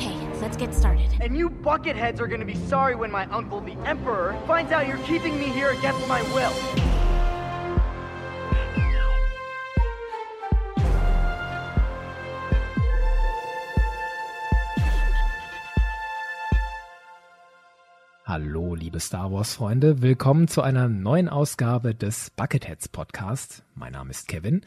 [0.00, 1.10] Okay, let's get started.
[1.20, 4.96] And you bucketheads are gonna be sorry when my uncle, the Emperor, finds out you're
[5.04, 6.50] keeping me here against my will.
[18.24, 20.00] Hallo, liebe Star Wars-Freunde.
[20.00, 23.64] Willkommen zu einer neuen Ausgabe des Bucketheads Podcast.
[23.74, 24.62] Mein Name ist Kevin.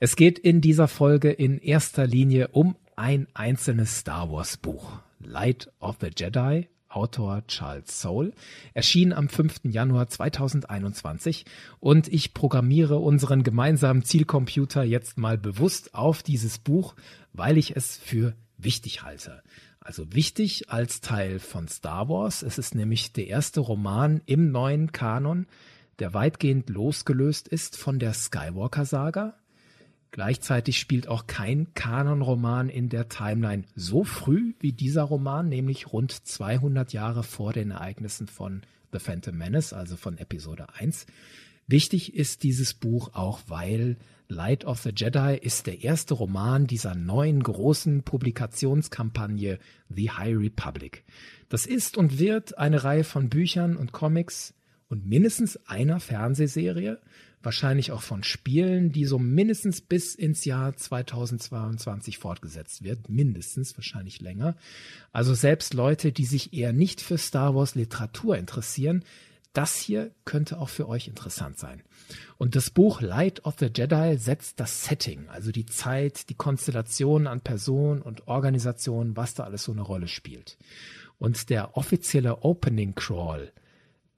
[0.00, 5.00] Es geht in dieser Folge in erster Linie um ein einzelnes Star Wars Buch.
[5.20, 8.32] Light of the Jedi, Autor Charles Soule,
[8.74, 9.60] erschien am 5.
[9.64, 11.44] Januar 2021
[11.80, 16.94] und ich programmiere unseren gemeinsamen Zielcomputer jetzt mal bewusst auf dieses Buch,
[17.32, 19.42] weil ich es für wichtig halte.
[19.80, 22.42] Also wichtig als Teil von Star Wars.
[22.42, 25.46] Es ist nämlich der erste Roman im neuen Kanon,
[25.98, 29.34] der weitgehend losgelöst ist von der Skywalker-Saga.
[30.12, 36.12] Gleichzeitig spielt auch kein Kanonroman in der Timeline so früh wie dieser Roman, nämlich rund
[36.12, 38.60] 200 Jahre vor den Ereignissen von
[38.92, 41.06] The Phantom Menace, also von Episode 1.
[41.66, 43.96] Wichtig ist dieses Buch auch, weil
[44.28, 51.04] Light of the Jedi ist der erste Roman dieser neuen großen Publikationskampagne The High Republic.
[51.48, 54.52] Das ist und wird eine Reihe von Büchern und Comics
[54.88, 57.00] und mindestens einer Fernsehserie,
[57.42, 64.20] wahrscheinlich auch von Spielen, die so mindestens bis ins Jahr 2022 fortgesetzt wird, mindestens, wahrscheinlich
[64.20, 64.56] länger.
[65.12, 69.04] Also selbst Leute, die sich eher nicht für Star Wars Literatur interessieren,
[69.52, 71.82] das hier könnte auch für euch interessant sein.
[72.38, 77.26] Und das Buch Light of the Jedi setzt das Setting, also die Zeit, die Konstellation
[77.26, 80.56] an Personen und Organisationen, was da alles so eine Rolle spielt.
[81.18, 83.52] Und der offizielle Opening Crawl,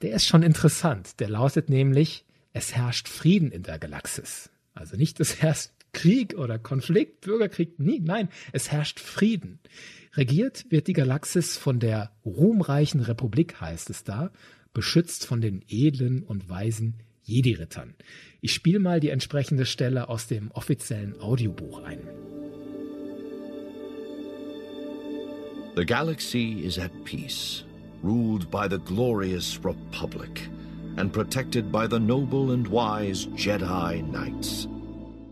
[0.03, 1.21] der ist schon interessant.
[1.21, 4.49] Der lautet nämlich, es herrscht Frieden in der Galaxis.
[4.73, 9.59] Also nicht, es herrscht Krieg oder Konflikt, Bürgerkrieg, nie, nein, es herrscht Frieden.
[10.15, 14.31] Regiert wird die Galaxis von der ruhmreichen Republik, heißt es da,
[14.73, 17.95] beschützt von den edlen und weisen Jedi-Rittern.
[18.41, 22.01] Ich spiele mal die entsprechende Stelle aus dem offiziellen Audiobuch ein.
[25.77, 27.65] The galaxy is at peace,
[28.03, 30.49] ruled by the glorious Republic
[30.97, 34.69] and protected by the noble and wise Jedi Knights.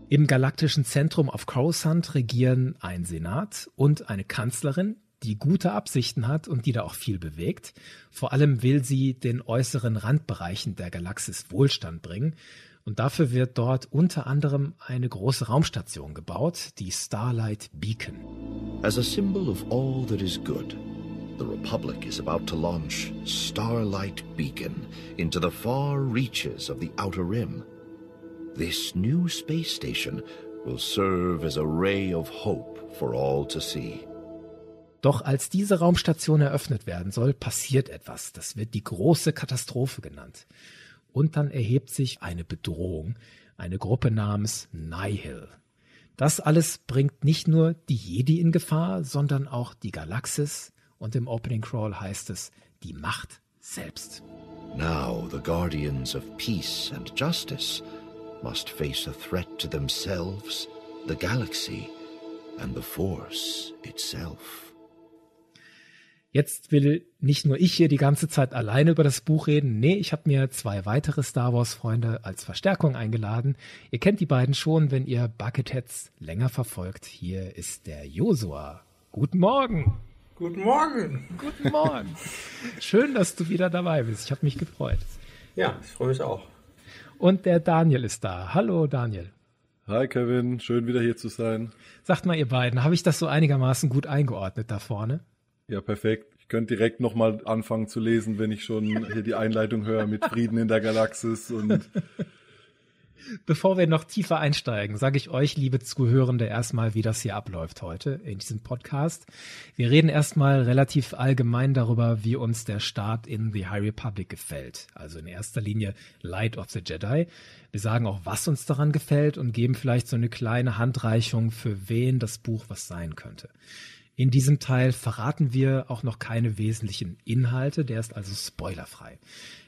[0.09, 6.47] Im galaktischen Zentrum auf Coruscant regieren ein Senat und eine Kanzlerin, die gute Absichten hat
[6.47, 7.73] und die da auch viel bewegt.
[8.11, 12.35] Vor allem will sie den äußeren Randbereichen der Galaxis Wohlstand bringen.
[12.85, 18.15] Und dafür wird dort unter anderem eine große Raumstation gebaut, die Starlight Beacon.
[18.83, 20.75] As a symbol of all that is good,
[21.37, 27.23] the Republic is about to launch Starlight Beacon into the far reaches of the Outer
[27.23, 27.63] Rim.
[28.55, 30.21] This new space station
[30.65, 34.05] will serve as a ray of hope for all to see.
[35.01, 38.31] Doch als diese Raumstation eröffnet werden soll, passiert etwas.
[38.31, 40.47] Das wird die große Katastrophe genannt.
[41.11, 43.15] Und dann erhebt sich eine Bedrohung,
[43.57, 45.47] eine Gruppe namens Nihil.
[46.15, 50.72] Das alles bringt nicht nur die Jedi in Gefahr, sondern auch die Galaxis
[51.03, 54.23] und im Opening Crawl heißt es die Macht selbst.
[54.77, 57.83] Now the guardians of peace and justice
[58.41, 60.69] must face a threat to themselves,
[61.05, 61.89] the galaxy
[62.57, 64.73] and the Force itself.
[66.31, 69.79] Jetzt will nicht nur ich hier die ganze Zeit alleine über das Buch reden.
[69.81, 73.57] Nee, ich habe mir zwei weitere Star Wars Freunde als Verstärkung eingeladen.
[73.91, 77.05] Ihr kennt die beiden schon, wenn ihr Bucketheads länger verfolgt.
[77.05, 78.81] Hier ist der Josua.
[79.11, 80.01] Guten Morgen.
[80.35, 81.27] Guten Morgen.
[81.37, 82.15] Guten Morgen.
[82.79, 84.25] Schön, dass du wieder dabei bist.
[84.25, 84.97] Ich habe mich gefreut.
[85.55, 86.47] Ja, ich freue mich auch.
[87.19, 88.51] Und der Daniel ist da.
[88.55, 89.29] Hallo Daniel.
[89.85, 91.71] Hi Kevin, schön wieder hier zu sein.
[92.03, 95.19] Sagt mal ihr beiden, habe ich das so einigermaßen gut eingeordnet da vorne?
[95.67, 96.33] Ja, perfekt.
[96.39, 100.25] Ich könnte direkt nochmal anfangen zu lesen, wenn ich schon hier die Einleitung höre mit
[100.25, 101.89] Frieden in der Galaxis und
[103.45, 107.81] Bevor wir noch tiefer einsteigen, sage ich euch, liebe Zuhörende, erstmal, wie das hier abläuft
[107.81, 109.25] heute in diesem Podcast.
[109.75, 114.87] Wir reden erstmal relativ allgemein darüber, wie uns der Start in The High Republic gefällt.
[114.93, 117.27] Also in erster Linie Light of the Jedi.
[117.71, 121.89] Wir sagen auch, was uns daran gefällt und geben vielleicht so eine kleine Handreichung, für
[121.89, 123.49] wen das Buch was sein könnte.
[124.15, 129.17] In diesem Teil verraten wir auch noch keine wesentlichen Inhalte, der ist also spoilerfrei.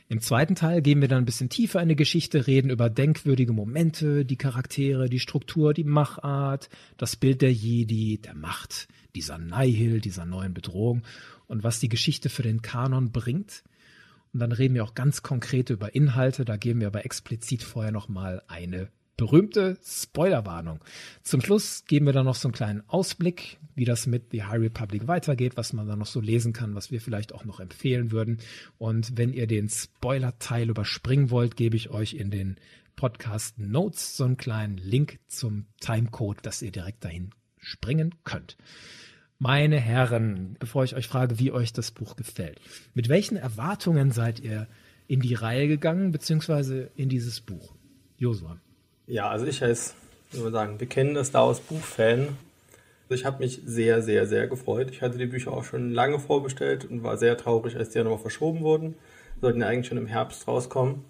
[0.08, 3.54] Im zweiten Teil gehen wir dann ein bisschen tiefer in die Geschichte, reden über denkwürdige
[3.54, 10.02] Momente, die Charaktere, die Struktur, die Machart, das Bild der Jedi, der Macht, dieser Nihil,
[10.02, 11.02] dieser neuen Bedrohung
[11.48, 13.64] und was die Geschichte für den Kanon bringt.
[14.32, 17.92] Und dann reden wir auch ganz konkret über Inhalte, da geben wir aber explizit vorher
[17.92, 20.80] nochmal eine berühmte Spoilerwarnung.
[21.24, 24.62] Zum Schluss geben wir dann noch so einen kleinen Ausblick, wie das mit The High
[24.62, 28.12] Republic weitergeht, was man da noch so lesen kann, was wir vielleicht auch noch empfehlen
[28.12, 28.40] würden.
[28.78, 32.58] Und wenn ihr den Spoiler-Teil überspringen wollt, gebe ich euch in den
[32.96, 38.58] Podcast Notes so einen kleinen Link zum Timecode, dass ihr direkt dahin springen könnt.
[39.38, 42.62] Meine Herren, bevor ich euch frage, wie euch das Buch gefällt,
[42.94, 44.68] mit welchen Erwartungen seid ihr
[45.08, 47.76] in die Reihe gegangen, beziehungsweise in dieses Buch?
[48.18, 48.62] Josua.
[49.08, 49.94] Ja, also ich als,
[50.32, 52.38] wie man sagen, bekennender Star Wars Buchfan.
[53.04, 54.90] Also ich habe mich sehr, sehr, sehr gefreut.
[54.90, 58.04] Ich hatte die Bücher auch schon lange vorbestellt und war sehr traurig, als die ja
[58.04, 58.96] nochmal verschoben wurden.
[59.42, 61.06] Sollten ja eigentlich schon im Herbst rauskommen.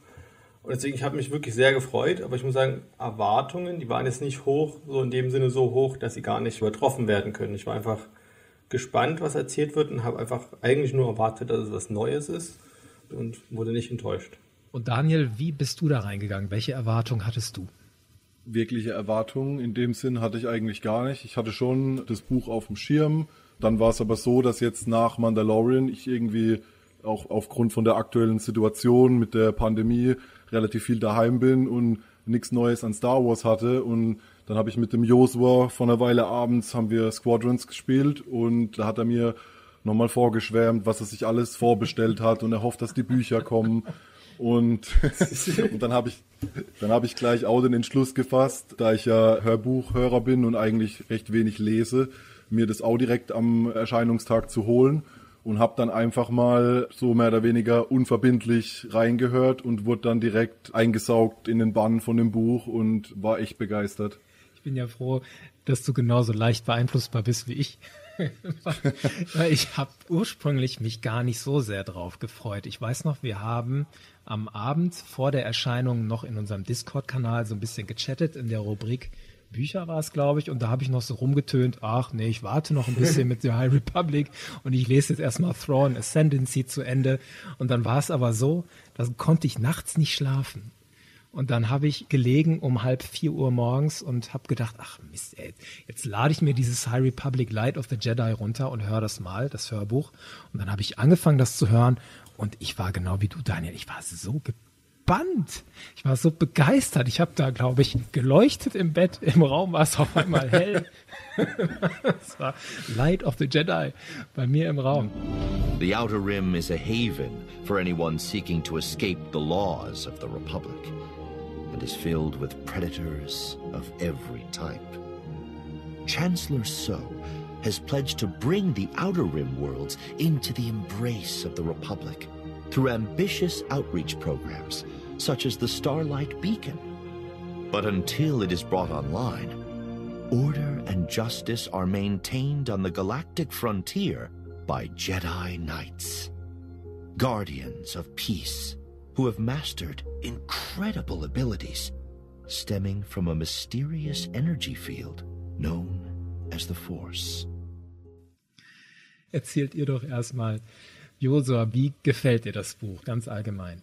[0.63, 4.07] Und deswegen, ich habe mich wirklich sehr gefreut, aber ich muss sagen, Erwartungen, die waren
[4.07, 7.33] jetzt nicht hoch, so in dem Sinne so hoch, dass sie gar nicht übertroffen werden
[7.33, 7.53] können.
[7.53, 7.99] Ich war einfach
[8.69, 12.59] gespannt, was erzählt wird und habe einfach eigentlich nur erwartet, dass es was Neues ist
[13.09, 14.37] und wurde nicht enttäuscht.
[14.71, 16.51] Und Daniel, wie bist du da reingegangen?
[16.51, 17.67] Welche Erwartung hattest du?
[18.45, 21.25] Wirkliche Erwartungen in dem Sinn hatte ich eigentlich gar nicht.
[21.25, 23.27] Ich hatte schon das Buch auf dem Schirm.
[23.59, 26.59] Dann war es aber so, dass jetzt nach Mandalorian ich irgendwie
[27.03, 30.15] auch aufgrund von der aktuellen Situation mit der Pandemie
[30.51, 34.77] relativ viel daheim bin und nichts Neues an Star Wars hatte und dann habe ich
[34.77, 39.05] mit dem Joshua vor einer Weile abends haben wir Squadrons gespielt und da hat er
[39.05, 39.35] mir
[39.83, 43.83] nochmal vorgeschwärmt, was er sich alles vorbestellt hat und er hofft, dass die Bücher kommen.
[44.37, 44.87] Und,
[45.71, 46.23] und dann habe ich,
[46.79, 51.09] dann habe ich gleich auch den Entschluss gefasst, da ich ja Hörbuchhörer bin und eigentlich
[51.09, 52.09] recht wenig lese,
[52.49, 55.03] mir das auch direkt am Erscheinungstag zu holen
[55.45, 60.73] und habe dann einfach mal so mehr oder weniger unverbindlich reingehört und wurde dann direkt
[60.73, 64.19] eingesaugt in den Bann von dem Buch und war echt begeistert.
[64.55, 65.21] Ich bin ja froh,
[65.65, 67.77] dass du genauso leicht beeinflussbar bist wie ich.
[69.33, 72.65] Weil ich habe ursprünglich mich gar nicht so sehr drauf gefreut.
[72.65, 73.87] Ich weiß noch, wir haben
[74.25, 78.59] am Abend vor der Erscheinung noch in unserem Discord-Kanal so ein bisschen gechattet in der
[78.59, 79.11] Rubrik
[79.55, 82.43] Bücher war es, glaube ich, und da habe ich noch so rumgetönt, ach nee, ich
[82.43, 84.29] warte noch ein bisschen mit The High Republic
[84.63, 87.19] und ich lese jetzt erstmal Throne Ascendancy zu Ende.
[87.57, 88.65] Und dann war es aber so,
[88.95, 90.71] da konnte ich nachts nicht schlafen.
[91.35, 95.37] Und dann habe ich gelegen um halb vier Uhr morgens und habe gedacht, ach Mist,
[95.37, 95.53] ey,
[95.85, 99.19] jetzt lade ich mir dieses High Republic Light of the Jedi runter und höre das
[99.19, 100.13] mal, das Hörbuch.
[100.53, 101.99] Und dann habe ich angefangen, das zu hören
[102.37, 105.65] und ich war genau wie du, Daniel, ich war so gebannt.
[105.97, 107.09] Ich war so begeistert.
[107.09, 109.19] Ich habe da, glaube ich, geleuchtet im Bett.
[109.21, 110.85] Im Raum war es auf einmal hell.
[112.21, 112.53] es war
[112.95, 113.91] Light of the Jedi
[114.35, 115.11] bei mir im Raum.
[115.81, 117.31] The Outer Rim is a haven
[117.65, 120.79] for anyone seeking to escape the laws of the Republic.
[121.75, 124.79] And is filled with predators of every type.
[126.05, 127.05] Chancellor So
[127.63, 132.29] has pledged to bring the Outer Rim worlds into the embrace of the Republic
[132.71, 134.85] through ambitious outreach programs
[135.17, 136.79] such as the Starlight Beacon.
[137.73, 144.31] But until it is brought online, order and justice are maintained on the galactic frontier
[144.65, 146.31] by Jedi Knights,
[147.17, 148.77] guardians of peace
[149.15, 151.91] who have mastered incredible abilities
[152.47, 155.23] stemming from a mysterious energy field
[155.57, 157.47] known as the Force.
[159.31, 160.61] Erzählt ihr doch erstmal,
[161.19, 163.81] Josua, wie gefällt dir das Buch ganz allgemein?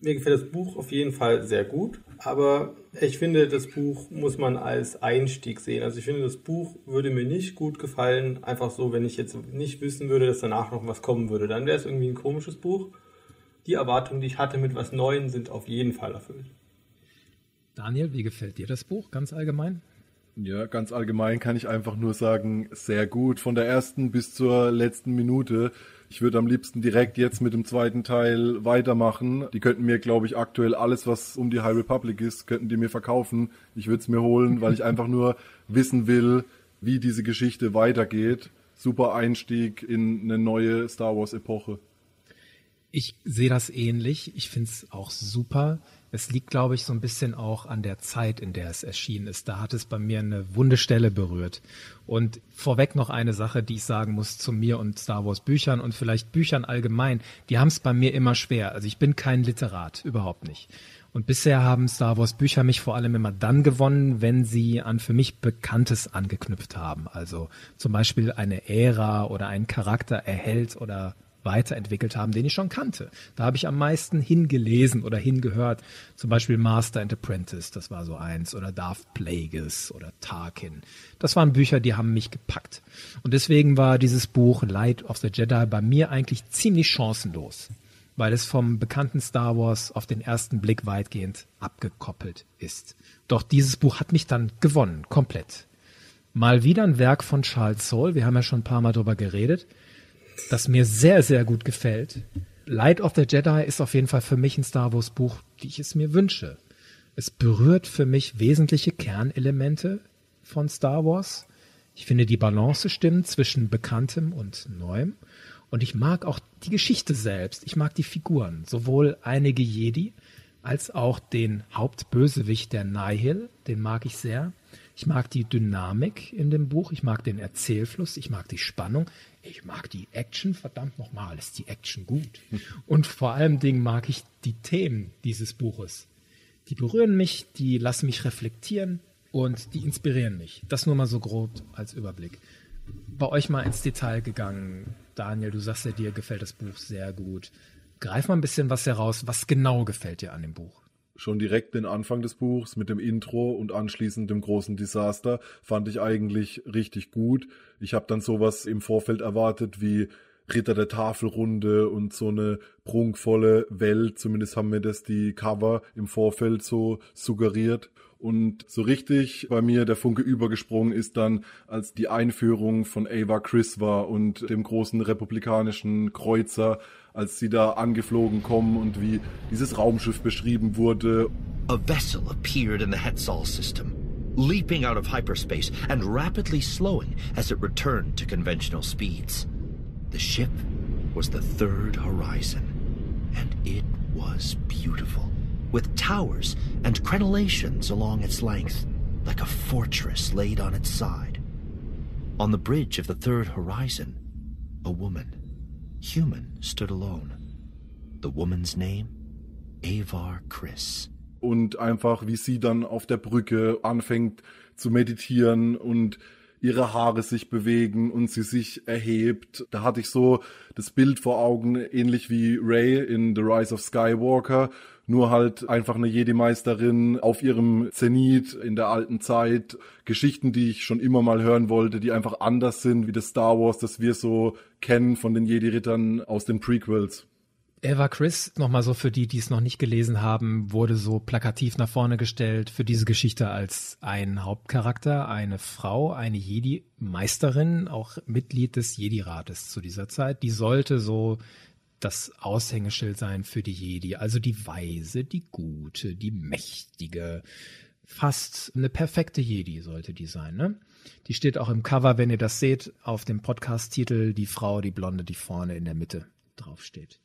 [0.00, 4.38] Mir gefällt das Buch auf jeden Fall sehr gut, aber ich finde, das Buch muss
[4.38, 5.82] man als Einstieg sehen.
[5.82, 9.34] Also ich finde, das Buch würde mir nicht gut gefallen, einfach so, wenn ich jetzt
[9.52, 11.48] nicht wissen würde, dass danach noch was kommen würde.
[11.48, 12.90] Dann wäre es irgendwie ein komisches Buch
[13.66, 16.46] die Erwartungen, die ich hatte mit was Neuem, sind auf jeden Fall erfüllt.
[17.74, 19.82] Daniel, wie gefällt dir das Buch ganz allgemein?
[20.36, 23.38] Ja, ganz allgemein kann ich einfach nur sagen, sehr gut.
[23.38, 25.70] Von der ersten bis zur letzten Minute.
[26.10, 29.46] Ich würde am liebsten direkt jetzt mit dem zweiten Teil weitermachen.
[29.52, 32.76] Die könnten mir, glaube ich, aktuell alles, was um die High Republic ist, könnten die
[32.76, 33.50] mir verkaufen.
[33.76, 35.36] Ich würde es mir holen, weil ich einfach nur
[35.68, 36.44] wissen will,
[36.80, 38.50] wie diese Geschichte weitergeht.
[38.74, 41.78] Super Einstieg in eine neue Star Wars Epoche.
[42.96, 44.36] Ich sehe das ähnlich.
[44.36, 45.80] Ich finde es auch super.
[46.12, 49.26] Es liegt, glaube ich, so ein bisschen auch an der Zeit, in der es erschienen
[49.26, 49.48] ist.
[49.48, 51.60] Da hat es bei mir eine wunde Stelle berührt.
[52.06, 55.80] Und vorweg noch eine Sache, die ich sagen muss zu mir und Star Wars Büchern
[55.80, 57.20] und vielleicht Büchern allgemein.
[57.48, 58.70] Die haben es bei mir immer schwer.
[58.70, 60.68] Also ich bin kein Literat, überhaupt nicht.
[61.12, 65.00] Und bisher haben Star Wars Bücher mich vor allem immer dann gewonnen, wenn sie an
[65.00, 67.08] für mich Bekanntes angeknüpft haben.
[67.08, 72.68] Also zum Beispiel eine Ära oder einen Charakter erhält oder weiterentwickelt haben, den ich schon
[72.68, 73.10] kannte.
[73.36, 75.82] Da habe ich am meisten hingelesen oder hingehört.
[76.16, 80.82] Zum Beispiel Master and Apprentice, das war so eins, oder Darth Plagueis oder Tarkin.
[81.18, 82.82] Das waren Bücher, die haben mich gepackt.
[83.22, 87.68] Und deswegen war dieses Buch Light of the Jedi bei mir eigentlich ziemlich chancenlos.
[88.16, 92.96] weil es vom bekannten Star Wars auf den ersten Blick weitgehend abgekoppelt ist.
[93.28, 95.66] Doch dieses Buch hat mich dann gewonnen, komplett.
[96.32, 99.14] Mal wieder ein Werk von Charles Soule, wir haben ja schon ein paar Mal drüber
[99.14, 99.66] geredet,
[100.50, 102.22] das mir sehr, sehr gut gefällt.
[102.66, 105.66] Light of the Jedi ist auf jeden Fall für mich ein Star Wars Buch, wie
[105.66, 106.56] ich es mir wünsche.
[107.16, 110.00] Es berührt für mich wesentliche Kernelemente
[110.42, 111.46] von Star Wars.
[111.94, 115.14] Ich finde die Balance stimmt zwischen Bekanntem und Neuem.
[115.70, 117.62] Und ich mag auch die Geschichte selbst.
[117.66, 118.64] Ich mag die Figuren.
[118.66, 120.12] Sowohl einige Jedi
[120.62, 123.48] als auch den Hauptbösewicht der Nihil.
[123.66, 124.52] Den mag ich sehr.
[124.96, 126.92] Ich mag die Dynamik in dem Buch.
[126.92, 128.16] Ich mag den Erzählfluss.
[128.16, 129.10] Ich mag die Spannung.
[129.42, 130.54] Ich mag die Action.
[130.54, 132.28] Verdammt nochmal, ist die Action gut.
[132.86, 136.06] Und vor allem Dingen mag ich die Themen dieses Buches.
[136.68, 139.00] Die berühren mich, die lassen mich reflektieren
[139.32, 140.62] und die inspirieren mich.
[140.68, 142.38] Das nur mal so grob als Überblick.
[143.06, 144.94] Bei euch mal ins Detail gegangen.
[145.14, 147.50] Daniel, du sagst ja, dir gefällt das Buch sehr gut.
[148.00, 149.26] Greif mal ein bisschen was heraus.
[149.26, 150.83] Was genau gefällt dir an dem Buch?
[151.16, 155.88] Schon direkt den Anfang des Buchs mit dem Intro und anschließend dem großen Desaster fand
[155.88, 157.46] ich eigentlich richtig gut.
[157.78, 160.08] Ich habe dann sowas im Vorfeld erwartet wie
[160.52, 164.18] Ritter der Tafelrunde und so eine prunkvolle Welt.
[164.18, 167.90] Zumindest haben mir das die Cover im Vorfeld so suggeriert.
[168.18, 173.40] Und so richtig bei mir der Funke übergesprungen ist dann, als die Einführung von Ava
[173.40, 176.78] Chris war und dem großen republikanischen Kreuzer,
[177.14, 181.30] als sie da angeflogen kommen und wie dieses Raumschiff beschrieben wurde.
[181.68, 183.94] A vessel appeared in the Hetzal system,
[184.36, 189.46] leaping out of hyperspace and rapidly slowing as it returned to conventional speeds.
[190.10, 190.50] The ship
[191.14, 195.30] was the Third Horizon, and it was beautiful.
[195.74, 196.54] with towers
[196.84, 198.86] and crenellations along its length,
[199.24, 201.42] like a fortress laid on its side.
[202.38, 204.16] On the bridge of the third horizon,
[204.84, 205.43] a woman,
[206.04, 207.32] human, stood alone.
[208.22, 209.08] The woman's name?
[209.82, 211.10] Avar Chris.
[211.40, 214.42] Und einfach, wie sie dann auf der Brücke anfängt
[214.76, 216.18] zu meditieren und
[216.60, 219.66] ihre Haare sich bewegen und sie sich erhebt.
[219.70, 220.42] Da hatte ich so
[220.74, 224.70] das Bild vor Augen, ähnlich wie Ray in The Rise of Skywalker,
[225.06, 229.76] nur halt einfach eine Jedi-Meisterin auf ihrem Zenit in der alten Zeit.
[230.04, 233.58] Geschichten, die ich schon immer mal hören wollte, die einfach anders sind wie das Star
[233.58, 237.26] Wars, das wir so kennen von den Jedi-Rittern aus den Prequels.
[237.84, 241.76] Eva Chris, nochmal so für die, die es noch nicht gelesen haben, wurde so plakativ
[241.76, 248.76] nach vorne gestellt für diese Geschichte als ein Hauptcharakter, eine Frau, eine Jedi-Meisterin, auch Mitglied
[248.76, 250.42] des Jedi-Rates zu dieser Zeit.
[250.42, 251.36] Die sollte so
[252.04, 257.42] das Aushängeschild sein für die Jedi, also die Weise, die Gute, die Mächtige.
[258.04, 260.78] Fast eine perfekte Jedi sollte die sein, ne?
[261.26, 264.90] Die steht auch im Cover, wenn ihr das seht, auf dem Podcast-Titel Die Frau, die
[264.90, 267.20] Blonde, die vorne in der Mitte draufsteht.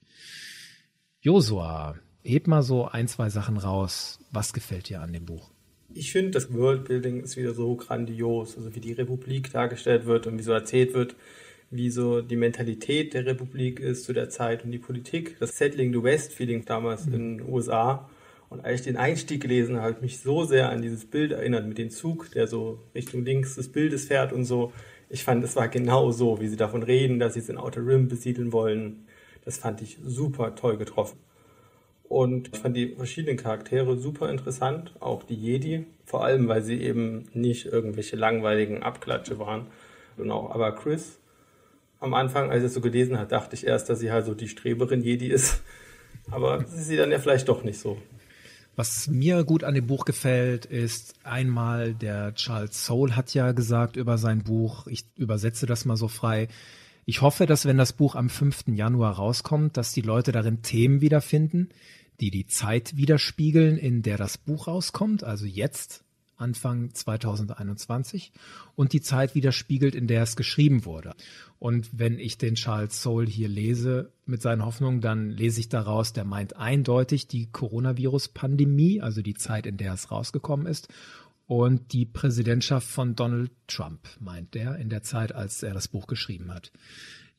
[1.22, 4.20] Josua, heb mal so ein, zwei Sachen raus.
[4.32, 5.52] Was gefällt dir an dem Buch?
[5.94, 10.38] Ich finde, das Worldbuilding ist wieder so grandios, also wie die Republik dargestellt wird und
[10.38, 11.16] wie so erzählt wird
[11.72, 15.38] wie so die Mentalität der Republik ist zu der Zeit und die Politik.
[15.40, 17.14] Das Settling the West Feeling damals mhm.
[17.14, 18.10] in den USA.
[18.50, 21.32] Und als ich den Einstieg gelesen habe, habe ich mich so sehr an dieses Bild
[21.32, 24.74] erinnert mit dem Zug, der so Richtung links des Bildes fährt und so.
[25.10, 27.86] Ich fand, es war genau so, wie sie davon reden, dass sie es in Outer
[27.86, 29.06] Rim besiedeln wollen.
[29.46, 31.20] Das fand ich super toll getroffen.
[32.04, 36.82] Und ich fand die verschiedenen Charaktere super interessant, auch die Jedi, vor allem weil sie
[36.82, 39.68] eben nicht irgendwelche langweiligen Abklatsche waren.
[40.18, 41.19] Und auch aber Chris
[42.00, 44.34] am Anfang, als ich es so gelesen habe, dachte ich erst, dass sie halt so
[44.34, 45.62] die Streberin Jedi ist.
[46.32, 47.98] Aber sie ist sie dann ja vielleicht doch nicht so.
[48.76, 53.98] Was mir gut an dem Buch gefällt, ist einmal, der Charles Soule hat ja gesagt
[53.98, 56.48] über sein Buch, ich übersetze das mal so frei,
[57.06, 58.68] ich hoffe, dass wenn das Buch am 5.
[58.68, 61.70] Januar rauskommt, dass die Leute darin Themen wiederfinden,
[62.22, 66.04] die die Zeit widerspiegeln, in der das Buch rauskommt, also jetzt,
[66.38, 68.32] Anfang 2021
[68.76, 71.14] und die Zeit widerspiegelt, in der es geschrieben wurde.
[71.60, 76.14] Und wenn ich den Charles Soule hier lese mit seinen Hoffnungen, dann lese ich daraus,
[76.14, 80.88] der meint eindeutig die Coronavirus-Pandemie, also die Zeit, in der es rausgekommen ist.
[81.48, 86.08] Und die Präsidentschaft von Donald Trump, meint er, in der Zeit, als er das Buch
[86.08, 86.72] geschrieben hat.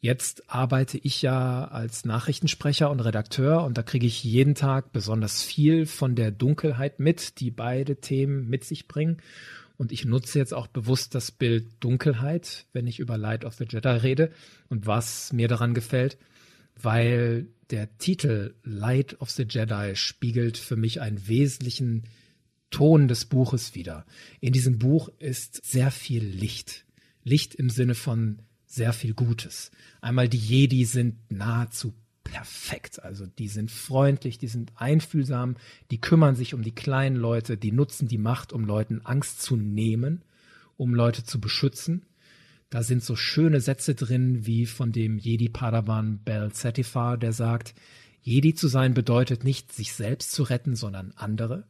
[0.02, 5.42] Jetzt arbeite ich ja als Nachrichtensprecher und Redakteur und da kriege ich jeden Tag besonders
[5.42, 9.18] viel von der Dunkelheit mit, die beide Themen mit sich bringen.
[9.80, 13.64] Und ich nutze jetzt auch bewusst das Bild Dunkelheit, wenn ich über Light of the
[13.64, 14.30] Jedi rede.
[14.68, 16.18] Und was mir daran gefällt,
[16.76, 22.02] weil der Titel Light of the Jedi spiegelt für mich einen wesentlichen
[22.68, 24.04] Ton des Buches wider.
[24.40, 26.84] In diesem Buch ist sehr viel Licht.
[27.24, 29.70] Licht im Sinne von sehr viel Gutes.
[30.02, 33.02] Einmal die Jedi sind nahezu perfekt.
[33.02, 35.56] Also die sind freundlich, die sind einfühlsam,
[35.90, 39.56] die kümmern sich um die kleinen Leute, die nutzen die Macht, um Leuten Angst zu
[39.56, 40.22] nehmen,
[40.76, 42.06] um Leute zu beschützen.
[42.70, 47.74] Da sind so schöne Sätze drin, wie von dem Jedi Padawan Bel Zetifar, der sagt,
[48.22, 51.64] Jedi zu sein bedeutet nicht, sich selbst zu retten, sondern andere.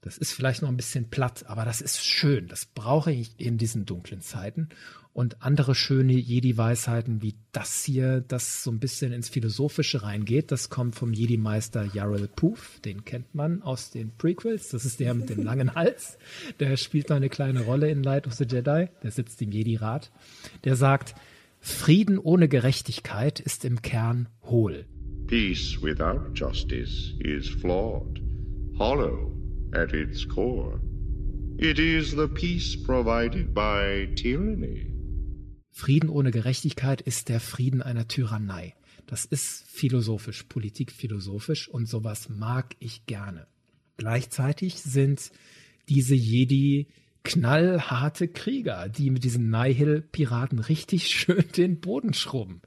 [0.00, 2.48] Das ist vielleicht noch ein bisschen platt, aber das ist schön.
[2.48, 4.68] Das brauche ich in diesen dunklen Zeiten.
[5.14, 10.70] Und andere schöne Jedi-Weisheiten wie das hier, das so ein bisschen ins Philosophische reingeht, das
[10.70, 12.80] kommt vom Jedi-Meister Yarrell Poof.
[12.82, 14.70] Den kennt man aus den Prequels.
[14.70, 16.16] Das ist der mit dem langen Hals.
[16.60, 18.88] Der spielt noch eine kleine Rolle in Light of the Jedi.
[19.02, 20.10] Der sitzt im Jedi-Rat.
[20.64, 21.14] Der sagt,
[21.60, 24.86] Frieden ohne Gerechtigkeit ist im Kern hohl.
[25.26, 28.20] Peace without justice is flawed,
[28.78, 29.30] hollow
[29.72, 30.80] at its core.
[31.58, 34.91] It is the peace provided by tyranny.
[35.72, 38.74] Frieden ohne Gerechtigkeit ist der Frieden einer Tyrannei.
[39.06, 43.46] Das ist philosophisch, politikphilosophisch und sowas mag ich gerne.
[43.96, 45.32] Gleichzeitig sind
[45.88, 46.86] diese Jedi
[47.24, 52.60] knallharte Krieger, die mit diesen Nihil-Piraten richtig schön den Boden schrubben.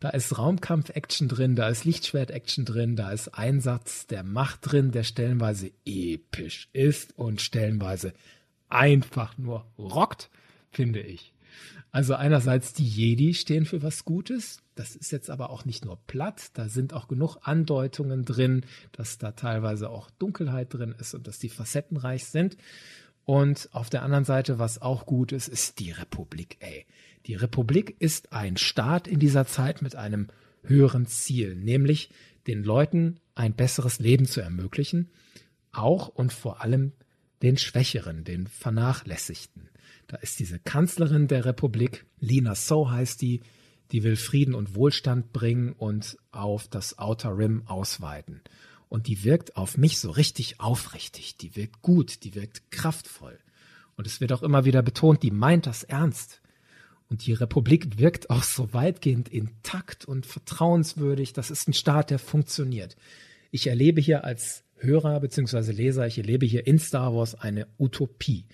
[0.00, 5.04] Da ist Raumkampf-Action drin, da ist Lichtschwert-Action drin, da ist Einsatz der Macht drin, der
[5.04, 8.12] stellenweise episch ist und stellenweise
[8.68, 10.30] einfach nur rockt,
[10.70, 11.32] finde ich.
[11.96, 14.58] Also einerseits die Jedi stehen für was Gutes.
[14.74, 16.50] Das ist jetzt aber auch nicht nur platt.
[16.52, 21.38] Da sind auch genug Andeutungen drin, dass da teilweise auch Dunkelheit drin ist und dass
[21.38, 22.58] die facettenreich sind.
[23.24, 26.84] Und auf der anderen Seite, was auch gut ist, ist die Republik, ey.
[27.24, 30.28] Die Republik ist ein Staat in dieser Zeit mit einem
[30.64, 32.10] höheren Ziel, nämlich
[32.46, 35.08] den Leuten ein besseres Leben zu ermöglichen,
[35.72, 36.92] auch und vor allem
[37.40, 39.70] den Schwächeren, den Vernachlässigten.
[40.06, 43.40] Da ist diese Kanzlerin der Republik, Lina So heißt die,
[43.92, 48.40] die will Frieden und Wohlstand bringen und auf das Outer Rim ausweiten.
[48.88, 53.38] Und die wirkt auf mich so richtig aufrichtig, die wirkt gut, die wirkt kraftvoll.
[53.96, 56.40] Und es wird auch immer wieder betont, die meint das ernst.
[57.08, 61.32] Und die Republik wirkt auch so weitgehend intakt und vertrauenswürdig.
[61.32, 62.96] Das ist ein Staat, der funktioniert.
[63.50, 65.72] Ich erlebe hier als Hörer bzw.
[65.72, 68.44] Leser, ich erlebe hier in Star Wars eine Utopie.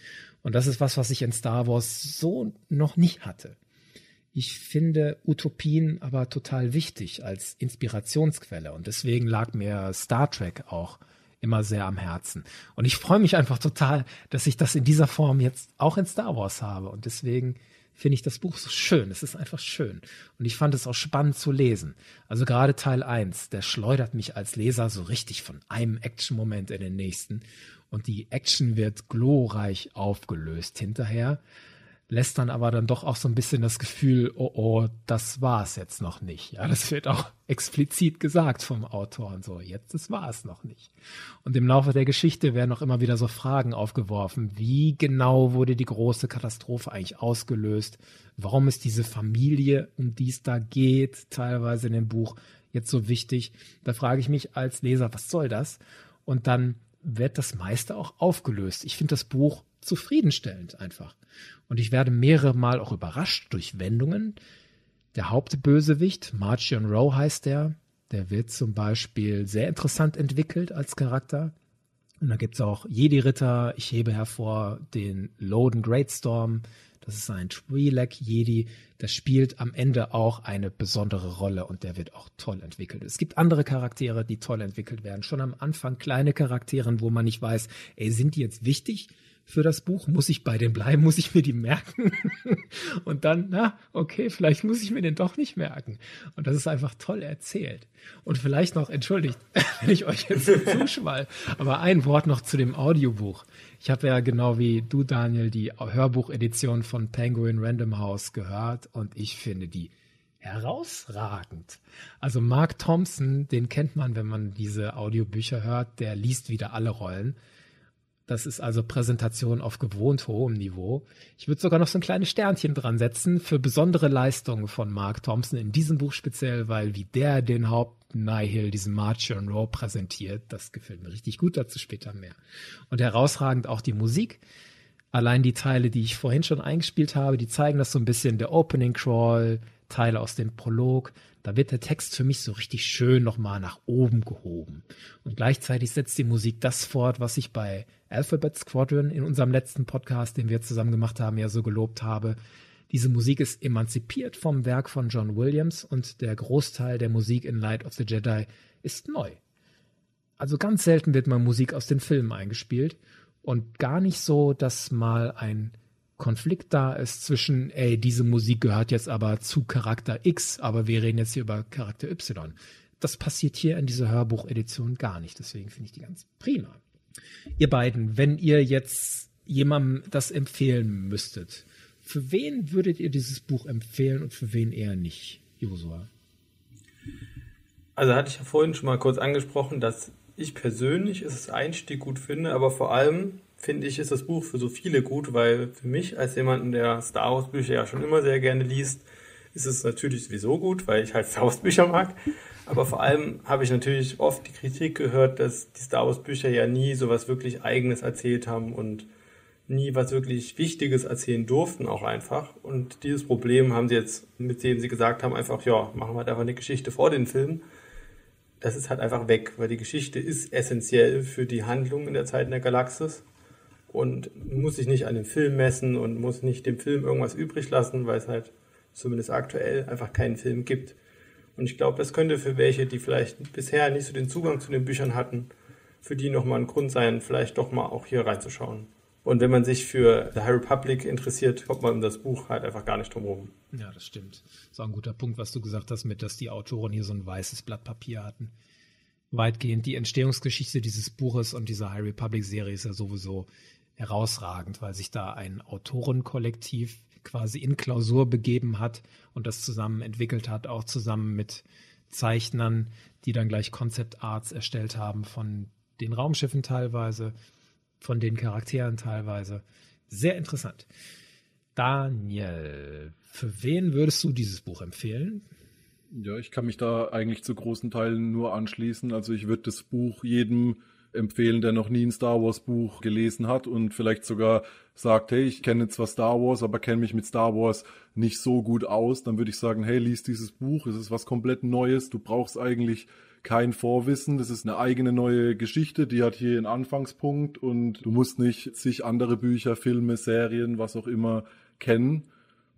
[0.43, 3.57] Und das ist was, was ich in Star Wars so noch nicht hatte.
[4.35, 10.99] Ich finde Utopien aber total wichtig als Inspirationsquelle und deswegen lag mir Star Trek auch
[11.41, 12.45] immer sehr am Herzen.
[12.75, 16.07] Und ich freue mich einfach total, dass ich das in dieser Form jetzt auch in
[16.07, 17.57] Star Wars habe und deswegen
[17.95, 19.11] finde ich das Buch so schön.
[19.11, 20.01] Es ist einfach schön.
[20.39, 21.95] Und ich fand es auch spannend zu lesen.
[22.27, 26.81] Also gerade Teil 1, der schleudert mich als Leser so richtig von einem Action-Moment in
[26.81, 27.43] den nächsten.
[27.93, 31.41] Und die Action wird glorreich aufgelöst hinterher
[32.13, 35.63] lässt dann aber dann doch auch so ein bisschen das Gefühl, oh oh, das war
[35.63, 36.53] es jetzt noch nicht.
[36.53, 39.61] Ja, das wird auch explizit gesagt vom Autor und so.
[39.61, 40.93] Jetzt das war es noch nicht.
[41.43, 44.51] Und im Laufe der Geschichte werden auch immer wieder so Fragen aufgeworfen.
[44.59, 47.97] Wie genau wurde die große Katastrophe eigentlich ausgelöst?
[48.37, 52.37] Warum ist diese Familie, um die es da geht, teilweise in dem Buch
[52.73, 53.53] jetzt so wichtig?
[53.85, 55.79] Da frage ich mich als Leser, was soll das?
[56.27, 58.85] Und dann wird das meiste auch aufgelöst.
[58.85, 61.17] Ich finde das Buch zufriedenstellend einfach.
[61.69, 64.35] Und ich werde mehrere Mal auch überrascht durch Wendungen.
[65.15, 67.75] Der Hauptbösewicht, Marchion Rowe heißt der,
[68.11, 71.53] der wird zum Beispiel sehr interessant entwickelt als Charakter.
[72.21, 73.75] Und da gibt es auch Jedi-Ritter.
[73.77, 76.63] Ich hebe hervor den Loden Greatstorm.
[77.05, 78.69] Das ist ein Twi'lek Jedi.
[78.99, 83.03] Das spielt am Ende auch eine besondere Rolle und der wird auch toll entwickelt.
[83.03, 85.23] Es gibt andere Charaktere, die toll entwickelt werden.
[85.23, 89.09] Schon am Anfang kleine Charaktere, wo man nicht weiß, ey, sind die jetzt wichtig?
[89.45, 90.07] Für das Buch?
[90.07, 91.03] Muss ich bei denen bleiben?
[91.03, 92.13] Muss ich mir die merken?
[93.05, 95.99] und dann, na, okay, vielleicht muss ich mir den doch nicht merken.
[96.37, 97.87] Und das ist einfach toll erzählt.
[98.25, 99.39] Und vielleicht noch, entschuldigt,
[99.81, 101.27] wenn ich euch jetzt zuschwall,
[101.59, 103.45] aber ein Wort noch zu dem Audiobuch.
[103.81, 109.17] Ich habe ja genau wie du, Daniel, die Hörbuchedition von Penguin Random House gehört und
[109.17, 109.91] ich finde die
[110.43, 111.79] herausragend.
[112.21, 116.91] Also Mark Thompson, den kennt man, wenn man diese Audiobücher hört, der liest wieder alle
[116.91, 117.37] Rollen.
[118.27, 121.05] Das ist also Präsentation auf gewohnt hohem Niveau.
[121.37, 125.23] Ich würde sogar noch so ein kleines Sternchen dran setzen für besondere Leistungen von Mark
[125.23, 129.71] Thompson in diesem Buch speziell, weil wie der den Haupt Nihil, diesen March and Row
[129.71, 132.35] präsentiert, das gefällt mir richtig gut, dazu später mehr.
[132.91, 134.41] Und herausragend auch die Musik.
[135.11, 138.39] Allein die Teile, die ich vorhin schon eingespielt habe, die zeigen das so ein bisschen,
[138.39, 142.87] der Opening Crawl, Teile aus dem Prolog, da wird der Text für mich so richtig
[142.87, 144.85] schön nochmal nach oben gehoben.
[145.25, 149.85] Und gleichzeitig setzt die Musik das fort, was ich bei Alphabet Squadron in unserem letzten
[149.85, 152.37] Podcast, den wir zusammen gemacht haben, ja so gelobt habe.
[152.93, 157.59] Diese Musik ist emanzipiert vom Werk von John Williams und der Großteil der Musik in
[157.59, 158.47] Light of the Jedi
[158.83, 159.31] ist neu.
[160.37, 162.97] Also ganz selten wird mal Musik aus den Filmen eingespielt
[163.43, 165.73] und gar nicht so, dass mal ein
[166.23, 171.03] Konflikt da ist zwischen, ey, diese Musik gehört jetzt aber zu Charakter X, aber wir
[171.03, 172.55] reden jetzt hier über Charakter Y.
[173.01, 175.41] Das passiert hier in dieser Hörbuchedition gar nicht.
[175.41, 176.81] Deswegen finde ich die ganz prima.
[177.59, 181.67] Ihr beiden, wenn ihr jetzt jemandem das empfehlen müsstet,
[182.01, 186.09] für wen würdet ihr dieses Buch empfehlen und für wen eher nicht, Josua?
[187.97, 192.21] Also hatte ich ja vorhin schon mal kurz angesprochen, dass ich persönlich es Einstieg gut
[192.21, 195.87] finde, aber vor allem finde ich, ist das Buch für so viele gut, weil für
[195.87, 199.03] mich als jemanden, der Star Wars Bücher ja schon immer sehr gerne liest,
[199.55, 202.15] ist es natürlich sowieso gut, weil ich halt Star Wars Bücher mag.
[202.67, 206.49] Aber vor allem habe ich natürlich oft die Kritik gehört, dass die Star Wars Bücher
[206.49, 209.07] ja nie so was wirklich Eigenes erzählt haben und
[209.69, 212.57] nie was wirklich Wichtiges erzählen durften auch einfach.
[212.63, 216.19] Und dieses Problem haben sie jetzt, mit dem sie gesagt haben, einfach, ja, machen wir
[216.19, 217.63] halt einfach eine Geschichte vor den Film.
[218.59, 222.25] Das ist halt einfach weg, weil die Geschichte ist essentiell für die Handlung in der
[222.25, 223.25] Zeit in der Galaxis
[223.93, 227.69] und muss sich nicht an den Film messen und muss nicht dem Film irgendwas übrig
[227.71, 228.53] lassen, weil es halt
[228.93, 230.95] zumindest aktuell einfach keinen Film gibt.
[231.57, 234.71] Und ich glaube, das könnte für welche, die vielleicht bisher nicht so den Zugang zu
[234.71, 235.51] den Büchern hatten,
[236.01, 238.87] für die nochmal ein Grund sein, vielleicht doch mal auch hier reinzuschauen.
[239.25, 242.65] Und wenn man sich für The High Republic interessiert, kommt man um das Buch halt
[242.65, 243.51] einfach gar nicht drum herum.
[243.71, 244.43] Ja, das stimmt.
[244.45, 247.05] Das ist auch ein guter Punkt, was du gesagt hast, mit, dass die Autoren hier
[247.05, 248.51] so ein weißes Blatt Papier hatten.
[249.31, 253.47] Weitgehend die Entstehungsgeschichte dieses Buches und dieser High Republic Serie ist ja sowieso
[254.03, 260.49] herausragend, weil sich da ein Autorenkollektiv quasi in Klausur begeben hat und das zusammen entwickelt
[260.49, 261.63] hat, auch zusammen mit
[262.09, 262.89] Zeichnern,
[263.25, 265.67] die dann gleich Concept Arts erstellt haben von
[266.01, 267.33] den Raumschiffen teilweise,
[268.01, 269.63] von den Charakteren teilweise.
[270.09, 270.87] Sehr interessant.
[271.75, 275.43] Daniel, für wen würdest du dieses Buch empfehlen?
[276.11, 279.13] Ja, ich kann mich da eigentlich zu großen Teilen nur anschließen.
[279.13, 283.47] Also ich würde das Buch jedem empfehlen, der noch nie ein Star Wars Buch gelesen
[283.47, 284.63] hat und vielleicht sogar
[284.95, 288.63] sagt, hey, ich kenne zwar Star Wars, aber kenne mich mit Star Wars nicht so
[288.63, 292.11] gut aus, dann würde ich sagen, hey, lies dieses Buch, es ist was komplett Neues,
[292.11, 293.07] du brauchst eigentlich
[293.43, 298.11] kein Vorwissen, das ist eine eigene neue Geschichte, die hat hier einen Anfangspunkt und du
[298.11, 301.45] musst nicht sich andere Bücher, Filme, Serien, was auch immer
[301.79, 302.25] kennen.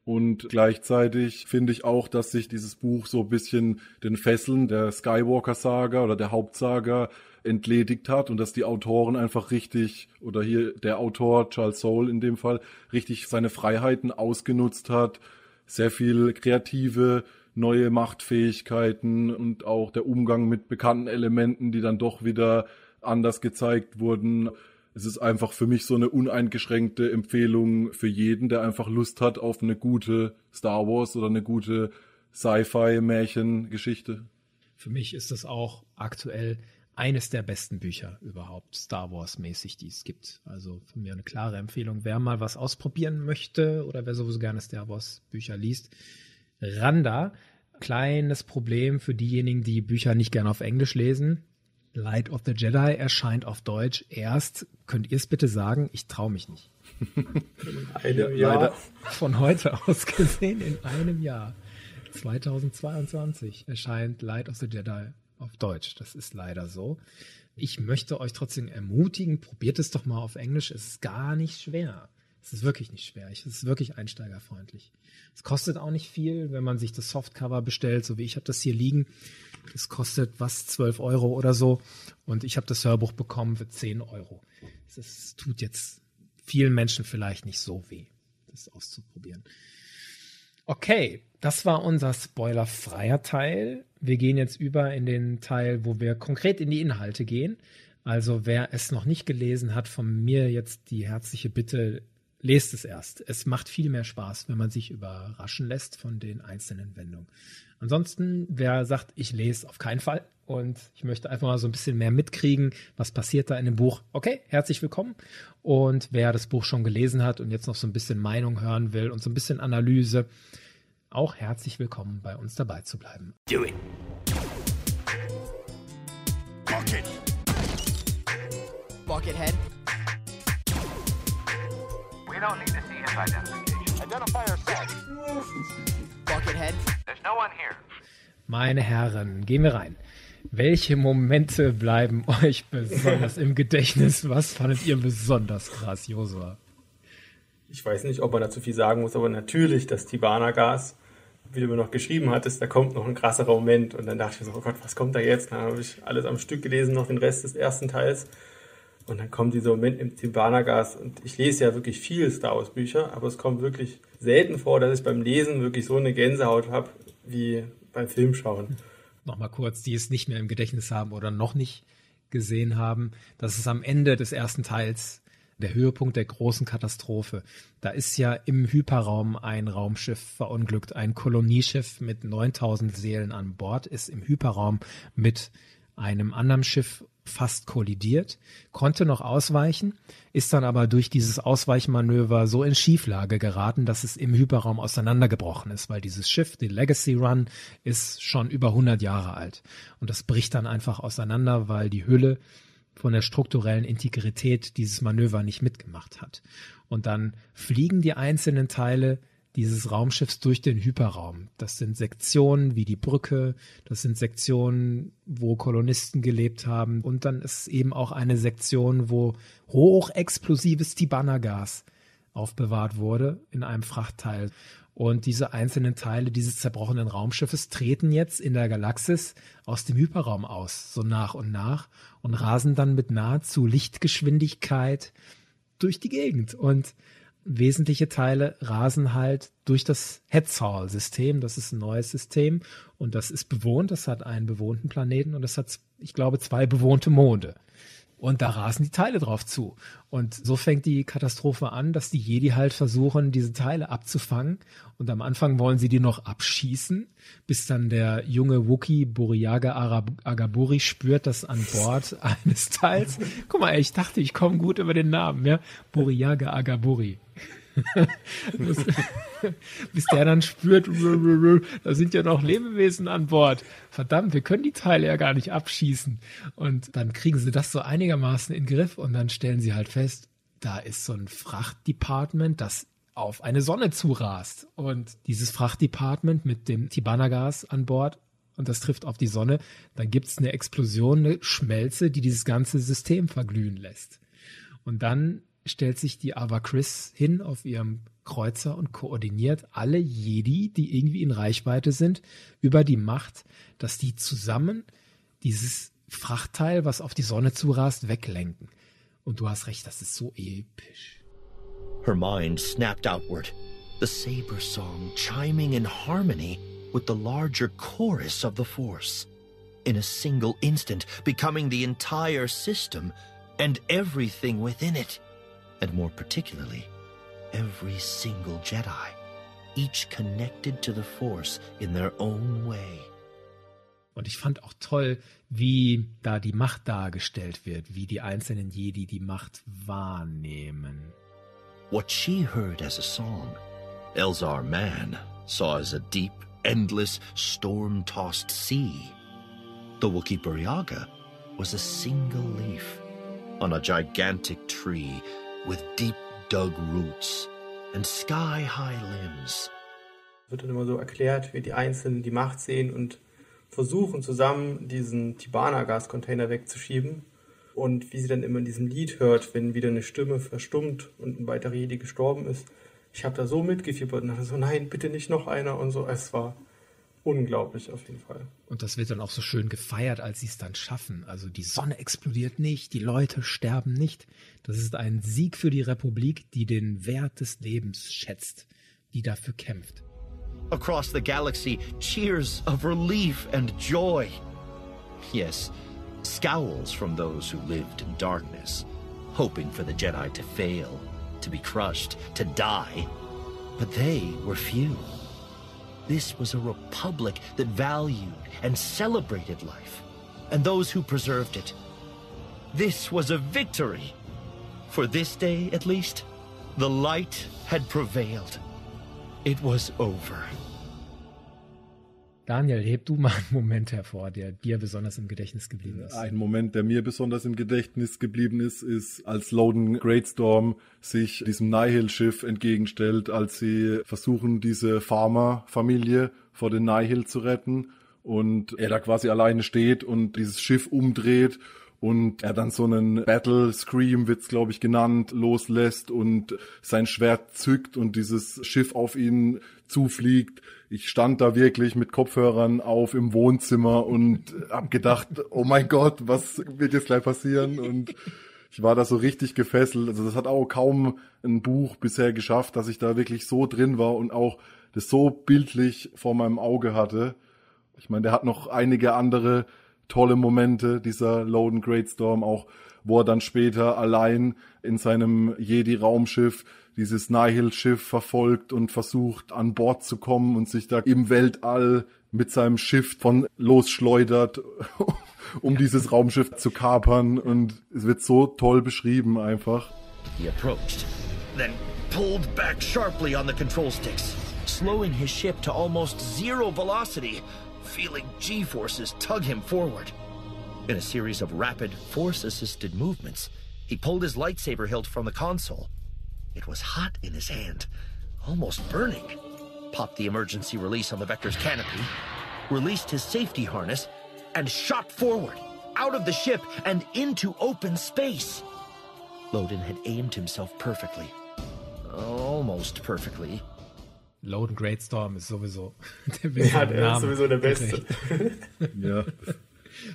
[0.05, 4.93] Und gleichzeitig finde ich auch, dass sich dieses Buch so ein bisschen den Fesseln der
[4.93, 7.09] Skywalker-Saga oder der Hauptsaga
[7.43, 12.21] entledigt hat und dass die Autoren einfach richtig, oder hier der Autor Charles Soule in
[12.21, 12.61] dem Fall,
[12.93, 15.21] richtig seine Freiheiten ausgenutzt hat,
[15.67, 22.25] sehr viel kreative neue Machtfähigkeiten und auch der Umgang mit bekannten Elementen, die dann doch
[22.25, 22.67] wieder
[23.01, 24.51] anders gezeigt wurden.
[24.95, 29.39] Es ist einfach für mich so eine uneingeschränkte Empfehlung für jeden, der einfach Lust hat
[29.39, 31.91] auf eine gute Star Wars oder eine gute
[32.33, 34.25] Sci-Fi-Märchengeschichte.
[34.77, 36.59] Für mich ist das auch aktuell
[36.95, 40.41] eines der besten Bücher überhaupt, Star Wars mäßig, die es gibt.
[40.45, 42.05] Also für mich eine klare Empfehlung.
[42.05, 45.91] Wer mal was ausprobieren möchte oder wer sowieso gerne Star Wars Bücher liest,
[46.61, 47.33] Randa.
[47.81, 51.43] Kleines Problem für diejenigen, die Bücher nicht gerne auf Englisch lesen.
[51.95, 54.67] Light of the Jedi erscheint auf Deutsch erst.
[54.87, 55.89] Könnt ihr es bitte sagen?
[55.93, 56.71] Ich traue mich nicht.
[57.95, 58.55] einem Jahr.
[58.55, 58.73] Leider.
[59.05, 61.55] Von heute aus gesehen in einem Jahr.
[62.13, 65.95] 2022 erscheint Light of the Jedi auf Deutsch.
[65.97, 66.99] Das ist leider so.
[67.57, 70.71] Ich möchte euch trotzdem ermutigen, probiert es doch mal auf Englisch.
[70.71, 72.09] Es ist gar nicht schwer.
[72.43, 73.29] Es ist wirklich nicht schwer.
[73.31, 74.93] Es ist wirklich einsteigerfreundlich.
[75.35, 78.45] Es kostet auch nicht viel, wenn man sich das Softcover bestellt, so wie ich habe
[78.45, 79.07] das hier liegen.
[79.72, 81.81] Es kostet was, 12 Euro oder so.
[82.27, 84.42] Und ich habe das Hörbuch bekommen für 10 Euro.
[84.96, 86.00] Es tut jetzt
[86.44, 88.07] vielen Menschen vielleicht nicht so weh,
[88.48, 89.44] das auszuprobieren.
[90.66, 93.85] Okay, das war unser spoilerfreier Teil.
[94.00, 97.59] Wir gehen jetzt über in den Teil, wo wir konkret in die Inhalte gehen.
[98.03, 102.03] Also wer es noch nicht gelesen hat, von mir jetzt die herzliche Bitte,
[102.40, 103.24] lest es erst.
[103.27, 107.27] Es macht viel mehr Spaß, wenn man sich überraschen lässt von den einzelnen Wendungen.
[107.85, 111.73] Ansonsten, wer sagt, ich lese auf keinen Fall und ich möchte einfach mal so ein
[111.73, 115.14] bisschen mehr mitkriegen, was passiert da in dem Buch, okay, herzlich willkommen.
[115.61, 118.94] Und wer das Buch schon gelesen hat und jetzt noch so ein bisschen Meinung hören
[118.94, 120.25] will und so ein bisschen Analyse,
[121.11, 123.35] auch herzlich willkommen bei uns dabei zu bleiben.
[123.51, 123.75] Do it.
[126.64, 127.05] Bucket.
[129.07, 129.55] Buckethead.
[132.31, 133.74] We don't need to see his identification.
[134.03, 135.47] Identify yourself.
[136.27, 136.75] Buckethead.
[137.07, 137.77] There's no one here.
[138.47, 139.97] Meine Herren, gehen wir rein.
[140.51, 144.29] Welche Momente bleiben euch besonders im Gedächtnis?
[144.29, 146.57] Was fandet ihr besonders krass, Josua?
[147.75, 150.97] ich weiß nicht, ob man dazu viel sagen muss, aber natürlich das Tibana-Gas,
[151.53, 153.97] wie du mir noch geschrieben hattest, da kommt noch ein krasserer Moment.
[153.97, 155.51] Und dann dachte ich so, oh Gott, was kommt da jetzt?
[155.51, 158.27] Dann habe ich alles am Stück gelesen, noch den Rest des ersten Teils.
[159.07, 160.97] Und dann kommt dieser Moment im Tibana-Gas.
[160.97, 164.99] Und ich lese ja wirklich viel Star Wars-Bücher, aber es kommt wirklich selten vor, dass
[164.99, 166.88] ich beim Lesen wirklich so eine Gänsehaut habe,
[167.25, 168.77] wie beim Filmschauen.
[169.25, 171.85] Nochmal kurz, die es nicht mehr im Gedächtnis haben oder noch nicht
[172.31, 173.12] gesehen haben.
[173.38, 175.23] Das ist am Ende des ersten Teils
[175.59, 177.43] der Höhepunkt der großen Katastrophe.
[177.81, 183.87] Da ist ja im Hyperraum ein Raumschiff verunglückt, ein Kolonieschiff mit 9000 Seelen an Bord
[183.87, 184.81] ist im Hyperraum
[185.14, 185.51] mit
[185.97, 188.39] einem anderen Schiff fast kollidiert,
[188.73, 189.95] konnte noch ausweichen,
[190.33, 195.73] ist dann aber durch dieses Ausweichmanöver so in Schieflage geraten, dass es im Hyperraum auseinandergebrochen
[195.73, 197.47] ist, weil dieses Schiff, die Legacy Run,
[197.83, 199.63] ist schon über 100 Jahre alt.
[200.01, 202.39] Und das bricht dann einfach auseinander, weil die Hülle
[202.95, 206.43] von der strukturellen Integrität dieses Manöver nicht mitgemacht hat.
[206.89, 209.19] Und dann fliegen die einzelnen Teile
[209.57, 211.49] dieses Raumschiffs durch den Hyperraum.
[211.59, 217.40] Das sind Sektionen wie die Brücke, das sind Sektionen, wo Kolonisten gelebt haben und dann
[217.40, 219.35] ist eben auch eine Sektion, wo
[219.69, 221.85] hochexplosives Tibana-Gas
[222.33, 224.51] aufbewahrt wurde in einem Frachtteil.
[224.95, 229.35] Und diese einzelnen Teile dieses zerbrochenen Raumschiffes treten jetzt in der Galaxis
[229.67, 231.88] aus dem Hyperraum aus, so nach und nach,
[232.23, 235.12] und rasen dann mit nahezu Lichtgeschwindigkeit
[235.81, 236.55] durch die Gegend.
[236.55, 236.95] Und
[237.45, 241.41] wesentliche Teile rasen halt durch das Hetzhall-System.
[241.41, 242.61] Das ist ein neues System
[242.99, 243.91] und das ist bewohnt.
[243.91, 247.55] Das hat einen bewohnten Planeten und das hat, ich glaube, zwei bewohnte Monde.
[248.16, 249.77] Und da rasen die Teile drauf zu.
[250.09, 254.59] Und so fängt die Katastrophe an, dass die Jedi halt versuchen, diese Teile abzufangen.
[254.98, 257.07] Und am Anfang wollen sie die noch abschießen,
[257.46, 263.79] bis dann der junge Wookie Buriaga Agaburi spürt, dass an Bord eines Teils, guck mal,
[263.79, 265.61] ich dachte, ich komme gut über den Namen, ja,
[265.92, 267.18] Buriaga Agaburi.
[269.93, 270.89] bis der dann spürt,
[271.85, 273.65] da sind ja noch Lebewesen an Bord.
[273.91, 276.19] Verdammt, wir können die Teile ja gar nicht abschießen.
[276.55, 279.89] Und dann kriegen sie das so einigermaßen in den Griff und dann stellen sie halt
[279.89, 280.29] fest,
[280.61, 284.67] da ist so ein Frachtdepartment, das auf eine Sonne zurast.
[284.77, 288.19] Und dieses Frachtdepartment mit dem Tibana-Gas an Bord
[288.57, 289.59] und das trifft auf die Sonne,
[289.97, 294.21] dann gibt es eine Explosion, eine Schmelze, die dieses ganze System verglühen lässt.
[294.85, 300.70] Und dann stellt sich die Ava Chris hin auf ihrem Kreuzer und koordiniert alle Jedi,
[300.70, 302.22] die irgendwie in Reichweite sind,
[302.61, 303.44] über die Macht,
[303.79, 304.85] dass die zusammen
[305.42, 308.68] dieses Frachtteil, was auf die Sonne zurast, weglenken.
[309.24, 311.20] Und du hast recht, das ist so episch.
[312.05, 313.55] Her mind snapped outward,
[314.00, 316.59] the saber song chiming in harmony
[316.92, 319.27] with the larger chorus of the Force.
[319.85, 323.12] In a single instant, becoming the entire system
[323.59, 325.20] and everything within it.
[325.81, 326.87] And more particularly,
[327.53, 329.09] every single Jedi,
[329.75, 333.01] each connected to the Force in their own way.
[334.15, 335.19] Und ich fand auch toll,
[335.51, 341.13] wie da die Macht dargestellt wird, wie die einzelnen Jedi die Macht wahrnehmen.
[341.91, 343.55] What she heard as a song,
[344.15, 346.33] Elzar Mann saw as a deep,
[346.65, 349.13] endless, storm-tossed sea.
[350.01, 351.07] The Wookiee Buryaga
[351.59, 353.01] was a single leaf
[353.61, 355.23] on a gigantic tree
[355.66, 356.14] with deep
[356.48, 357.48] dug roots
[357.94, 359.70] and sky-high limbs.
[360.48, 363.18] Wird dann immer so erklärt, wie die Einzelnen die Macht sehen und
[363.70, 367.24] versuchen zusammen diesen Tibana-Gas-Container wegzuschieben.
[367.74, 371.40] Und wie sie dann immer in diesem Lied hört, wenn wieder eine Stimme verstummt und
[371.40, 372.66] ein weiterer Jedi gestorben ist.
[373.12, 376.07] Ich habe da so mitgefiebert und dachte so, nein, bitte nicht noch einer und so.
[376.07, 376.55] Es war
[377.25, 378.47] unglaublich auf jeden Fall.
[378.67, 381.25] Und das wird dann auch so schön gefeiert, als sie es dann schaffen.
[381.27, 384.27] Also die Sonne explodiert nicht, die Leute sterben nicht.
[384.63, 388.67] Das ist ein Sieg für die Republik, die den Wert des Lebens schätzt,
[389.15, 390.03] die dafür kämpft.
[390.71, 394.29] Across the galaxy, cheers of relief and joy.
[395.33, 395.71] Yes,
[396.23, 398.85] scowls from those who lived in darkness,
[399.33, 401.01] hoping for the Jedi to fail,
[401.41, 403.07] to be crushed, to die.
[403.79, 404.97] But they were few.
[406.07, 410.03] This was a republic that valued and celebrated life,
[410.51, 411.73] and those who preserved it.
[412.75, 414.14] This was a victory.
[414.90, 416.25] For this day, at least,
[416.77, 418.59] the light had prevailed.
[419.45, 420.45] It was over.
[422.47, 426.15] Daniel, heb du mal einen Moment hervor, der dir besonders im Gedächtnis geblieben ist.
[426.15, 431.71] Ein Moment, der mir besonders im Gedächtnis geblieben ist, ist, als Loden Greatstorm sich diesem
[431.71, 437.89] Nihil-Schiff entgegenstellt, als sie versuchen, diese Farmer-Familie vor den Nihil zu retten
[438.23, 441.59] und er da quasi alleine steht und dieses Schiff umdreht
[442.01, 447.57] und er dann so einen Battle Scream wird's glaube ich genannt loslässt und sein Schwert
[447.57, 450.61] zückt und dieses Schiff auf ihn zufliegt.
[450.95, 456.29] Ich stand da wirklich mit Kopfhörern auf im Wohnzimmer und hab gedacht, oh mein Gott,
[456.29, 458.15] was wird jetzt gleich passieren und
[458.71, 460.09] ich war da so richtig gefesselt.
[460.09, 463.99] Also das hat auch kaum ein Buch bisher geschafft, dass ich da wirklich so drin
[463.99, 464.59] war und auch
[464.93, 467.35] das so bildlich vor meinem Auge hatte.
[467.99, 469.67] Ich meine, der hat noch einige andere
[470.07, 472.69] tolle Momente, dieser Loden Greatstorm, auch
[473.03, 474.55] wo er dann später allein
[474.85, 476.65] in seinem Jedi-Raumschiff
[476.97, 482.51] dieses Nihil-Schiff verfolgt und versucht an Bord zu kommen und sich da im Weltall mit
[482.51, 484.61] seinem Schiff von losschleudert,
[485.61, 489.93] um dieses Raumschiff zu kapern und es wird so toll beschrieben einfach.
[490.39, 491.05] He approached,
[491.57, 491.73] then
[492.11, 494.35] pulled back sharply on the control sticks,
[494.67, 497.43] slowing his ship to almost zero velocity
[497.85, 500.11] feeling G-forces tug him forward.
[500.89, 503.51] In a series of rapid, force-assisted movements,
[503.87, 505.89] he pulled his lightsaber hilt from the console.
[506.55, 507.87] It was hot in his hand,
[508.47, 509.38] almost burning.
[509.93, 512.01] Popped the emergency release on the Vector's canopy,
[512.71, 514.09] released his safety harness,
[514.55, 515.59] and shot forward,
[515.97, 518.62] out of the ship and into open space.
[519.53, 521.27] Loden had aimed himself perfectly.
[522.12, 523.61] Almost perfectly.
[524.45, 525.95] Loden Greatstorm ist sowieso
[526.43, 528.05] der Ja, der Namen ist sowieso der Beste.
[529.01, 529.25] ja.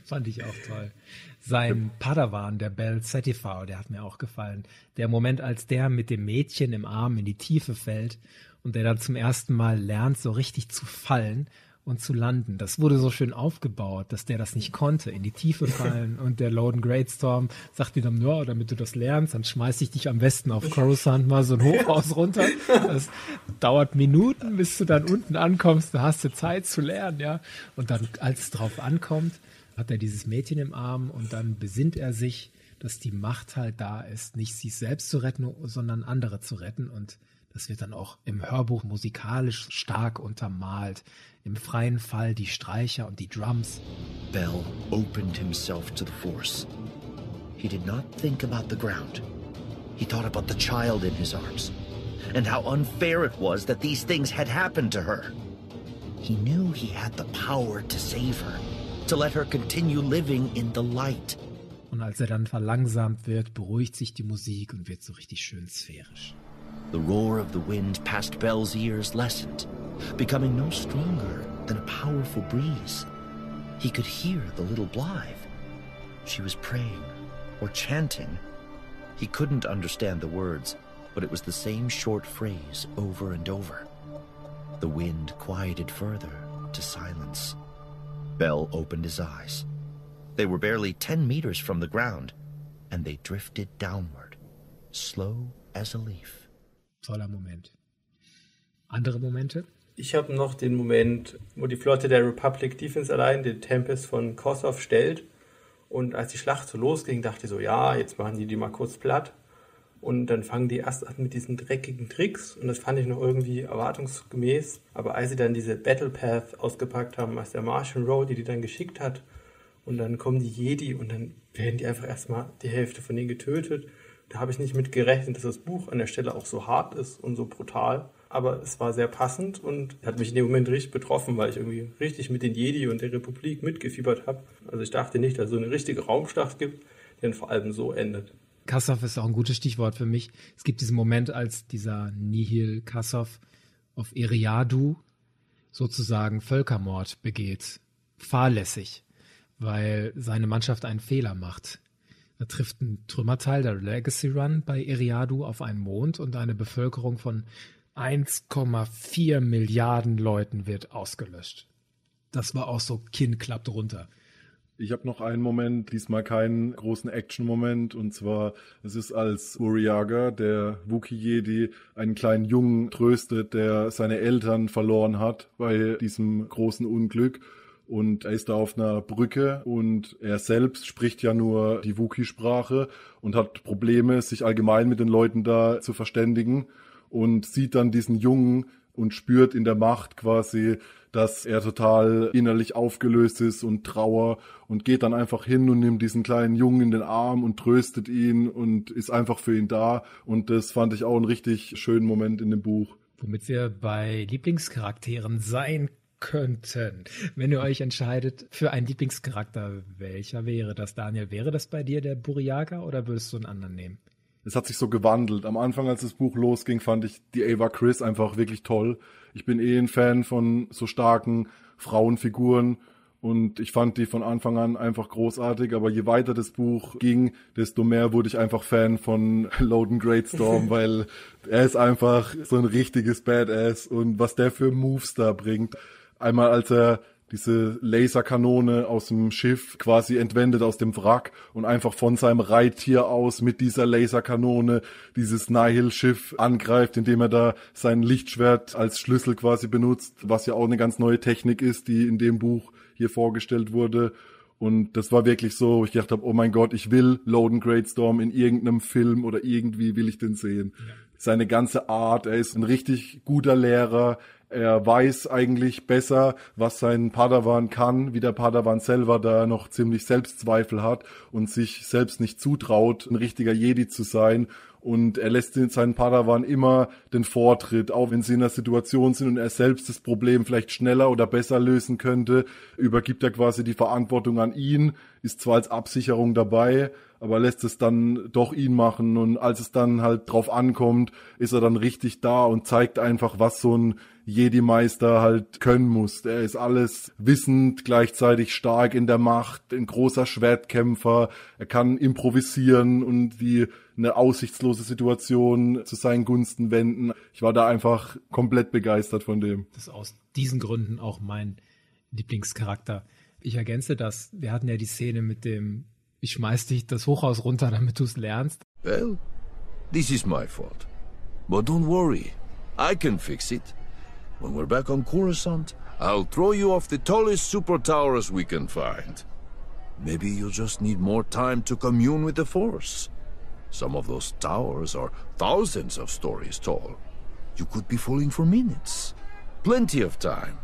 [0.05, 0.91] Fand ich auch toll.
[1.39, 4.63] Sein Padawan, der Bell Satifau, der hat mir auch gefallen.
[4.97, 8.17] Der Moment, als der mit dem Mädchen im Arm in die Tiefe fällt
[8.63, 11.47] und der dann zum ersten Mal lernt, so richtig zu fallen
[11.85, 12.57] und zu landen.
[12.57, 16.19] Das wurde so schön aufgebaut, dass der das nicht konnte, in die Tiefe fallen.
[16.19, 20.07] und der Loden Greatstorm sagt wieder, ja, damit du das lernst, dann schmeiß ich dich
[20.07, 22.45] am besten auf Coruscant mal so ein Hochhaus runter.
[22.67, 23.09] Das
[23.59, 25.93] dauert Minuten, bis du dann unten ankommst.
[25.93, 27.39] Da hast du Zeit zu lernen, ja.
[27.75, 29.33] Und dann, als es drauf ankommt,
[29.79, 33.81] hat er dieses Mädchen im Arm und dann besinnt er sich, dass die Macht halt
[33.81, 37.17] da ist, nicht sich selbst zu retten, sondern andere zu retten und
[37.51, 41.03] das wird dann auch im Hörbuch musikalisch stark untermalt.
[41.43, 43.81] Im freien Fall die Streicher und die Drums.
[44.31, 46.67] Bell opened himself to the Force.
[47.57, 49.23] He did not think about the ground.
[49.95, 51.71] He thought about the child in his arms
[52.35, 55.33] and how unfair it was that these things had happened to her.
[56.21, 58.59] He knew he had the power to save her,
[59.09, 61.35] to let her continue living in the light.
[61.89, 65.67] Und als er dann verlangsamt wird, beruhigt sich die Musik und wird so richtig schön
[65.67, 66.35] sphärisch.
[66.91, 69.65] The roar of the wind past Bell's ears lessened,
[70.15, 73.07] becoming no stronger than a powerful breeze.
[73.79, 75.47] He could hear the little Blythe.
[76.25, 77.03] She was praying
[77.61, 78.37] or chanting.
[79.17, 80.75] He couldn't understand the words,
[81.15, 83.87] but it was the same short phrase over and over.
[84.81, 86.31] The wind quieted further
[86.73, 87.55] to silence.
[88.39, 89.65] Bell opened his eyes.
[90.35, 92.33] They were barely ten meters from the ground,
[92.89, 94.37] and they drifted downward,
[94.91, 96.49] slow as a leaf.
[97.01, 97.71] toller Moment.
[98.87, 99.65] Andere Momente?
[99.95, 104.35] Ich habe noch den Moment, wo die Flotte der Republic Defense allein den Tempest von
[104.35, 105.23] Kossoff stellt.
[105.89, 108.71] Und als die Schlacht so losging, dachte ich so, ja, jetzt machen die die mal
[108.71, 109.33] kurz platt.
[110.01, 112.55] Und dann fangen die erst an mit diesen dreckigen Tricks.
[112.55, 114.81] Und das fand ich noch irgendwie erwartungsgemäß.
[114.93, 118.43] Aber als sie dann diese Battle Path ausgepackt haben, als der Martian Road, die die
[118.43, 119.23] dann geschickt hat,
[119.85, 123.27] und dann kommen die Jedi und dann werden die einfach erstmal die Hälfte von denen
[123.27, 123.87] getötet.
[124.29, 126.93] Da habe ich nicht mit gerechnet, dass das Buch an der Stelle auch so hart
[126.93, 128.09] ist und so brutal.
[128.29, 131.57] Aber es war sehr passend und hat mich in dem Moment richtig betroffen, weil ich
[131.57, 134.43] irgendwie richtig mit den Jedi und der Republik mitgefiebert habe.
[134.67, 136.83] Also ich dachte nicht, dass es so eine richtige Raumschlacht gibt,
[137.17, 138.31] die dann vor allem so endet.
[138.69, 140.29] Kassow ist auch ein gutes Stichwort für mich.
[140.55, 143.27] Es gibt diesen Moment, als dieser Nihil Kassow
[143.95, 144.95] auf Eriadu
[145.71, 147.79] sozusagen Völkermord begeht.
[148.19, 149.03] Fahrlässig,
[149.57, 151.79] weil seine Mannschaft einen Fehler macht.
[152.37, 157.17] Da trifft ein Trümmerteil der Legacy Run bei Eriadu auf einen Mond und eine Bevölkerung
[157.17, 157.45] von
[157.95, 161.67] 1,4 Milliarden Leuten wird ausgelöscht.
[162.29, 164.09] Das war auch so, Kinn klappt runter.
[164.81, 170.31] Ich habe noch einen Moment, diesmal keinen großen Action-Moment, und zwar, es ist als Uriaga,
[170.31, 177.41] der Wookie-Jedi, einen kleinen Jungen tröstet, der seine Eltern verloren hat bei diesem großen Unglück.
[177.89, 182.87] Und er ist da auf einer Brücke und er selbst spricht ja nur die Wookie-Sprache
[183.19, 186.67] und hat Probleme, sich allgemein mit den Leuten da zu verständigen
[187.09, 190.77] und sieht dann diesen Jungen und spürt in der Macht quasi,
[191.11, 194.37] dass er total innerlich aufgelöst ist und Trauer
[194.67, 198.07] und geht dann einfach hin und nimmt diesen kleinen Jungen in den Arm und tröstet
[198.07, 202.05] ihn und ist einfach für ihn da und das fand ich auch einen richtig schönen
[202.05, 202.95] Moment in dem Buch.
[203.19, 205.89] Womit wir bei Lieblingscharakteren sein
[206.19, 207.05] könnten.
[207.35, 211.31] Wenn ihr euch entscheidet für einen Lieblingscharakter, welcher wäre das, Daniel?
[211.31, 213.97] Wäre das bei dir der Buriaga oder würdest du einen anderen nehmen?
[214.49, 215.45] Es hat sich so gewandelt.
[215.45, 218.97] Am Anfang, als das Buch losging, fand ich die Ava Chris einfach wirklich toll.
[219.35, 222.79] Ich bin eh ein Fan von so starken Frauenfiguren
[223.21, 227.33] und ich fand die von Anfang an einfach großartig, aber je weiter das Buch ging,
[227.57, 231.05] desto mehr wurde ich einfach Fan von Loden Greatstorm, weil
[231.47, 235.75] er ist einfach so ein richtiges Badass und was der für Moves da bringt.
[236.17, 237.01] Einmal als er
[237.31, 243.05] diese Laserkanone aus dem Schiff quasi entwendet aus dem Wrack und einfach von seinem Reittier
[243.05, 244.81] aus mit dieser Laserkanone
[245.15, 250.65] dieses Nihil-Schiff angreift, indem er da sein Lichtschwert als Schlüssel quasi benutzt, was ja auch
[250.65, 254.13] eine ganz neue Technik ist, die in dem Buch hier vorgestellt wurde.
[254.57, 258.31] Und das war wirklich so, ich dachte, oh mein Gott, ich will Loden Greatstorm in
[258.31, 260.73] irgendeinem Film oder irgendwie will ich den sehen.
[261.17, 264.19] Seine ganze Art, er ist ein richtig guter Lehrer,
[264.49, 270.05] er weiß eigentlich besser, was sein Padawan kann, wie der Padawan selber da noch ziemlich
[270.05, 274.47] Selbstzweifel hat und sich selbst nicht zutraut, ein richtiger Jedi zu sein.
[274.81, 279.27] Und er lässt seinen Padawan immer den Vortritt, auch wenn sie in einer Situation sind
[279.27, 282.45] und er selbst das Problem vielleicht schneller oder besser lösen könnte,
[282.77, 287.77] übergibt er quasi die Verantwortung an ihn, ist zwar als Absicherung dabei, aber lässt es
[287.77, 292.21] dann doch ihn machen und als es dann halt drauf ankommt, ist er dann richtig
[292.21, 293.95] da und zeigt einfach, was so ein
[294.29, 296.25] Jedi-Meister halt können muss.
[296.25, 303.03] Er ist alles wissend, gleichzeitig stark in der Macht, ein großer Schwertkämpfer, er kann improvisieren
[303.03, 303.67] und die
[303.97, 307.11] eine aussichtslose Situation zu seinen Gunsten wenden.
[307.33, 309.67] Ich war da einfach komplett begeistert von dem.
[309.73, 311.57] Das ist aus diesen Gründen auch mein
[312.11, 313.05] Lieblingscharakter.
[313.41, 314.29] Ich ergänze das.
[314.31, 315.85] Wir hatten ja die Szene mit dem,
[316.21, 318.63] ich schmeiß dich das Hochhaus runter, damit du es lernst.
[318.83, 319.17] Well,
[319.91, 320.87] this is my fault.
[321.47, 322.31] But don't worry,
[322.77, 323.61] I can fix it.
[324.39, 328.67] When we're back on Coruscant, I'll throw you off the tallest super towers we can
[328.67, 329.21] find.
[330.01, 333.09] Maybe you'll just need more time to commune with the Force.
[333.69, 336.95] Some of those towers are thousands of stories tall.
[337.57, 339.13] You could be falling for minutes.
[339.63, 340.57] Plenty of time.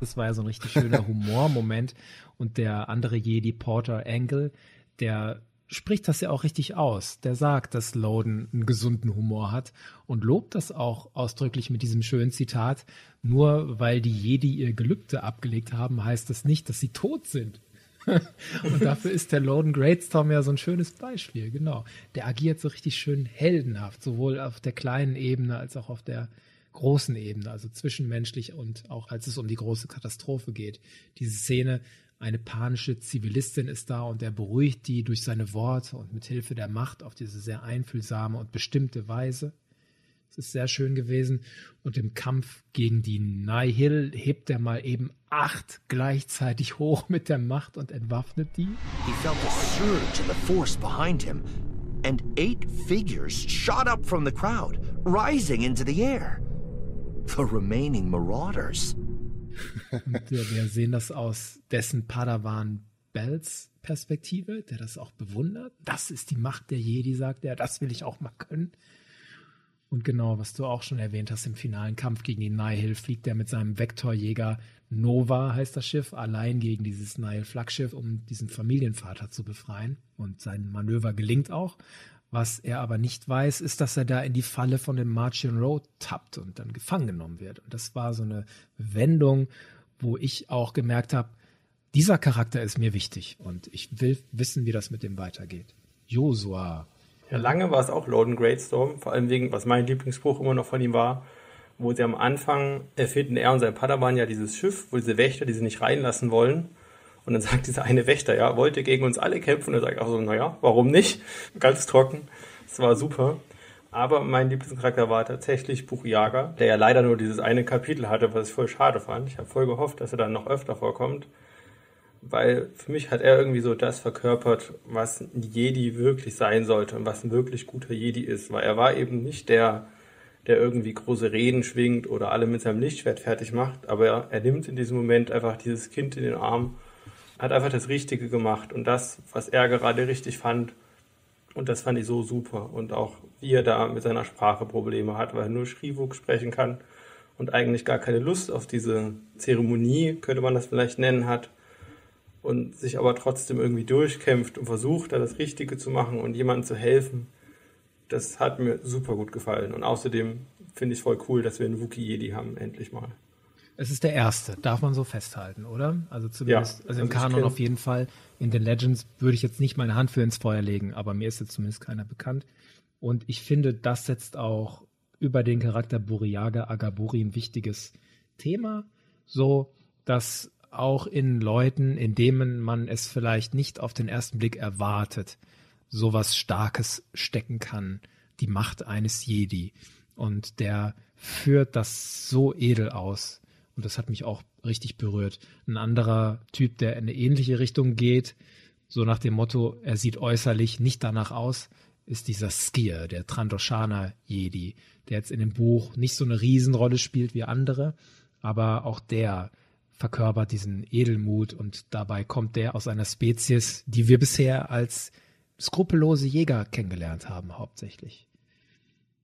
[0.00, 1.94] Das war ja so ein richtig schöner Humormoment.
[2.36, 4.52] Und der andere Jedi, Porter Angle,
[5.00, 7.20] der spricht das ja auch richtig aus.
[7.20, 9.72] Der sagt, dass Loden einen gesunden Humor hat
[10.06, 12.84] und lobt das auch ausdrücklich mit diesem schönen Zitat.
[13.22, 17.60] Nur weil die Jedi ihr Gelübde abgelegt haben, heißt das nicht, dass sie tot sind.
[18.62, 21.84] und dafür ist der Loden Greatstorm ja so ein schönes Beispiel, genau.
[22.14, 26.28] Der agiert so richtig schön heldenhaft, sowohl auf der kleinen Ebene als auch auf der
[26.72, 30.80] großen Ebene, also zwischenmenschlich und auch als es um die große Katastrophe geht.
[31.18, 31.80] Diese Szene,
[32.18, 36.54] eine panische Zivilistin ist da und er beruhigt die durch seine Worte und mit Hilfe
[36.54, 39.52] der Macht auf diese sehr einfühlsame und bestimmte Weise.
[40.30, 41.40] Es ist sehr schön gewesen.
[41.82, 47.38] Und im Kampf gegen die Nihil hebt er mal eben acht gleichzeitig hoch mit der
[47.38, 48.68] Macht und entwaffnet die.
[49.06, 51.42] He felt a surge in the force behind him,
[52.04, 56.42] and eight figures shot up from the crowd, rising into the air.
[57.26, 58.96] The remaining marauders.
[60.06, 65.72] Und wir, wir sehen das aus dessen Padawan Bells Perspektive, der das auch bewundert.
[65.84, 67.56] Das ist die Macht der Jedi, sagt er.
[67.56, 68.72] Das will ich auch mal können.
[69.90, 73.26] Und genau, was du auch schon erwähnt hast, im finalen Kampf gegen die Nihil fliegt
[73.26, 74.58] er mit seinem Vektorjäger
[74.90, 79.96] Nova, heißt das Schiff, allein gegen dieses Nihil-Flaggschiff, um diesen Familienvater zu befreien.
[80.16, 81.78] Und sein Manöver gelingt auch.
[82.30, 85.58] Was er aber nicht weiß, ist, dass er da in die Falle von dem Marchian
[85.58, 87.58] Road tappt und dann gefangen genommen wird.
[87.60, 88.44] Und das war so eine
[88.76, 89.48] Wendung,
[89.98, 91.30] wo ich auch gemerkt habe,
[91.94, 95.74] dieser Charakter ist mir wichtig und ich will wissen, wie das mit dem weitergeht.
[96.06, 96.86] Josua
[97.30, 100.64] ja, lange war es auch Loden Greatstorm, vor allem wegen, was mein Lieblingsspruch immer noch
[100.64, 101.26] von ihm war,
[101.76, 105.44] wo sie am Anfang erfinden er und sein Padawan ja dieses Schiff, wo diese Wächter,
[105.44, 106.70] die sie nicht reinlassen wollen.
[107.28, 109.70] Und dann sagt dieser eine Wächter, ja, wollte gegen uns alle kämpfen.
[109.70, 111.22] Und er sagt auch so, naja, warum nicht?
[111.60, 112.22] Ganz trocken.
[112.66, 113.36] Das war super.
[113.90, 118.48] Aber mein Lieblingscharakter war tatsächlich Buchjager, der ja leider nur dieses eine Kapitel hatte, was
[118.48, 119.28] ich voll schade fand.
[119.28, 121.28] Ich habe voll gehofft, dass er dann noch öfter vorkommt
[122.20, 126.96] weil für mich hat er irgendwie so das verkörpert, was ein Jedi wirklich sein sollte
[126.96, 129.86] und was ein wirklich guter Jedi ist, weil er war eben nicht der,
[130.46, 134.40] der irgendwie große Reden schwingt oder alle mit seinem Lichtschwert fertig macht, aber er, er
[134.40, 136.76] nimmt in diesem Moment einfach dieses Kind in den Arm,
[137.38, 140.72] hat einfach das Richtige gemacht und das, was er gerade richtig fand,
[141.54, 142.70] und das fand ich so super.
[142.72, 146.50] Und auch wie er da mit seiner Sprache Probleme hat, weil er nur Schrivuk sprechen
[146.50, 146.78] kann
[147.36, 151.50] und eigentlich gar keine Lust auf diese Zeremonie, könnte man das vielleicht nennen, hat
[152.42, 156.64] und sich aber trotzdem irgendwie durchkämpft und versucht, da das Richtige zu machen und jemandem
[156.64, 157.26] zu helfen,
[158.08, 159.74] das hat mir super gut gefallen.
[159.74, 160.40] Und außerdem
[160.74, 163.08] finde ich voll cool, dass wir einen Wookie Jedi haben, endlich mal.
[163.80, 166.02] Es ist der erste, darf man so festhalten, oder?
[166.10, 168.08] Also zumindest, Ja, also im also Kanon auf jeden Fall.
[168.40, 171.28] In den Legends würde ich jetzt nicht meine Hand für ins Feuer legen, aber mir
[171.28, 172.44] ist jetzt zumindest keiner bekannt.
[172.98, 174.84] Und ich finde, das setzt auch
[175.20, 177.92] über den Charakter Buriaga Agaburi ein wichtiges
[178.36, 178.84] Thema,
[179.26, 179.72] so
[180.04, 185.38] dass auch in Leuten, in denen man es vielleicht nicht auf den ersten Blick erwartet,
[185.88, 188.00] sowas Starkes stecken kann,
[188.40, 189.72] die Macht eines Jedi.
[190.16, 193.40] Und der führt das so edel aus.
[193.78, 195.38] Und das hat mich auch richtig berührt.
[195.68, 198.34] Ein anderer Typ, der in eine ähnliche Richtung geht,
[198.88, 201.68] so nach dem Motto, er sieht äußerlich nicht danach aus,
[202.04, 204.74] ist dieser Skier, der Trandoshana Jedi,
[205.08, 207.94] der jetzt in dem Buch nicht so eine Riesenrolle spielt wie andere,
[208.40, 209.52] aber auch der
[209.92, 215.12] verkörpert diesen Edelmut und dabei kommt der aus einer Spezies, die wir bisher als
[215.60, 218.27] skrupellose Jäger kennengelernt haben, hauptsächlich.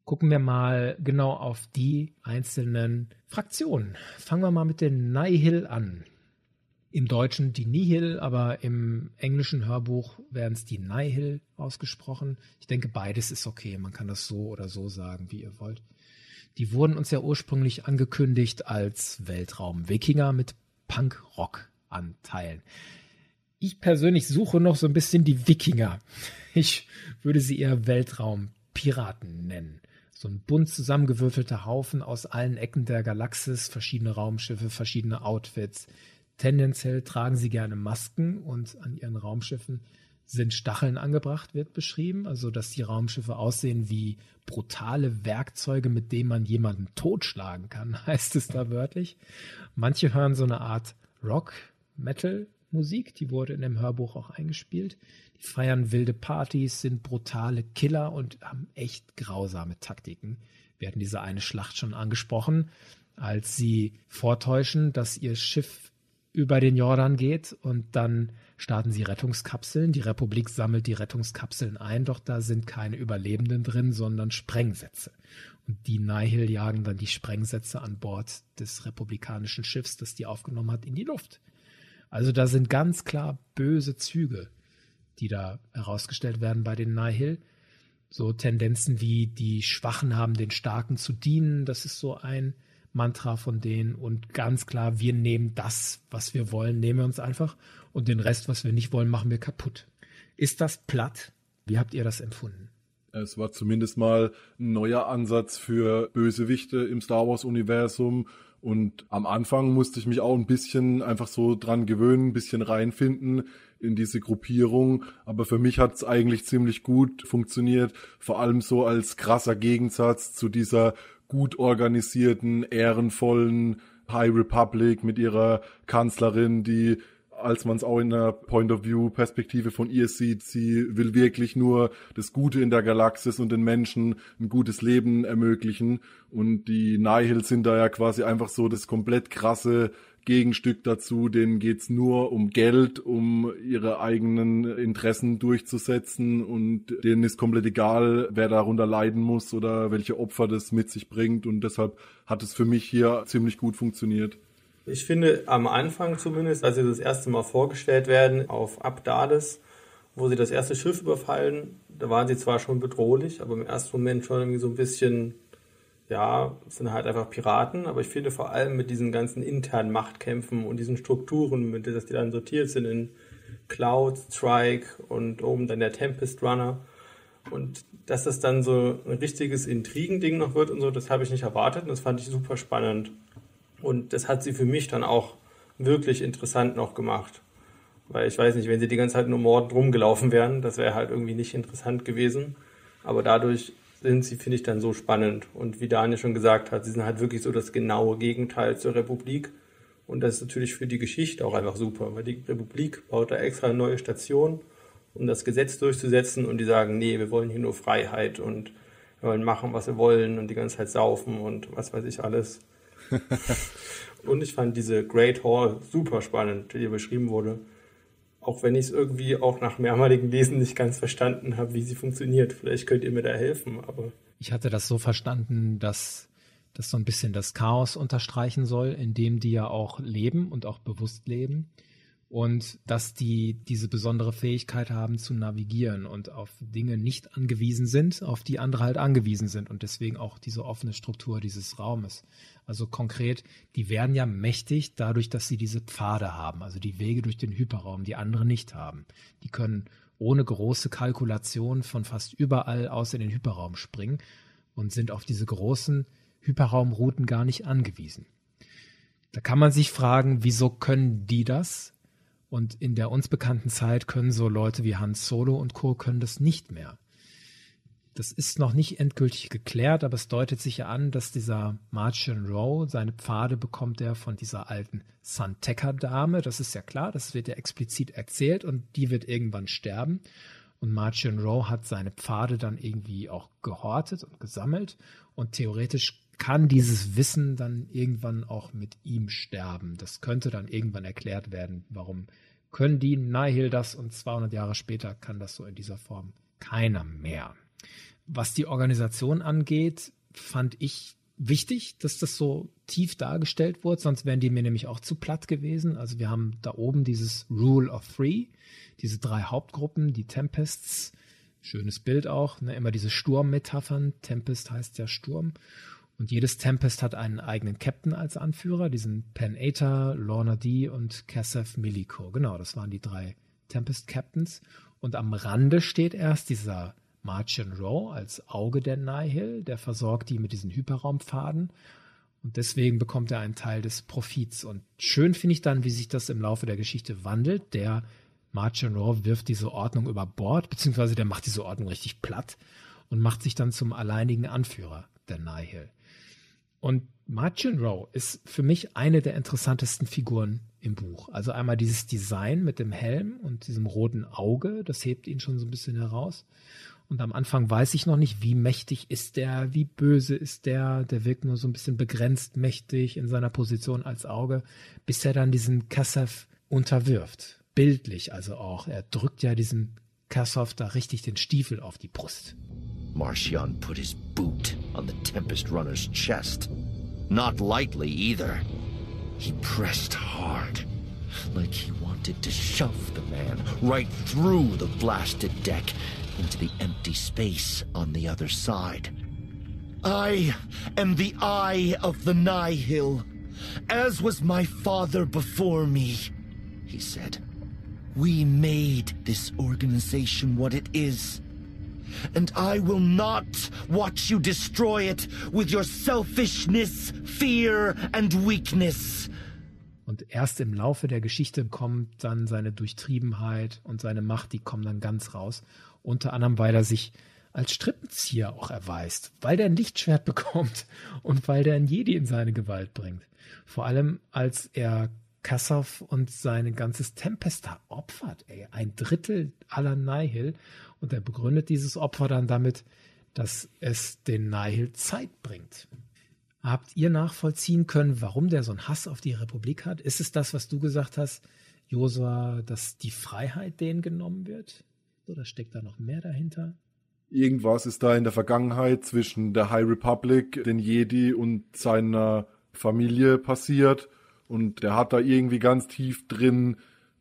[0.04, 3.96] Gucken wir mal genau auf die einzelnen Fraktionen.
[4.18, 6.04] Fangen wir mal mit den Nihil an.
[6.90, 12.36] Im Deutschen die Nihil, aber im englischen Hörbuch werden es die Nihil ausgesprochen.
[12.60, 13.78] Ich denke, beides ist okay.
[13.78, 15.82] Man kann das so oder so sagen, wie ihr wollt.
[16.58, 20.54] Die wurden uns ja ursprünglich angekündigt als Weltraum-Wikinger mit
[20.86, 22.62] Punk-Rock-Anteilen.
[23.58, 25.98] Ich persönlich suche noch so ein bisschen die Wikinger.
[26.52, 26.86] Ich
[27.22, 29.80] würde sie eher Weltraum-Piraten nennen.
[30.16, 35.88] So ein bunt zusammengewürfelter Haufen aus allen Ecken der Galaxis, verschiedene Raumschiffe, verschiedene Outfits.
[36.38, 39.80] Tendenziell tragen sie gerne Masken und an ihren Raumschiffen
[40.24, 42.26] sind Stacheln angebracht, wird beschrieben.
[42.28, 48.36] Also, dass die Raumschiffe aussehen wie brutale Werkzeuge, mit denen man jemanden totschlagen kann, heißt
[48.36, 49.16] es da wörtlich.
[49.74, 50.94] Manche hören so eine Art
[51.24, 54.96] Rock-Metal-Musik, die wurde in dem Hörbuch auch eingespielt.
[55.36, 60.38] Die feiern wilde Partys, sind brutale Killer und haben echt grausame Taktiken.
[60.78, 62.70] Wir hatten diese eine Schlacht schon angesprochen,
[63.16, 65.92] als sie vortäuschen, dass ihr Schiff
[66.32, 69.92] über den Jordan geht und dann starten sie Rettungskapseln.
[69.92, 75.12] Die Republik sammelt die Rettungskapseln ein, doch da sind keine Überlebenden drin, sondern Sprengsätze.
[75.68, 80.72] Und die Nihil jagen dann die Sprengsätze an Bord des republikanischen Schiffs, das die aufgenommen
[80.72, 81.40] hat, in die Luft.
[82.10, 84.50] Also da sind ganz klar böse Züge,
[85.18, 87.38] die da herausgestellt werden bei den Nihil.
[88.10, 92.54] So Tendenzen wie die Schwachen haben den Starken zu dienen, das ist so ein
[92.92, 97.18] Mantra von denen und ganz klar, wir nehmen das, was wir wollen, nehmen wir uns
[97.18, 97.56] einfach
[97.92, 99.88] und den Rest, was wir nicht wollen, machen wir kaputt.
[100.36, 101.32] Ist das platt?
[101.66, 102.68] Wie habt ihr das empfunden?
[103.12, 108.28] Es war zumindest mal ein neuer Ansatz für Bösewichte im Star Wars-Universum.
[108.60, 112.62] Und am Anfang musste ich mich auch ein bisschen einfach so dran gewöhnen, ein bisschen
[112.62, 113.44] reinfinden
[113.84, 115.04] in diese Gruppierung.
[115.24, 117.92] Aber für mich hat es eigentlich ziemlich gut funktioniert.
[118.18, 120.94] Vor allem so als krasser Gegensatz zu dieser
[121.28, 123.80] gut organisierten, ehrenvollen
[124.10, 126.98] High Republic mit ihrer Kanzlerin, die
[127.36, 132.32] als man es auch in der Point-of-View-Perspektive von ihr sieht, sie will wirklich nur das
[132.32, 136.00] Gute in der Galaxis und den Menschen ein gutes Leben ermöglichen.
[136.30, 139.90] Und die Nihil sind da ja quasi einfach so das komplett krasse
[140.24, 141.28] Gegenstück dazu.
[141.28, 148.28] Denen geht's nur um Geld, um ihre eigenen Interessen durchzusetzen und denen ist komplett egal,
[148.30, 151.46] wer darunter leiden muss oder welche Opfer das mit sich bringt.
[151.46, 154.36] Und deshalb hat es für mich hier ziemlich gut funktioniert.
[154.86, 159.60] Ich finde, am Anfang zumindest, als sie das erste Mal vorgestellt werden auf Abdales,
[160.14, 163.96] wo sie das erste Schiff überfallen, da waren sie zwar schon bedrohlich, aber im ersten
[163.96, 165.34] Moment schon irgendwie so ein bisschen,
[166.08, 170.66] ja, sind halt einfach Piraten, aber ich finde vor allem mit diesen ganzen internen Machtkämpfen
[170.66, 173.10] und diesen Strukturen, mit denen die dann sortiert sind in
[173.68, 176.78] Cloud, Strike und oben dann der Tempest Runner,
[177.50, 181.30] und dass das dann so ein richtiges Intrigending noch wird und so, das habe ich
[181.30, 183.12] nicht erwartet und das fand ich super spannend.
[183.82, 185.36] Und das hat sie für mich dann auch
[185.78, 187.42] wirklich interessant noch gemacht.
[188.08, 190.94] Weil ich weiß nicht, wenn sie die ganze Zeit nur mordend rumgelaufen wären, das wäre
[190.94, 192.56] halt irgendwie nicht interessant gewesen.
[193.02, 193.72] Aber dadurch
[194.04, 195.46] sind sie, finde ich, dann so spannend.
[195.54, 198.94] Und wie Daniel schon gesagt hat, sie sind halt wirklich so das genaue Gegenteil zur
[198.94, 199.50] Republik.
[200.06, 203.36] Und das ist natürlich für die Geschichte auch einfach super, weil die Republik baut da
[203.36, 204.60] extra eine neue Station,
[205.14, 206.44] um das Gesetz durchzusetzen.
[206.44, 208.72] Und die sagen, nee, wir wollen hier nur Freiheit und
[209.22, 212.22] wir wollen machen, was wir wollen und die ganze Zeit saufen und was weiß ich
[212.22, 212.60] alles.
[214.26, 217.58] und ich fand diese Great Hall super spannend, die hier beschrieben wurde.
[218.44, 221.94] Auch wenn ich es irgendwie auch nach mehrmaligen Lesen nicht ganz verstanden habe, wie sie
[221.94, 222.52] funktioniert.
[222.52, 224.12] Vielleicht könnt ihr mir da helfen, aber.
[224.38, 226.28] Ich hatte das so verstanden, dass
[226.74, 230.66] das so ein bisschen das Chaos unterstreichen soll, in dem die ja auch leben und
[230.66, 231.70] auch bewusst leben.
[232.34, 238.24] Und dass die diese besondere Fähigkeit haben zu navigieren und auf Dinge nicht angewiesen sind,
[238.24, 242.24] auf die andere halt angewiesen sind und deswegen auch diese offene Struktur dieses Raumes.
[242.66, 243.44] Also konkret,
[243.76, 247.52] die werden ja mächtig dadurch, dass sie diese Pfade haben, also die Wege durch den
[247.52, 249.06] Hyperraum, die andere nicht haben.
[249.44, 249.84] Die können
[250.18, 254.18] ohne große Kalkulation von fast überall aus in den Hyperraum springen
[254.74, 256.04] und sind auf diese großen
[256.40, 258.26] Hyperraumrouten gar nicht angewiesen.
[259.30, 261.93] Da kann man sich fragen, wieso können die das
[262.54, 265.96] und in der uns bekannten Zeit können so Leute wie Hans Solo und Co.
[265.96, 266.98] können das nicht mehr.
[268.14, 272.46] Das ist noch nicht endgültig geklärt, aber es deutet sich ja an, dass dieser Martian
[272.46, 276.42] Rowe seine Pfade bekommt er von dieser alten Santeca-Dame.
[276.42, 280.20] Das ist ja klar, das wird ja explizit erzählt und die wird irgendwann sterben.
[280.78, 284.96] Und Martian Rowe hat seine Pfade dann irgendwie auch gehortet und gesammelt.
[285.34, 289.96] Und theoretisch kann dieses Wissen dann irgendwann auch mit ihm sterben.
[289.96, 292.28] Das könnte dann irgendwann erklärt werden, warum
[292.74, 297.04] können die Nihil das und 200 Jahre später kann das so in dieser Form keiner
[297.04, 297.54] mehr.
[298.26, 304.40] Was die Organisation angeht, fand ich wichtig, dass das so tief dargestellt wurde, sonst wären
[304.40, 305.96] die mir nämlich auch zu platt gewesen.
[305.96, 308.46] Also wir haben da oben dieses Rule of Three,
[308.98, 311.12] diese drei Hauptgruppen, die Tempests,
[311.60, 314.14] schönes Bild auch, ne, immer diese Sturmmetaphern.
[314.20, 315.52] Tempest heißt ja Sturm.
[316.18, 321.26] Und jedes Tempest hat einen eigenen Captain als Anführer, diesen Pen Eta, Lorna D und
[321.26, 322.30] Kasef Miliko.
[322.30, 323.36] Genau, das waren die drei
[323.68, 324.60] Tempest Captains.
[325.00, 330.38] Und am Rande steht erst dieser Martian Row als Auge der Nihil, der versorgt die
[330.38, 331.70] mit diesen Hyperraumpfaden.
[332.44, 334.64] Und deswegen bekommt er einen Teil des Profits.
[334.64, 337.74] Und schön finde ich dann, wie sich das im Laufe der Geschichte wandelt.
[337.74, 338.04] Der
[338.52, 342.56] Martian Row wirft diese Ordnung über Bord, beziehungsweise der macht diese Ordnung richtig platt
[343.08, 345.88] und macht sich dann zum alleinigen Anführer der Nihil.
[346.84, 351.30] Und Martin Rowe ist für mich eine der interessantesten Figuren im Buch.
[351.30, 355.58] Also einmal dieses Design mit dem Helm und diesem roten Auge, das hebt ihn schon
[355.58, 356.44] so ein bisschen heraus.
[357.08, 361.04] Und am Anfang weiß ich noch nicht, wie mächtig ist der, wie böse ist der.
[361.04, 364.62] Der wirkt nur so ein bisschen begrenzt mächtig in seiner Position als Auge,
[365.06, 367.64] bis er dann diesen Kassav unterwirft.
[367.74, 368.88] Bildlich also auch.
[368.88, 369.94] Er drückt ja diesem
[370.28, 372.56] Kassav da richtig den Stiefel auf die Brust.
[373.14, 376.70] Marcion put his boot on the Tempest Runner's chest.
[377.30, 378.60] Not lightly either.
[379.38, 380.84] He pressed hard,
[381.54, 385.84] like he wanted to shove the man right through the blasted deck
[386.38, 389.10] into the empty space on the other side.
[390.04, 390.54] I
[390.96, 393.24] am the Eye of the Nihil,
[393.88, 396.16] as was my father before me,
[396.86, 397.38] he said.
[398.14, 401.40] We made this organization what it is
[402.34, 403.44] and I will not
[403.88, 409.28] watch you destroy it with your selfishness, fear and weakness.
[410.06, 414.84] Und erst im Laufe der Geschichte kommt dann seine Durchtriebenheit und seine Macht, die kommen
[414.84, 415.62] dann ganz raus.
[416.02, 417.12] Unter anderem, weil er sich
[417.54, 420.86] als Strippenzieher auch erweist, weil der ein Lichtschwert bekommt
[421.22, 423.22] und weil der ein Jedi in seine Gewalt bringt.
[423.64, 425.08] Vor allem, als er
[425.42, 430.54] Kassav und sein ganzes Tempesta opfert, ey, ein Drittel aller Nihil
[431.04, 432.84] und er begründet dieses Opfer dann damit,
[433.34, 435.86] dass es den Nihil Zeit bringt.
[436.62, 440.00] Habt ihr nachvollziehen können, warum der so einen Hass auf die Republik hat?
[440.00, 441.46] Ist es das, was du gesagt hast,
[441.88, 444.82] Josua, dass die Freiheit denen genommen wird?
[445.26, 446.74] Oder steckt da noch mehr dahinter?
[447.28, 453.36] Irgendwas ist da in der Vergangenheit zwischen der High Republic, den Jedi und seiner Familie
[453.36, 454.08] passiert.
[454.48, 456.76] Und der hat da irgendwie ganz tief drin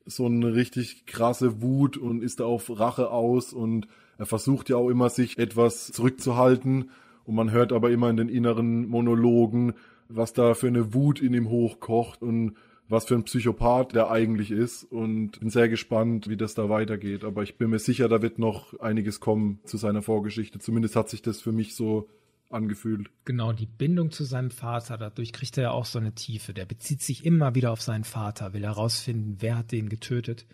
[0.05, 3.87] so eine richtig krasse Wut und ist da auf Rache aus und
[4.17, 6.91] er versucht ja auch immer sich etwas zurückzuhalten
[7.25, 9.73] und man hört aber immer in den inneren Monologen,
[10.09, 12.55] was da für eine Wut in ihm hochkocht und
[12.89, 17.23] was für ein Psychopath der eigentlich ist und bin sehr gespannt, wie das da weitergeht.
[17.23, 20.59] Aber ich bin mir sicher, da wird noch einiges kommen zu seiner Vorgeschichte.
[20.59, 22.07] Zumindest hat sich das für mich so
[22.49, 23.09] angefühlt.
[23.25, 26.53] Genau, die Bindung zu seinem Vater, dadurch kriegt er ja auch so eine Tiefe.
[26.53, 30.45] Der bezieht sich immer wieder auf seinen Vater, will herausfinden, wer hat den getötet.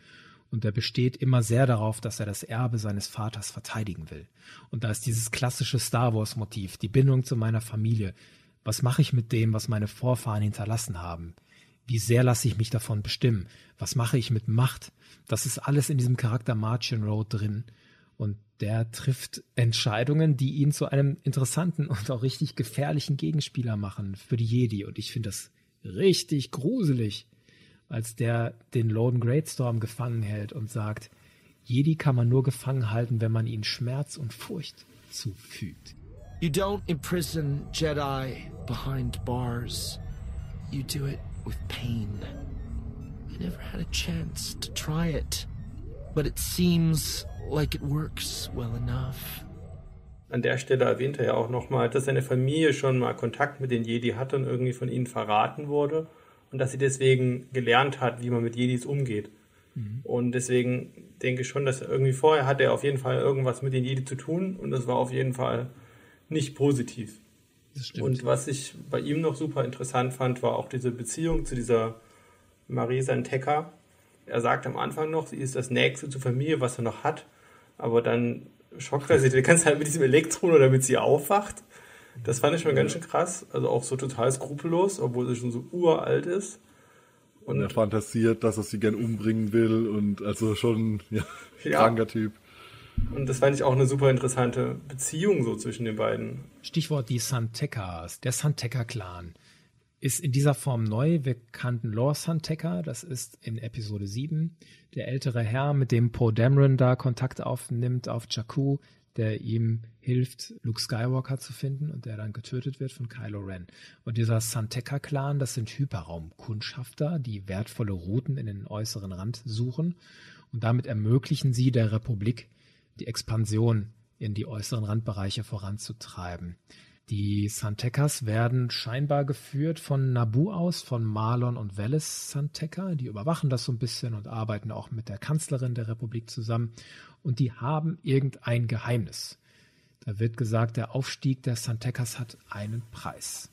[0.51, 4.27] Und er besteht immer sehr darauf, dass er das Erbe seines Vaters verteidigen will.
[4.71, 8.15] Und da ist dieses klassische Star Wars-Motiv, die Bindung zu meiner Familie.
[8.63, 11.35] Was mache ich mit dem, was meine Vorfahren hinterlassen haben?
[11.85, 13.47] Wie sehr lasse ich mich davon bestimmen?
[13.77, 14.91] Was mache ich mit Macht?
[15.27, 17.63] Das ist alles in diesem Charakter Martian Road drin.
[18.19, 24.17] Und der trifft Entscheidungen, die ihn zu einem interessanten und auch richtig gefährlichen Gegenspieler machen
[24.17, 24.83] für die Jedi.
[24.83, 25.51] Und ich finde das
[25.85, 27.27] richtig gruselig,
[27.87, 31.09] als der den Lone Greatstorm gefangen hält und sagt,
[31.63, 35.95] Jedi kann man nur gefangen halten, wenn man ihnen Schmerz und Furcht zufügt.
[36.41, 39.97] You don't imprison Jedi behind bars.
[40.71, 42.09] You do it with pain.
[43.29, 45.47] I've never had a chance to try it,
[46.19, 49.45] but it seems like it works well enough.
[50.29, 53.71] An der Stelle erwähnt er ja auch nochmal, dass seine Familie schon mal Kontakt mit
[53.71, 56.07] den Jedi hatte und irgendwie von ihnen verraten wurde
[56.51, 59.31] und dass sie deswegen gelernt hat, wie man mit Jedis umgeht.
[59.75, 60.01] Mhm.
[60.03, 60.91] Und deswegen
[61.23, 63.85] denke ich schon, dass er irgendwie vorher hatte er auf jeden Fall irgendwas mit den
[63.85, 65.69] Jedi zu tun und das war auf jeden Fall
[66.27, 67.21] nicht positiv.
[68.01, 72.01] Und was ich bei ihm noch super interessant fand, war auch diese Beziehung zu dieser
[72.67, 73.71] Marie Santeca.
[74.29, 77.25] Er sagt am Anfang noch, sie ist das Nächste zur Familie, was er noch hat.
[77.77, 81.63] Aber dann schockt er sie die ganze Zeit mit diesem Elektron oder damit sie aufwacht.
[82.23, 83.45] Das fand ich schon ganz schön krass.
[83.51, 86.59] Also auch so total skrupellos, obwohl sie schon so uralt ist.
[87.45, 91.23] Und er fantasiert, dass er sie gern umbringen will und also schon ja,
[91.63, 91.79] ja.
[91.79, 92.33] kranker Typ.
[93.15, 96.41] Und das fand ich auch eine super interessante Beziehung so zwischen den beiden.
[96.61, 99.33] Stichwort die Santekas, der Santeca-Clan
[99.99, 101.19] ist in dieser Form neu.
[101.23, 104.55] Wir kannten Lore Santeca, das ist in Episode 7.
[104.95, 108.77] Der ältere Herr, mit dem Poe Dameron da Kontakt aufnimmt auf Jakku,
[109.17, 113.67] der ihm hilft, Luke Skywalker zu finden und der dann getötet wird von Kylo Ren.
[114.05, 119.95] Und dieser Santeca-Clan, das sind Hyperraumkundschafter, die wertvolle Routen in den äußeren Rand suchen.
[120.53, 122.47] Und damit ermöglichen sie der Republik,
[122.99, 126.55] die Expansion in die äußeren Randbereiche voranzutreiben.
[127.09, 132.93] Die Santekas werden scheinbar geführt von Nabu aus, von Marlon und Veles Santeca.
[132.93, 136.71] Die überwachen das so ein bisschen und arbeiten auch mit der Kanzlerin der Republik zusammen.
[137.23, 139.39] Und die haben irgendein Geheimnis.
[140.05, 143.49] Da wird gesagt, der Aufstieg der Santekas hat einen Preis.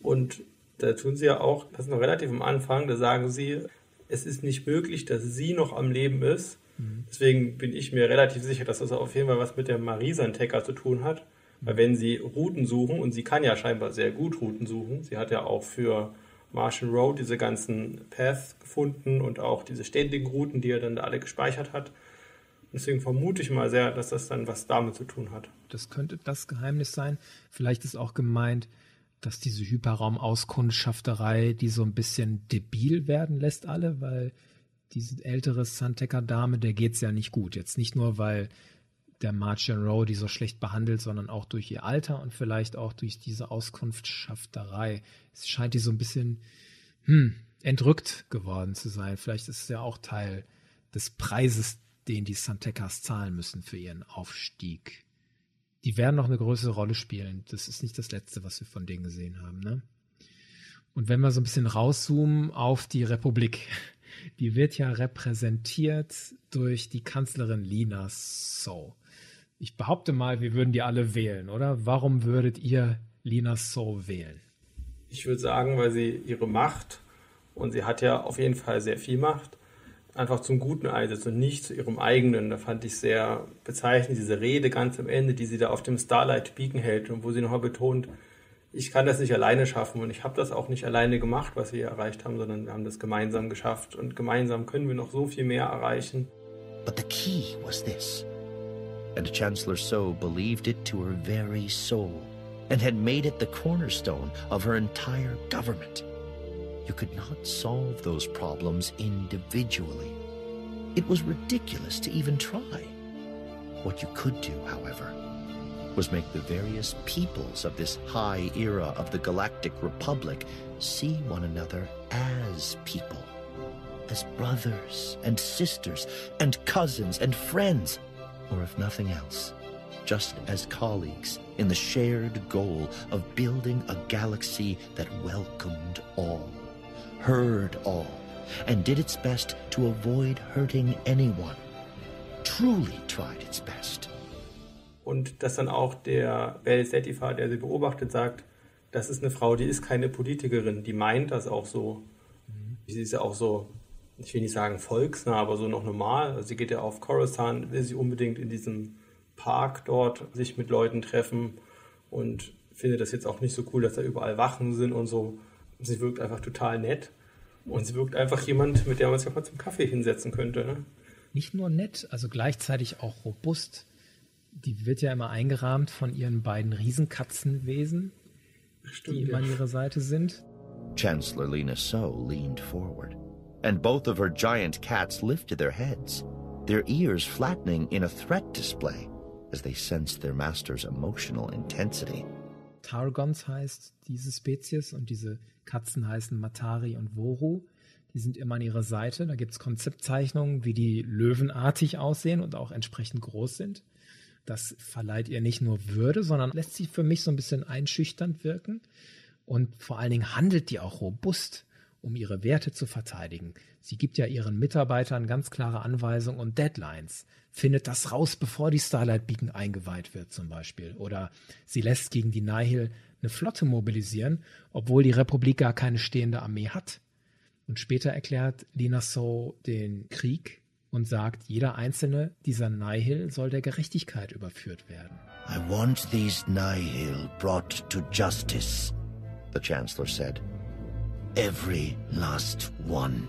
[0.00, 0.42] Und
[0.76, 3.62] da tun sie ja auch, das ist noch relativ am Anfang, da sagen sie,
[4.08, 6.58] es ist nicht möglich, dass sie noch am Leben ist.
[6.76, 7.04] Mhm.
[7.08, 10.12] Deswegen bin ich mir relativ sicher, dass das auf jeden Fall was mit der Marie
[10.12, 11.24] Santeca zu tun hat
[11.60, 15.16] weil wenn sie Routen suchen, und sie kann ja scheinbar sehr gut Routen suchen, sie
[15.16, 16.14] hat ja auch für
[16.52, 21.02] Martian Road diese ganzen Paths gefunden und auch diese ständigen Routen, die er dann da
[21.02, 21.92] alle gespeichert hat.
[22.72, 25.48] Deswegen vermute ich mal sehr, dass das dann was damit zu tun hat.
[25.68, 27.18] Das könnte das Geheimnis sein.
[27.50, 28.68] Vielleicht ist auch gemeint,
[29.20, 34.32] dass diese Hyperraum-Auskundschafterei, die so ein bisschen debil werden lässt alle, weil
[34.92, 37.56] diese ältere Santeca-Dame, der geht es ja nicht gut.
[37.56, 38.48] Jetzt nicht nur, weil
[39.22, 42.92] der Martian Row die so schlecht behandelt, sondern auch durch ihr Alter und vielleicht auch
[42.92, 45.02] durch diese Auskunftsschafterei.
[45.32, 46.40] Es scheint die so ein bisschen
[47.04, 49.16] hm, entrückt geworden zu sein.
[49.16, 50.44] Vielleicht ist es ja auch Teil
[50.94, 55.04] des Preises, den die Santecas zahlen müssen für ihren Aufstieg.
[55.84, 57.44] Die werden noch eine größere Rolle spielen.
[57.48, 59.60] Das ist nicht das Letzte, was wir von denen gesehen haben.
[59.60, 59.82] Ne?
[60.94, 63.68] Und wenn wir so ein bisschen rauszoomen auf die Republik,
[64.38, 66.14] die wird ja repräsentiert
[66.50, 68.96] durch die Kanzlerin Lina So
[69.58, 71.84] ich behaupte mal, wir würden die alle wählen, oder?
[71.84, 74.40] Warum würdet ihr Lina So wählen?
[75.08, 77.00] Ich würde sagen, weil sie ihre Macht,
[77.54, 79.58] und sie hat ja auf jeden Fall sehr viel Macht,
[80.14, 82.50] einfach zum Guten einsetzt und nicht zu ihrem eigenen.
[82.50, 85.98] Da fand ich sehr bezeichnend, diese Rede ganz am Ende, die sie da auf dem
[85.98, 88.08] Starlight Beacon hält und wo sie nochmal betont,
[88.72, 91.72] ich kann das nicht alleine schaffen und ich habe das auch nicht alleine gemacht, was
[91.72, 95.10] wir hier erreicht haben, sondern wir haben das gemeinsam geschafft und gemeinsam können wir noch
[95.10, 96.28] so viel mehr erreichen.
[96.84, 98.27] But the key was this.
[99.18, 102.22] And Chancellor So believed it to her very soul
[102.70, 106.04] and had made it the cornerstone of her entire government.
[106.86, 110.12] You could not solve those problems individually.
[110.94, 112.86] It was ridiculous to even try.
[113.82, 115.12] What you could do, however,
[115.96, 120.46] was make the various peoples of this high era of the Galactic Republic
[120.78, 123.22] see one another as people,
[124.10, 126.06] as brothers and sisters
[126.38, 127.98] and cousins and friends
[128.52, 129.52] or if nothing else,
[130.04, 136.48] just as colleagues in the shared goal of building a galaxy that welcomed all,
[137.20, 138.06] heard all,
[138.66, 141.56] and did its best to avoid hurting anyone.
[142.44, 144.08] Truly tried its best.
[145.04, 148.44] Und dass dann auch der Bell Setifar, der sie beobachtet, sagt,
[148.90, 152.02] das ist eine Frau, die ist keine Politikerin, die meint das auch so.
[152.46, 152.78] Mhm.
[152.86, 153.68] Sie ist ja auch so
[154.18, 156.32] ich will nicht sagen volksnah, aber so noch normal.
[156.32, 158.96] Also sie geht ja auf Coruscant, will sie unbedingt in diesem
[159.36, 161.54] Park dort sich mit Leuten treffen
[162.10, 165.38] und finde das jetzt auch nicht so cool, dass da überall Wachen sind und so.
[165.80, 167.10] Sie wirkt einfach total nett
[167.64, 170.64] und sie wirkt einfach jemand, mit der man sich auch mal zum Kaffee hinsetzen könnte.
[170.64, 170.84] Ne?
[171.32, 173.86] Nicht nur nett, also gleichzeitig auch robust.
[174.52, 178.12] Die wird ja immer eingerahmt von ihren beiden Riesenkatzenwesen,
[178.82, 179.38] Stimmt, die immer ja.
[179.38, 180.42] an ihrer Seite sind.
[180.96, 183.14] Chancellor Lena So leaned forward.
[183.62, 186.24] And both of her giant cats lifted their heads,
[186.66, 189.08] their ears flattening in a threat display
[189.52, 192.24] as they sensed their master's emotional intensity.
[192.82, 197.62] Targons heißt diese Spezies und diese Katzen heißen Matari und Voru.
[198.14, 199.26] Die sind immer an ihrer Seite.
[199.26, 203.84] Da gibt es Konzeptzeichnungen, wie die löwenartig aussehen und auch entsprechend groß sind.
[204.46, 208.44] Das verleiht ihr nicht nur Würde, sondern lässt sie für mich so ein bisschen einschüchternd
[208.44, 208.80] wirken.
[209.44, 211.66] Und vor allen Dingen handelt die auch robust,
[212.00, 213.54] um ihre Werte zu verteidigen.
[213.80, 217.26] Sie gibt ja ihren Mitarbeitern ganz klare Anweisungen und Deadlines.
[217.50, 220.94] Findet das raus, bevor die Starlight Beacon eingeweiht wird, zum Beispiel.
[220.94, 221.30] Oder
[221.66, 222.90] sie lässt gegen die Nihil
[223.20, 227.00] eine Flotte mobilisieren, obwohl die Republik gar keine stehende Armee hat.
[227.66, 233.60] Und später erklärt Lina So den Krieg und sagt, jeder einzelne dieser Nihil soll der
[233.60, 235.18] Gerechtigkeit überführt werden.
[235.48, 238.92] I want these Nihil brought to justice,
[239.52, 240.40] the Chancellor said.
[241.38, 243.28] Every last one.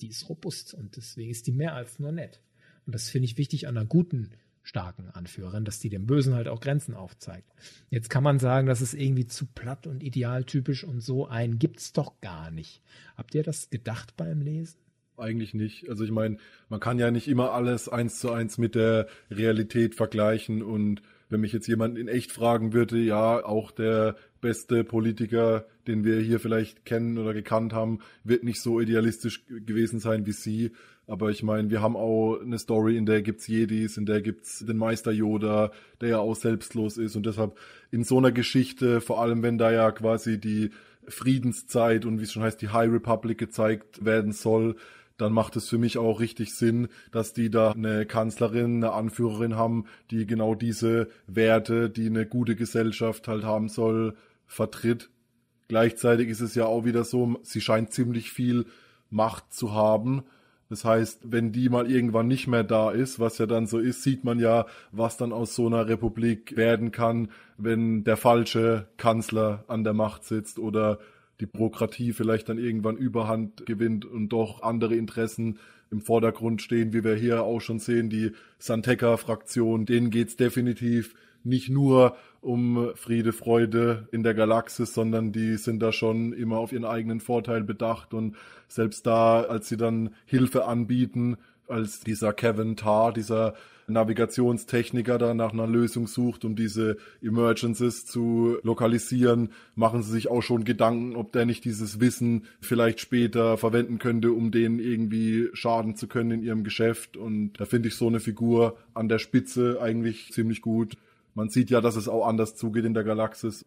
[0.00, 2.40] Die ist robust und deswegen ist die mehr als nur nett.
[2.86, 4.30] Und das finde ich wichtig an einer guten,
[4.62, 7.52] starken Anführerin, dass die dem Bösen halt auch Grenzen aufzeigt.
[7.90, 11.92] Jetzt kann man sagen, das ist irgendwie zu platt und idealtypisch und so einen gibt's
[11.92, 12.80] doch gar nicht.
[13.14, 14.78] Habt ihr das gedacht beim Lesen?
[15.18, 15.90] Eigentlich nicht.
[15.90, 16.38] Also ich meine,
[16.70, 21.40] man kann ja nicht immer alles eins zu eins mit der Realität vergleichen und wenn
[21.40, 26.40] mich jetzt jemand in echt fragen würde, ja, auch der beste Politiker, den wir hier
[26.40, 30.72] vielleicht kennen oder gekannt haben, wird nicht so idealistisch gewesen sein wie sie.
[31.06, 34.64] Aber ich meine, wir haben auch eine Story, in der gibt's Jedis, in der gibt's
[34.64, 37.58] den Meister Yoda, der ja auch selbstlos ist und deshalb
[37.90, 40.70] in so einer Geschichte, vor allem wenn da ja quasi die
[41.08, 44.76] Friedenszeit und wie es schon heißt, die High Republic gezeigt werden soll,
[45.18, 49.56] dann macht es für mich auch richtig Sinn, dass die da eine Kanzlerin, eine Anführerin
[49.56, 54.16] haben, die genau diese Werte, die eine gute Gesellschaft halt haben soll,
[54.46, 55.10] vertritt.
[55.66, 58.66] Gleichzeitig ist es ja auch wieder so, sie scheint ziemlich viel
[59.10, 60.22] Macht zu haben.
[60.70, 64.02] Das heißt, wenn die mal irgendwann nicht mehr da ist, was ja dann so ist,
[64.02, 69.64] sieht man ja, was dann aus so einer Republik werden kann, wenn der falsche Kanzler
[69.66, 70.98] an der Macht sitzt oder
[71.40, 75.58] die Bürokratie vielleicht dann irgendwann Überhand gewinnt und doch andere Interessen
[75.90, 81.14] im Vordergrund stehen, wie wir hier auch schon sehen, die Santeca-Fraktion, denen geht's definitiv
[81.44, 86.72] nicht nur um Friede, Freude in der Galaxis, sondern die sind da schon immer auf
[86.72, 88.36] ihren eigenen Vorteil bedacht und
[88.68, 91.36] selbst da, als sie dann Hilfe anbieten,
[91.68, 93.54] als dieser Kevin Tarr, dieser
[93.88, 100.42] Navigationstechniker da nach einer Lösung sucht, um diese Emergencies zu lokalisieren, machen sie sich auch
[100.42, 105.96] schon Gedanken, ob der nicht dieses Wissen vielleicht später verwenden könnte, um denen irgendwie schaden
[105.96, 107.16] zu können in ihrem Geschäft.
[107.16, 110.96] Und da finde ich so eine Figur an der Spitze eigentlich ziemlich gut.
[111.34, 113.64] Man sieht ja, dass es auch anders zugeht in der Galaxis.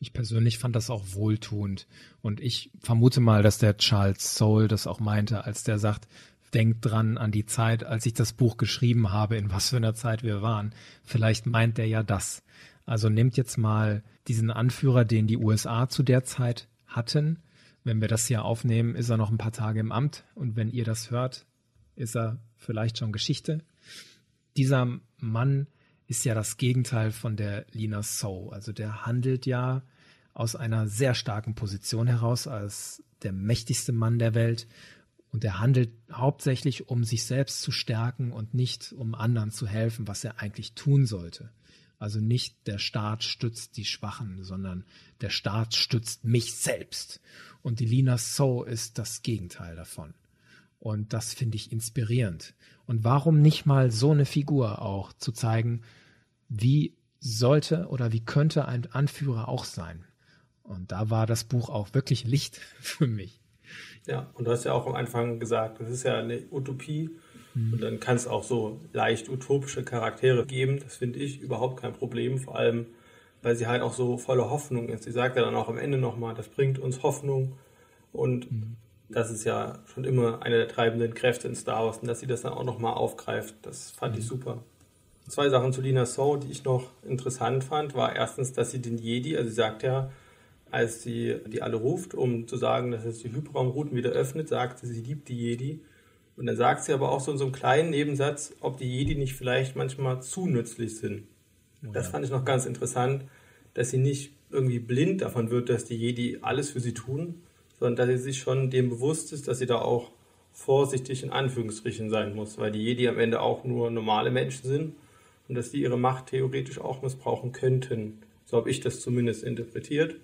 [0.00, 1.86] Ich persönlich fand das auch wohltuend.
[2.20, 6.06] Und ich vermute mal, dass der Charles Soule das auch meinte, als der sagt,
[6.54, 9.94] denkt dran an die Zeit, als ich das Buch geschrieben habe, in was für einer
[9.94, 10.74] Zeit wir waren.
[11.02, 12.42] Vielleicht meint er ja das.
[12.86, 17.42] Also nehmt jetzt mal diesen Anführer, den die USA zu der Zeit hatten.
[17.82, 20.24] Wenn wir das hier aufnehmen, ist er noch ein paar Tage im Amt.
[20.34, 21.46] Und wenn ihr das hört,
[21.96, 23.62] ist er vielleicht schon Geschichte.
[24.56, 25.66] Dieser Mann
[26.06, 28.50] ist ja das Gegenteil von der Lina So.
[28.50, 29.82] Also der handelt ja
[30.32, 34.66] aus einer sehr starken Position heraus als der mächtigste Mann der Welt
[35.34, 40.06] und er handelt hauptsächlich, um sich selbst zu stärken und nicht um anderen zu helfen,
[40.06, 41.50] was er eigentlich tun sollte.
[41.98, 44.84] Also nicht der Staat stützt die Schwachen, sondern
[45.22, 47.20] der Staat stützt mich selbst.
[47.62, 50.14] Und die Lina So ist das Gegenteil davon.
[50.78, 52.54] Und das finde ich inspirierend.
[52.86, 55.82] Und warum nicht mal so eine Figur auch zu zeigen,
[56.48, 60.04] wie sollte oder wie könnte ein Anführer auch sein?
[60.62, 63.40] Und da war das Buch auch wirklich Licht für mich.
[64.06, 67.10] Ja, und du hast ja auch am Anfang gesagt, das ist ja eine Utopie.
[67.54, 67.72] Mhm.
[67.74, 70.80] Und dann kann es auch so leicht utopische Charaktere geben.
[70.80, 72.38] Das finde ich überhaupt kein Problem.
[72.38, 72.86] Vor allem,
[73.42, 75.04] weil sie halt auch so voller Hoffnung ist.
[75.04, 77.52] Sie sagt ja dann auch am Ende nochmal, das bringt uns Hoffnung.
[78.12, 78.76] Und mhm.
[79.08, 81.98] das ist ja schon immer eine der treibenden Kräfte in Star Wars.
[81.98, 84.20] Und dass sie das dann auch nochmal aufgreift, das fand mhm.
[84.20, 84.62] ich super.
[85.26, 88.98] Zwei Sachen zu Lina So, die ich noch interessant fand, war erstens, dass sie den
[88.98, 90.10] Jedi, also sie sagt ja,
[90.74, 94.80] als sie die alle ruft, um zu sagen, dass es die Hyperraumrouten wieder öffnet, sagt
[94.80, 95.80] sie, sie liebt die Jedi.
[96.36, 99.14] Und dann sagt sie aber auch so in so einem kleinen Nebensatz, ob die Jedi
[99.14, 101.22] nicht vielleicht manchmal zu nützlich sind.
[101.82, 101.92] Oh ja.
[101.92, 103.24] Das fand ich noch ganz interessant,
[103.74, 107.42] dass sie nicht irgendwie blind davon wird, dass die Jedi alles für sie tun,
[107.78, 110.10] sondern dass sie sich schon dem bewusst ist, dass sie da auch
[110.52, 114.94] vorsichtig in Anführungsstrichen sein muss, weil die Jedi am Ende auch nur normale Menschen sind
[115.48, 118.18] und dass die ihre Macht theoretisch auch missbrauchen könnten.
[118.44, 120.16] So habe ich das zumindest interpretiert.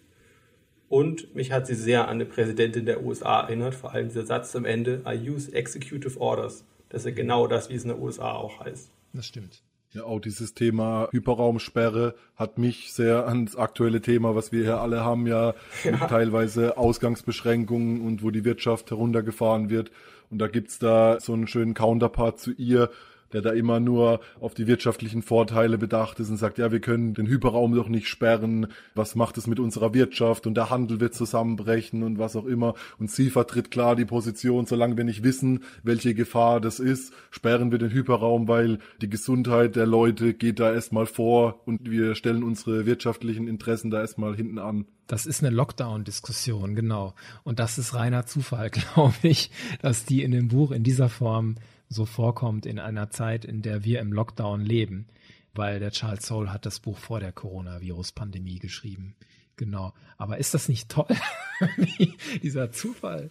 [0.90, 4.56] Und mich hat sie sehr an die Präsidentin der USA erinnert, vor allem dieser Satz
[4.56, 6.64] am Ende, I use executive orders.
[6.88, 8.90] Das ist ja genau das, wie es in den USA auch heißt.
[9.12, 9.62] Das stimmt.
[9.92, 15.04] Ja, auch dieses Thema Hyperraumsperre hat mich sehr ans aktuelle Thema, was wir hier alle
[15.04, 16.08] haben, ja, ja.
[16.08, 19.92] teilweise Ausgangsbeschränkungen und wo die Wirtschaft heruntergefahren wird.
[20.28, 22.90] Und da gibt's da so einen schönen Counterpart zu ihr,
[23.32, 27.14] der da immer nur auf die wirtschaftlichen Vorteile bedacht ist und sagt, ja, wir können
[27.14, 31.14] den Hyperraum doch nicht sperren, was macht es mit unserer Wirtschaft und der Handel wird
[31.14, 32.74] zusammenbrechen und was auch immer.
[32.98, 37.70] Und sie vertritt klar die Position, solange wir nicht wissen, welche Gefahr das ist, sperren
[37.70, 42.42] wir den Hyperraum, weil die Gesundheit der Leute geht da erstmal vor und wir stellen
[42.42, 44.86] unsere wirtschaftlichen Interessen da erstmal hinten an.
[45.06, 47.14] Das ist eine Lockdown-Diskussion, genau.
[47.42, 49.50] Und das ist reiner Zufall, glaube ich,
[49.82, 51.56] dass die in dem Buch in dieser Form
[51.90, 55.08] so vorkommt in einer Zeit, in der wir im Lockdown leben,
[55.52, 59.16] weil der Charles Soule hat das Buch vor der Coronavirus-Pandemie geschrieben.
[59.56, 59.92] Genau.
[60.16, 61.14] Aber ist das nicht toll?
[62.42, 63.30] Dieser Zufall.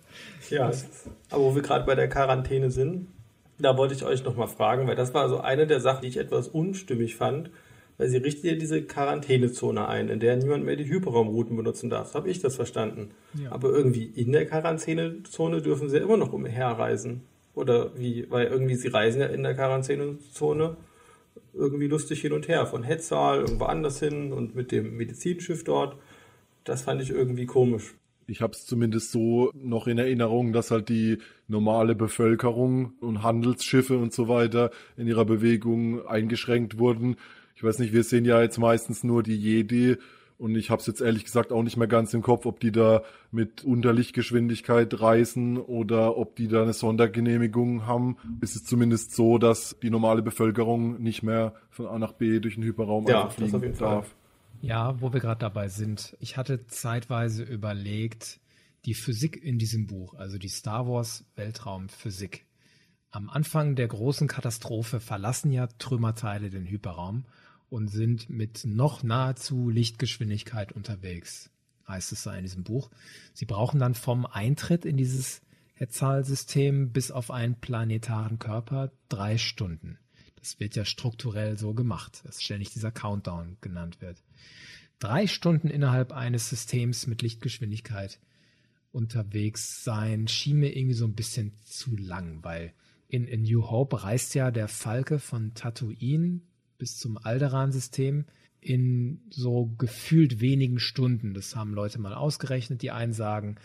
[0.49, 0.71] Ja,
[1.31, 3.07] aber wo wir gerade bei der Quarantäne sind,
[3.57, 6.17] da wollte ich euch nochmal fragen, weil das war so eine der Sachen, die ich
[6.17, 7.49] etwas unstimmig fand,
[7.97, 12.09] weil sie richtet ja diese Quarantänezone ein, in der niemand mehr die Hyperraumrouten benutzen darf.
[12.09, 13.11] So habe ich das verstanden.
[13.41, 13.51] Ja.
[13.51, 17.23] Aber irgendwie in der Quarantänezone dürfen sie ja immer noch umherreisen.
[17.55, 20.77] Oder wie, weil irgendwie sie reisen ja in der Quarantänezone
[21.53, 25.97] irgendwie lustig hin und her, von Hetzal irgendwo anders hin und mit dem Medizinschiff dort.
[26.63, 27.95] Das fand ich irgendwie komisch.
[28.27, 33.97] Ich habe es zumindest so noch in Erinnerung, dass halt die normale Bevölkerung und Handelsschiffe
[33.97, 37.15] und so weiter in ihrer Bewegung eingeschränkt wurden.
[37.55, 39.97] Ich weiß nicht, wir sehen ja jetzt meistens nur die Jedi
[40.39, 42.71] und ich habe es jetzt ehrlich gesagt auch nicht mehr ganz im Kopf, ob die
[42.71, 48.15] da mit Unterlichtgeschwindigkeit reisen oder ob die da eine Sondergenehmigung haben.
[48.39, 52.55] Es ist zumindest so, dass die normale Bevölkerung nicht mehr von A nach B durch
[52.55, 54.15] den Hyperraum ja, einfach fliegen darf.
[54.61, 56.15] Ja, wo wir gerade dabei sind.
[56.21, 58.39] Ich hatte zeitweise überlegt,
[58.85, 62.45] die Physik in diesem Buch, also die Star Wars Weltraumphysik.
[63.11, 67.25] Am Anfang der großen Katastrophe verlassen ja Trümmerteile den Hyperraum
[67.69, 71.49] und sind mit noch nahezu Lichtgeschwindigkeit unterwegs,
[71.87, 72.89] heißt es da in diesem Buch.
[73.33, 75.41] Sie brauchen dann vom Eintritt in dieses
[75.75, 79.97] Hetzal-System bis auf einen planetaren Körper drei Stunden.
[80.35, 84.23] Das wird ja strukturell so gemacht, dass ständig dieser Countdown genannt wird.
[84.99, 88.19] Drei Stunden innerhalb eines Systems mit Lichtgeschwindigkeit
[88.91, 92.73] unterwegs sein schien mir irgendwie so ein bisschen zu lang, weil
[93.07, 96.41] in, in New Hope reist ja der Falke von Tatooine
[96.79, 98.25] bis zum Alderan-System
[98.61, 101.35] in so gefühlt wenigen Stunden.
[101.35, 102.81] Das haben Leute mal ausgerechnet.
[102.81, 103.55] Die einen sagen,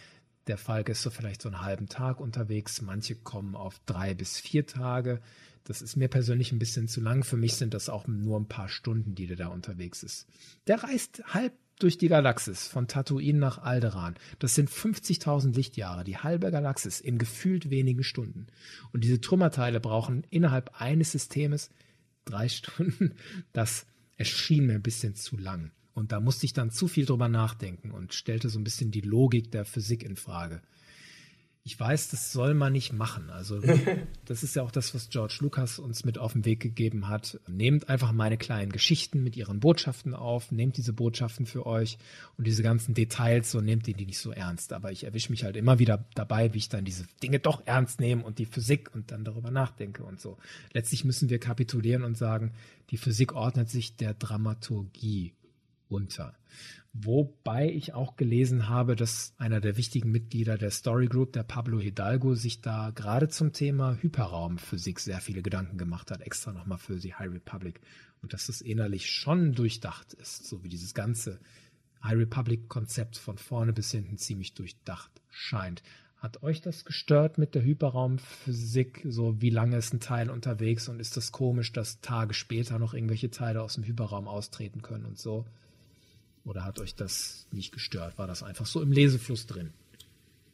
[0.47, 2.83] der Falke ist so vielleicht so einen halben Tag unterwegs.
[2.83, 5.21] Manche kommen auf drei bis vier Tage.
[5.65, 7.25] Das ist mir persönlich ein bisschen zu lang.
[7.25, 10.27] Für mich sind das auch nur ein paar Stunden, die der da unterwegs ist.
[10.67, 14.15] Der reist halb durch die Galaxis von Tatooine nach Alderan.
[14.39, 18.47] Das sind 50.000 Lichtjahre, die halbe Galaxis in gefühlt wenigen Stunden.
[18.93, 21.71] Und diese Trümmerteile brauchen innerhalb eines Systems
[22.25, 23.15] drei Stunden,
[23.53, 25.73] das erschien mir ein bisschen zu lang.
[25.93, 29.01] Und da musste ich dann zu viel drüber nachdenken und stellte so ein bisschen die
[29.01, 30.61] Logik der Physik in Frage
[31.67, 33.31] ich weiß, das soll man nicht machen.
[33.31, 33.59] Also
[34.27, 37.41] das ist ja auch das, was George Lucas uns mit auf den Weg gegeben hat.
[37.49, 41.97] Nehmt einfach meine kleinen Geschichten mit ihren Botschaften auf, nehmt diese Botschaften für euch
[42.37, 44.75] und diese ganzen Details, so nehmt ihr die nicht so ernst.
[44.75, 47.99] Aber ich erwische mich halt immer wieder dabei, wie ich dann diese Dinge doch ernst
[47.99, 50.37] nehme und die Physik und dann darüber nachdenke und so.
[50.75, 52.53] Letztlich müssen wir kapitulieren und sagen,
[52.91, 55.33] die Physik ordnet sich der Dramaturgie
[55.89, 56.35] unter.
[56.97, 61.81] Wobei ich auch gelesen habe, dass einer der wichtigen Mitglieder der Story Group, der Pablo
[61.81, 67.01] Hidalgo, sich da gerade zum Thema Hyperraumphysik sehr viele Gedanken gemacht hat, extra nochmal für
[67.01, 67.81] die High Republic.
[68.23, 71.41] Und dass das innerlich schon durchdacht ist, so wie dieses ganze
[72.05, 75.83] High Republic-Konzept von vorne bis hinten ziemlich durchdacht scheint.
[76.19, 79.05] Hat euch das gestört mit der Hyperraumphysik?
[79.09, 82.95] So, wie lange ist ein Teil unterwegs und ist das komisch, dass Tage später noch
[82.95, 85.45] irgendwelche Teile aus dem Hyperraum austreten können und so?
[86.45, 88.19] Oder hat euch das nicht gestört?
[88.19, 89.73] War das einfach so im Lesefluss drin?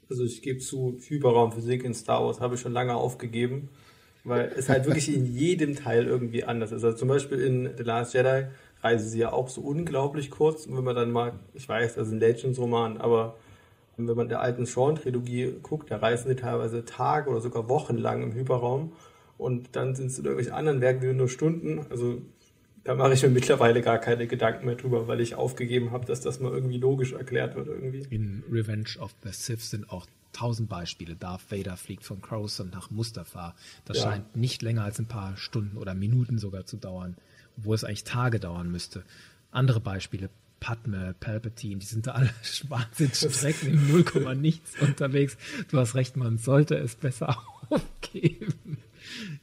[0.08, 3.68] Also ich gebe zu, Hyperraumphysik in Star Wars habe ich schon lange aufgegeben,
[4.24, 6.84] weil es halt wirklich in jedem Teil irgendwie anders ist.
[6.84, 8.46] Also zum Beispiel in The Last Jedi
[8.82, 10.66] reisen sie ja auch so unglaublich kurz.
[10.66, 13.36] Und wenn man dann mal, ich weiß, das ist ein Legends-Roman, aber
[13.96, 18.22] wenn man der alten Sean-Trilogie guckt, da reisen sie teilweise Tage oder sogar Wochen lang
[18.22, 18.92] im Hyperraum.
[19.38, 21.86] Und dann sind es in irgendwelchen anderen Werken nur Stunden.
[21.90, 22.22] Also
[22.84, 26.20] da mache ich mir mittlerweile gar keine Gedanken mehr drüber, weil ich aufgegeben habe, dass
[26.20, 28.06] das mal irgendwie logisch erklärt wird irgendwie.
[28.10, 31.16] In Revenge of the Sith sind auch tausend Beispiele.
[31.16, 33.54] Darth Vader fliegt von Coruscant nach Mustafa.
[33.84, 34.04] Das ja.
[34.04, 37.16] scheint nicht länger als ein paar Stunden oder Minuten sogar zu dauern,
[37.58, 39.04] obwohl es eigentlich Tage dauern müsste.
[39.50, 40.30] Andere Beispiele.
[40.60, 42.30] Padme, Palpatine, die sind da alle
[42.68, 45.38] Wahnsinnsstrecken im 0, nichts unterwegs.
[45.70, 48.76] Du hast recht, man sollte es besser aufgeben.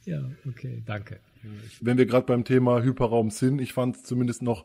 [0.04, 1.18] ja, okay, danke.
[1.80, 4.64] Wenn wir gerade beim Thema Hyperraum sind, ich fand es zumindest noch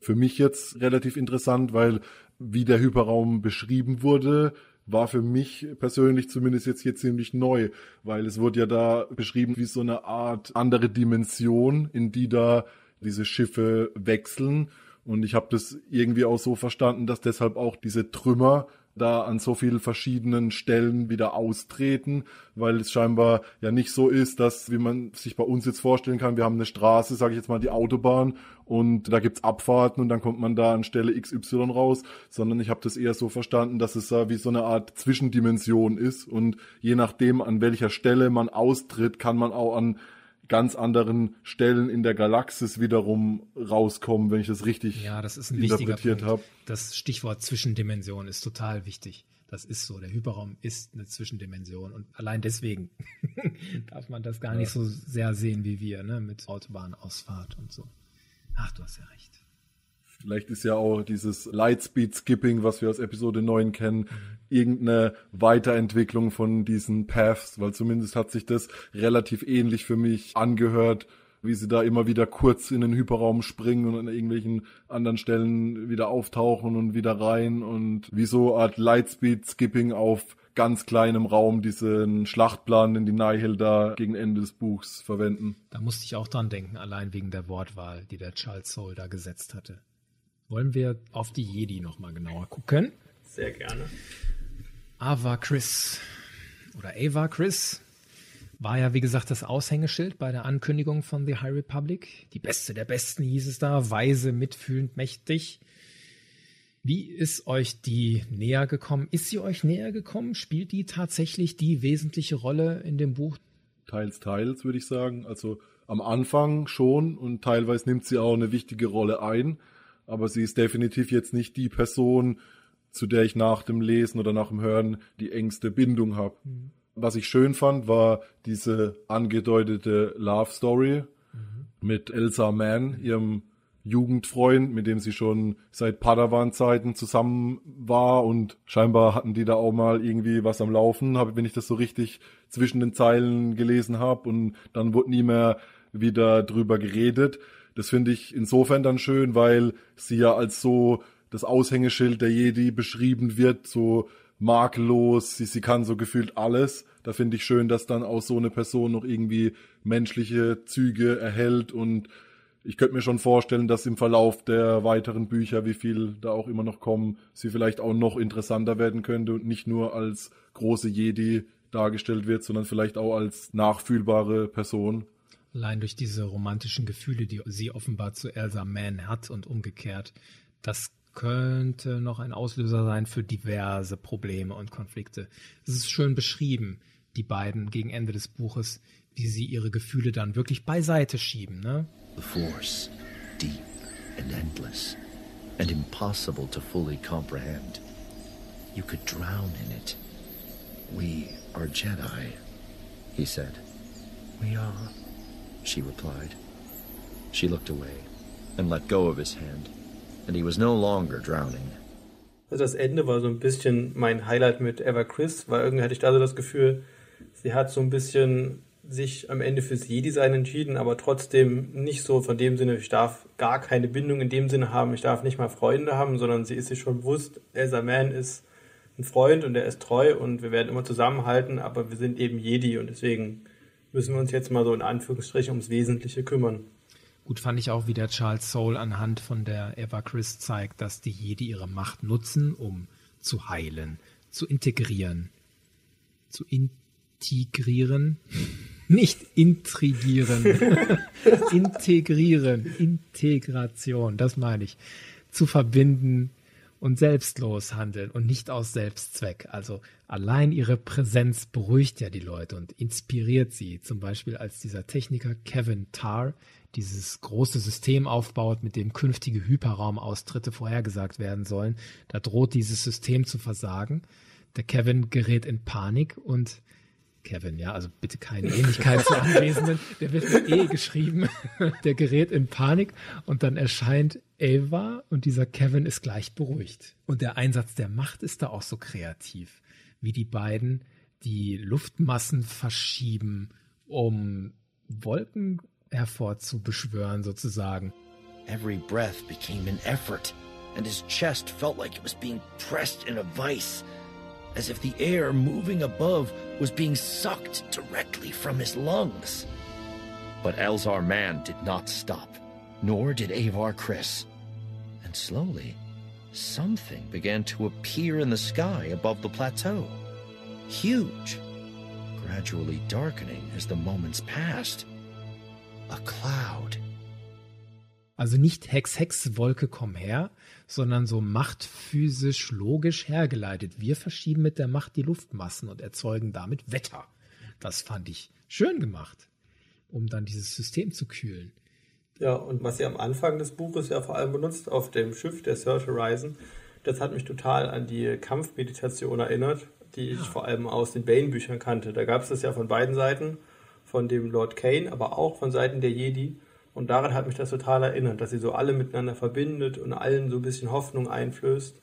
[0.00, 2.00] für mich jetzt relativ interessant, weil
[2.38, 4.52] wie der Hyperraum beschrieben wurde,
[4.86, 7.70] war für mich persönlich zumindest jetzt hier ziemlich neu,
[8.02, 12.64] weil es wurde ja da beschrieben wie so eine Art andere Dimension, in die da
[13.00, 14.70] diese Schiffe wechseln.
[15.04, 19.38] Und ich habe das irgendwie auch so verstanden, dass deshalb auch diese Trümmer da an
[19.38, 22.24] so vielen verschiedenen Stellen wieder austreten,
[22.54, 26.18] weil es scheinbar ja nicht so ist, dass, wie man sich bei uns jetzt vorstellen
[26.18, 28.34] kann, wir haben eine Straße, sage ich jetzt mal die Autobahn
[28.64, 32.68] und da gibt's Abfahrten und dann kommt man da an Stelle XY raus, sondern ich
[32.68, 36.56] habe das eher so verstanden, dass es da wie so eine Art Zwischendimension ist und
[36.80, 39.98] je nachdem, an welcher Stelle man austritt, kann man auch an
[40.52, 46.22] ganz anderen Stellen in der Galaxis wiederum rauskommen, wenn ich das richtig ja, das interpretiert
[46.22, 46.42] habe.
[46.66, 49.24] Das Stichwort Zwischendimension ist total wichtig.
[49.48, 49.98] Das ist so.
[49.98, 52.90] Der Hyperraum ist eine Zwischendimension und allein deswegen
[53.86, 54.60] darf man das gar ja.
[54.60, 57.88] nicht so sehr sehen wie wir, ne, mit Autobahnausfahrt und so.
[58.54, 59.41] Ach, du hast ja recht.
[60.22, 64.06] Vielleicht ist ja auch dieses Lightspeed Skipping, was wir aus Episode 9 kennen, mhm.
[64.48, 71.06] irgendeine Weiterentwicklung von diesen Paths, weil zumindest hat sich das relativ ähnlich für mich angehört,
[71.42, 75.90] wie sie da immer wieder kurz in den Hyperraum springen und an irgendwelchen anderen Stellen
[75.90, 81.62] wieder auftauchen und wieder rein und wie so Art Lightspeed Skipping auf ganz kleinem Raum
[81.62, 85.56] diesen Schlachtplan, den die Nihil da gegen Ende des Buchs verwenden.
[85.70, 89.06] Da musste ich auch dran denken, allein wegen der Wortwahl, die der Charles Soule da
[89.06, 89.78] gesetzt hatte.
[90.52, 92.92] Wollen wir auf die Jedi nochmal genauer gucken?
[93.22, 93.88] Sehr gerne.
[94.98, 95.98] Ava Chris
[96.76, 97.80] oder Ava Chris
[98.58, 102.28] war ja, wie gesagt, das Aushängeschild bei der Ankündigung von The High Republic.
[102.34, 105.58] Die beste der Besten hieß es da, weise, mitfühlend, mächtig.
[106.82, 109.08] Wie ist euch die näher gekommen?
[109.10, 110.34] Ist sie euch näher gekommen?
[110.34, 113.38] Spielt die tatsächlich die wesentliche Rolle in dem Buch?
[113.86, 115.24] Teils, teils, würde ich sagen.
[115.24, 119.56] Also am Anfang schon und teilweise nimmt sie auch eine wichtige Rolle ein
[120.06, 122.38] aber sie ist definitiv jetzt nicht die Person,
[122.90, 126.36] zu der ich nach dem Lesen oder nach dem Hören die engste Bindung habe.
[126.44, 126.70] Mhm.
[126.94, 131.66] Was ich schön fand, war diese angedeutete Love Story mhm.
[131.80, 133.42] mit Elsa Mann, ihrem
[133.84, 139.72] Jugendfreund, mit dem sie schon seit Padawan-Zeiten zusammen war und scheinbar hatten die da auch
[139.72, 143.98] mal irgendwie was am Laufen, hab, wenn ich das so richtig zwischen den Zeilen gelesen
[143.98, 145.58] habe und dann wurde nie mehr
[145.92, 147.40] wieder drüber geredet.
[147.74, 152.70] Das finde ich insofern dann schön, weil sie ja als so das Aushängeschild der Jedi
[152.70, 154.08] beschrieben wird, so
[154.38, 156.84] makellos, sie, sie kann so gefühlt alles.
[157.02, 159.52] Da finde ich schön, dass dann auch so eine Person noch irgendwie
[159.82, 162.08] menschliche Züge erhält und
[162.64, 166.46] ich könnte mir schon vorstellen, dass im Verlauf der weiteren Bücher, wie viel da auch
[166.46, 170.88] immer noch kommen, sie vielleicht auch noch interessanter werden könnte und nicht nur als große
[170.88, 175.06] Jedi dargestellt wird, sondern vielleicht auch als nachfühlbare Person.
[175.54, 180.12] Allein durch diese romantischen Gefühle, die sie offenbar zu Elsa Mann hat und umgekehrt,
[180.62, 185.28] das könnte noch ein Auslöser sein für diverse Probleme und Konflikte.
[185.66, 186.80] Es ist schön beschrieben,
[187.16, 188.80] die beiden gegen Ende des Buches,
[189.14, 191.60] wie sie ihre Gefühle dann wirklich beiseite schieben.
[191.60, 191.86] Ne?
[192.16, 192.88] The Force,
[193.40, 193.60] deep
[194.18, 194.96] and endless,
[195.58, 197.80] and impossible to fully comprehend.
[198.74, 199.96] You could drown in it.
[200.90, 202.32] We are Jedi,
[203.14, 203.52] he said.
[204.40, 204.72] We are
[205.64, 206.34] she replied.
[207.32, 208.04] She looked away
[208.58, 209.68] and let go of his hand,
[210.26, 211.70] and he was no longer drowning.
[212.50, 215.94] Also das Ende war so ein bisschen mein Highlight mit Eva Chris, weil irgendwie hatte
[215.94, 216.82] ich da so das Gefühl,
[217.32, 222.20] sie hat so ein bisschen sich am Ende fürs Jedi-Sein entschieden, aber trotzdem nicht so
[222.20, 225.38] von dem Sinne, ich darf gar keine Bindung in dem Sinne haben, ich darf nicht
[225.38, 228.44] mal Freunde haben, sondern sie ist sich schon bewusst, Elsa Man ist
[228.98, 232.38] ein Freund und er ist treu und wir werden immer zusammenhalten, aber wir sind eben
[232.38, 233.44] Jedi und deswegen
[233.92, 236.64] müssen wir uns jetzt mal so in Anführungsstrichen ums Wesentliche kümmern.
[237.24, 241.00] Gut fand ich auch, wie der Charles Soule anhand von der Eva Chris zeigt, dass
[241.00, 242.88] die Jedi ihre Macht nutzen, um
[243.20, 245.30] zu heilen, zu integrieren.
[246.28, 248.16] Zu integrieren.
[248.88, 250.44] Nicht intrigieren.
[251.52, 252.66] integrieren.
[252.78, 254.76] Integration, das meine ich.
[255.30, 256.30] Zu verbinden,
[256.82, 259.46] und selbstlos handeln und nicht aus Selbstzweck.
[259.52, 263.80] Also allein ihre Präsenz beruhigt ja die Leute und inspiriert sie.
[263.80, 266.34] Zum Beispiel als dieser Techniker Kevin Tarr
[266.74, 271.76] dieses große System aufbaut, mit dem künftige Hyperraumaustritte vorhergesagt werden sollen.
[272.08, 274.02] Da droht dieses System zu versagen.
[274.56, 276.62] Der Kevin gerät in Panik und
[277.24, 279.78] Kevin, ja, also bitte keine Ähnlichkeit zu Anwesenden.
[280.00, 281.28] Der wird mit E geschrieben.
[281.84, 282.92] Der gerät in Panik
[283.26, 286.96] und dann erscheint Ava und dieser Kevin ist gleich beruhigt.
[287.06, 289.62] Und der Einsatz der Macht ist da auch so kreativ,
[290.00, 290.84] wie die beiden
[291.22, 293.50] die Luftmassen verschieben,
[293.86, 294.52] um
[294.88, 297.92] Wolken hervorzubeschwören sozusagen.
[298.46, 300.34] Every breath became an effort,
[300.76, 303.84] and his chest felt like it was being pressed in a vice,
[304.56, 309.46] as if the air moving above was being sucked directly from his lungs.
[310.42, 312.36] But Elzar Mann did not stop,
[312.82, 314.26] nor did Avar Chris.
[315.04, 315.76] And slowly,
[316.32, 319.86] something began to appear in the sky above the plateau.
[320.68, 321.38] Huge,
[322.26, 324.86] gradually darkening as the moments passed.
[325.90, 326.76] A cloud.
[328.16, 330.30] Also nicht Hex, Hex, Wolke, komm her,
[330.66, 333.80] sondern so machtphysisch logisch hergeleitet.
[333.80, 337.06] Wir verschieben mit der Macht die Luftmassen und erzeugen damit Wetter.
[337.58, 339.28] Das fand ich schön gemacht,
[339.88, 341.52] um dann dieses System zu kühlen.
[342.18, 345.42] Ja, und was sie am Anfang des Buches ja vor allem benutzt auf dem Schiff
[345.42, 346.36] der Search Horizon,
[346.82, 351.58] das hat mich total an die Kampfmeditation erinnert, die ich vor allem aus den Bane-Büchern
[351.58, 351.92] kannte.
[351.92, 353.38] Da gab es das ja von beiden Seiten,
[353.84, 356.36] von dem Lord Kane, aber auch von Seiten der Jedi.
[356.74, 360.30] Und daran hat mich das total erinnert, dass sie so alle miteinander verbindet und allen
[360.30, 361.80] so ein bisschen Hoffnung einflößt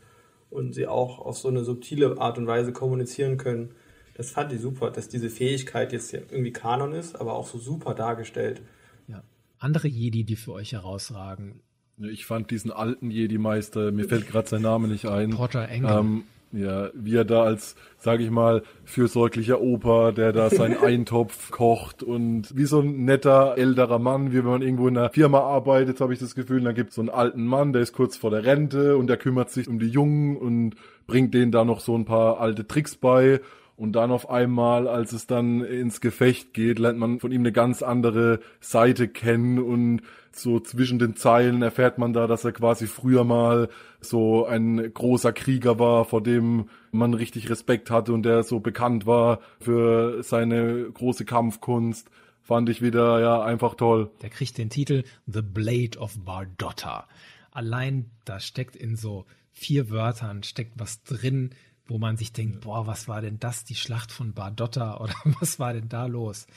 [0.50, 3.72] und sie auch auf so eine subtile Art und Weise kommunizieren können.
[4.16, 7.58] Das fand ich super, dass diese Fähigkeit jetzt ja irgendwie Kanon ist, aber auch so
[7.58, 8.62] super dargestellt.
[9.08, 9.24] Ja.
[9.60, 11.62] Andere Jedi, die für euch herausragen.
[11.98, 15.32] Ich fand diesen alten Jedi-Meister, mir fällt gerade sein Name nicht ein.
[15.32, 15.92] Porter Engel.
[15.92, 21.52] Ähm, ja, wie er da als, sage ich mal, fürsorglicher Opa, der da seinen Eintopf
[21.52, 25.40] kocht und wie so ein netter älterer Mann, wie wenn man irgendwo in einer Firma
[25.40, 28.18] arbeitet, habe ich das Gefühl, dann gibt es so einen alten Mann, der ist kurz
[28.18, 31.80] vor der Rente und der kümmert sich um die Jungen und bringt denen da noch
[31.80, 33.42] so ein paar alte Tricks bei
[33.80, 37.54] und dann auf einmal, als es dann ins Gefecht geht, lernt man von ihm eine
[37.54, 40.02] ganz andere Seite kennen und
[40.34, 43.70] so zwischen den Zeilen erfährt man da, dass er quasi früher mal
[44.02, 49.06] so ein großer Krieger war, vor dem man richtig Respekt hatte und der so bekannt
[49.06, 52.10] war für seine große Kampfkunst.
[52.42, 54.12] Fand ich wieder, ja, einfach toll.
[54.22, 57.08] Der kriegt den Titel The Blade of Bardotta.
[57.52, 59.26] Allein da steckt in so
[59.60, 61.52] vier Wörtern steckt was drin,
[61.90, 65.60] wo man sich denkt, boah, was war denn das, die Schlacht von Bardotta oder was
[65.60, 66.48] war denn da los?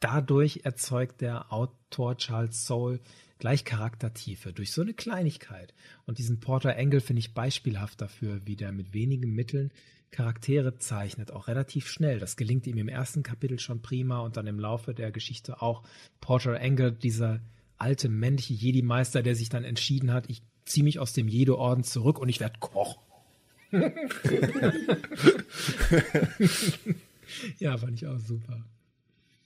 [0.00, 3.00] Dadurch erzeugt der Autor Charles Soule
[3.38, 5.74] gleich Charaktertiefe durch so eine Kleinigkeit.
[6.06, 9.72] Und diesen Porter Engel finde ich beispielhaft dafür, wie der mit wenigen Mitteln
[10.10, 12.18] Charaktere zeichnet, auch relativ schnell.
[12.18, 15.82] Das gelingt ihm im ersten Kapitel schon prima und dann im Laufe der Geschichte auch.
[16.20, 17.40] Porter Engel, dieser
[17.78, 22.18] alte männliche Jedi-Meister, der sich dann entschieden hat, ich ziehe mich aus dem Jedi-Orden zurück
[22.18, 22.98] und ich werde Koch.
[27.58, 28.64] Ja, fand ich auch super.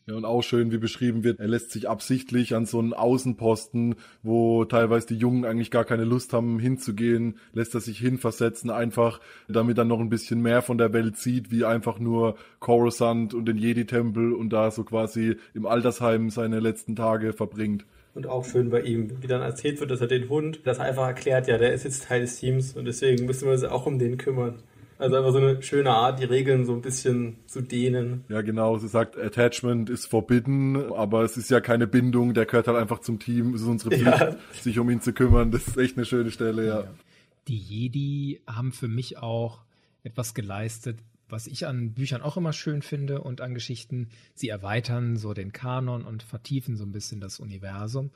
[0.08, 3.96] Ja, und auch schön, wie beschrieben wird, er lässt sich absichtlich an so einen Außenposten,
[4.22, 9.20] wo teilweise die Jungen eigentlich gar keine Lust haben hinzugehen, lässt er sich hinversetzen, einfach
[9.48, 13.46] damit er noch ein bisschen mehr von der Welt sieht, wie einfach nur Coruscant und
[13.46, 17.84] den Jedi-Tempel und da so quasi im Altersheim seine letzten Tage verbringt.
[18.16, 21.06] Und auch schön bei ihm, wie dann erzählt wird, dass er den Hund, das einfach
[21.06, 23.98] erklärt, ja, der ist jetzt Teil des Teams und deswegen müssen wir uns auch um
[23.98, 24.62] den kümmern.
[24.98, 28.24] Also einfach so eine schöne Art, die Regeln so ein bisschen zu dehnen.
[28.30, 28.78] Ja, genau.
[28.78, 32.32] Sie sagt, Attachment ist forbidden, aber es ist ja keine Bindung.
[32.32, 33.52] Der gehört halt einfach zum Team.
[33.52, 34.36] Es ist unsere Pflicht, ja.
[34.62, 35.50] sich um ihn zu kümmern.
[35.50, 36.84] Das ist echt eine schöne Stelle, ja.
[37.48, 39.60] Die Jedi haben für mich auch
[40.02, 44.08] etwas geleistet, was ich an Büchern auch immer schön finde und an Geschichten.
[44.34, 48.10] Sie erweitern so den Kanon und vertiefen so ein bisschen das Universum.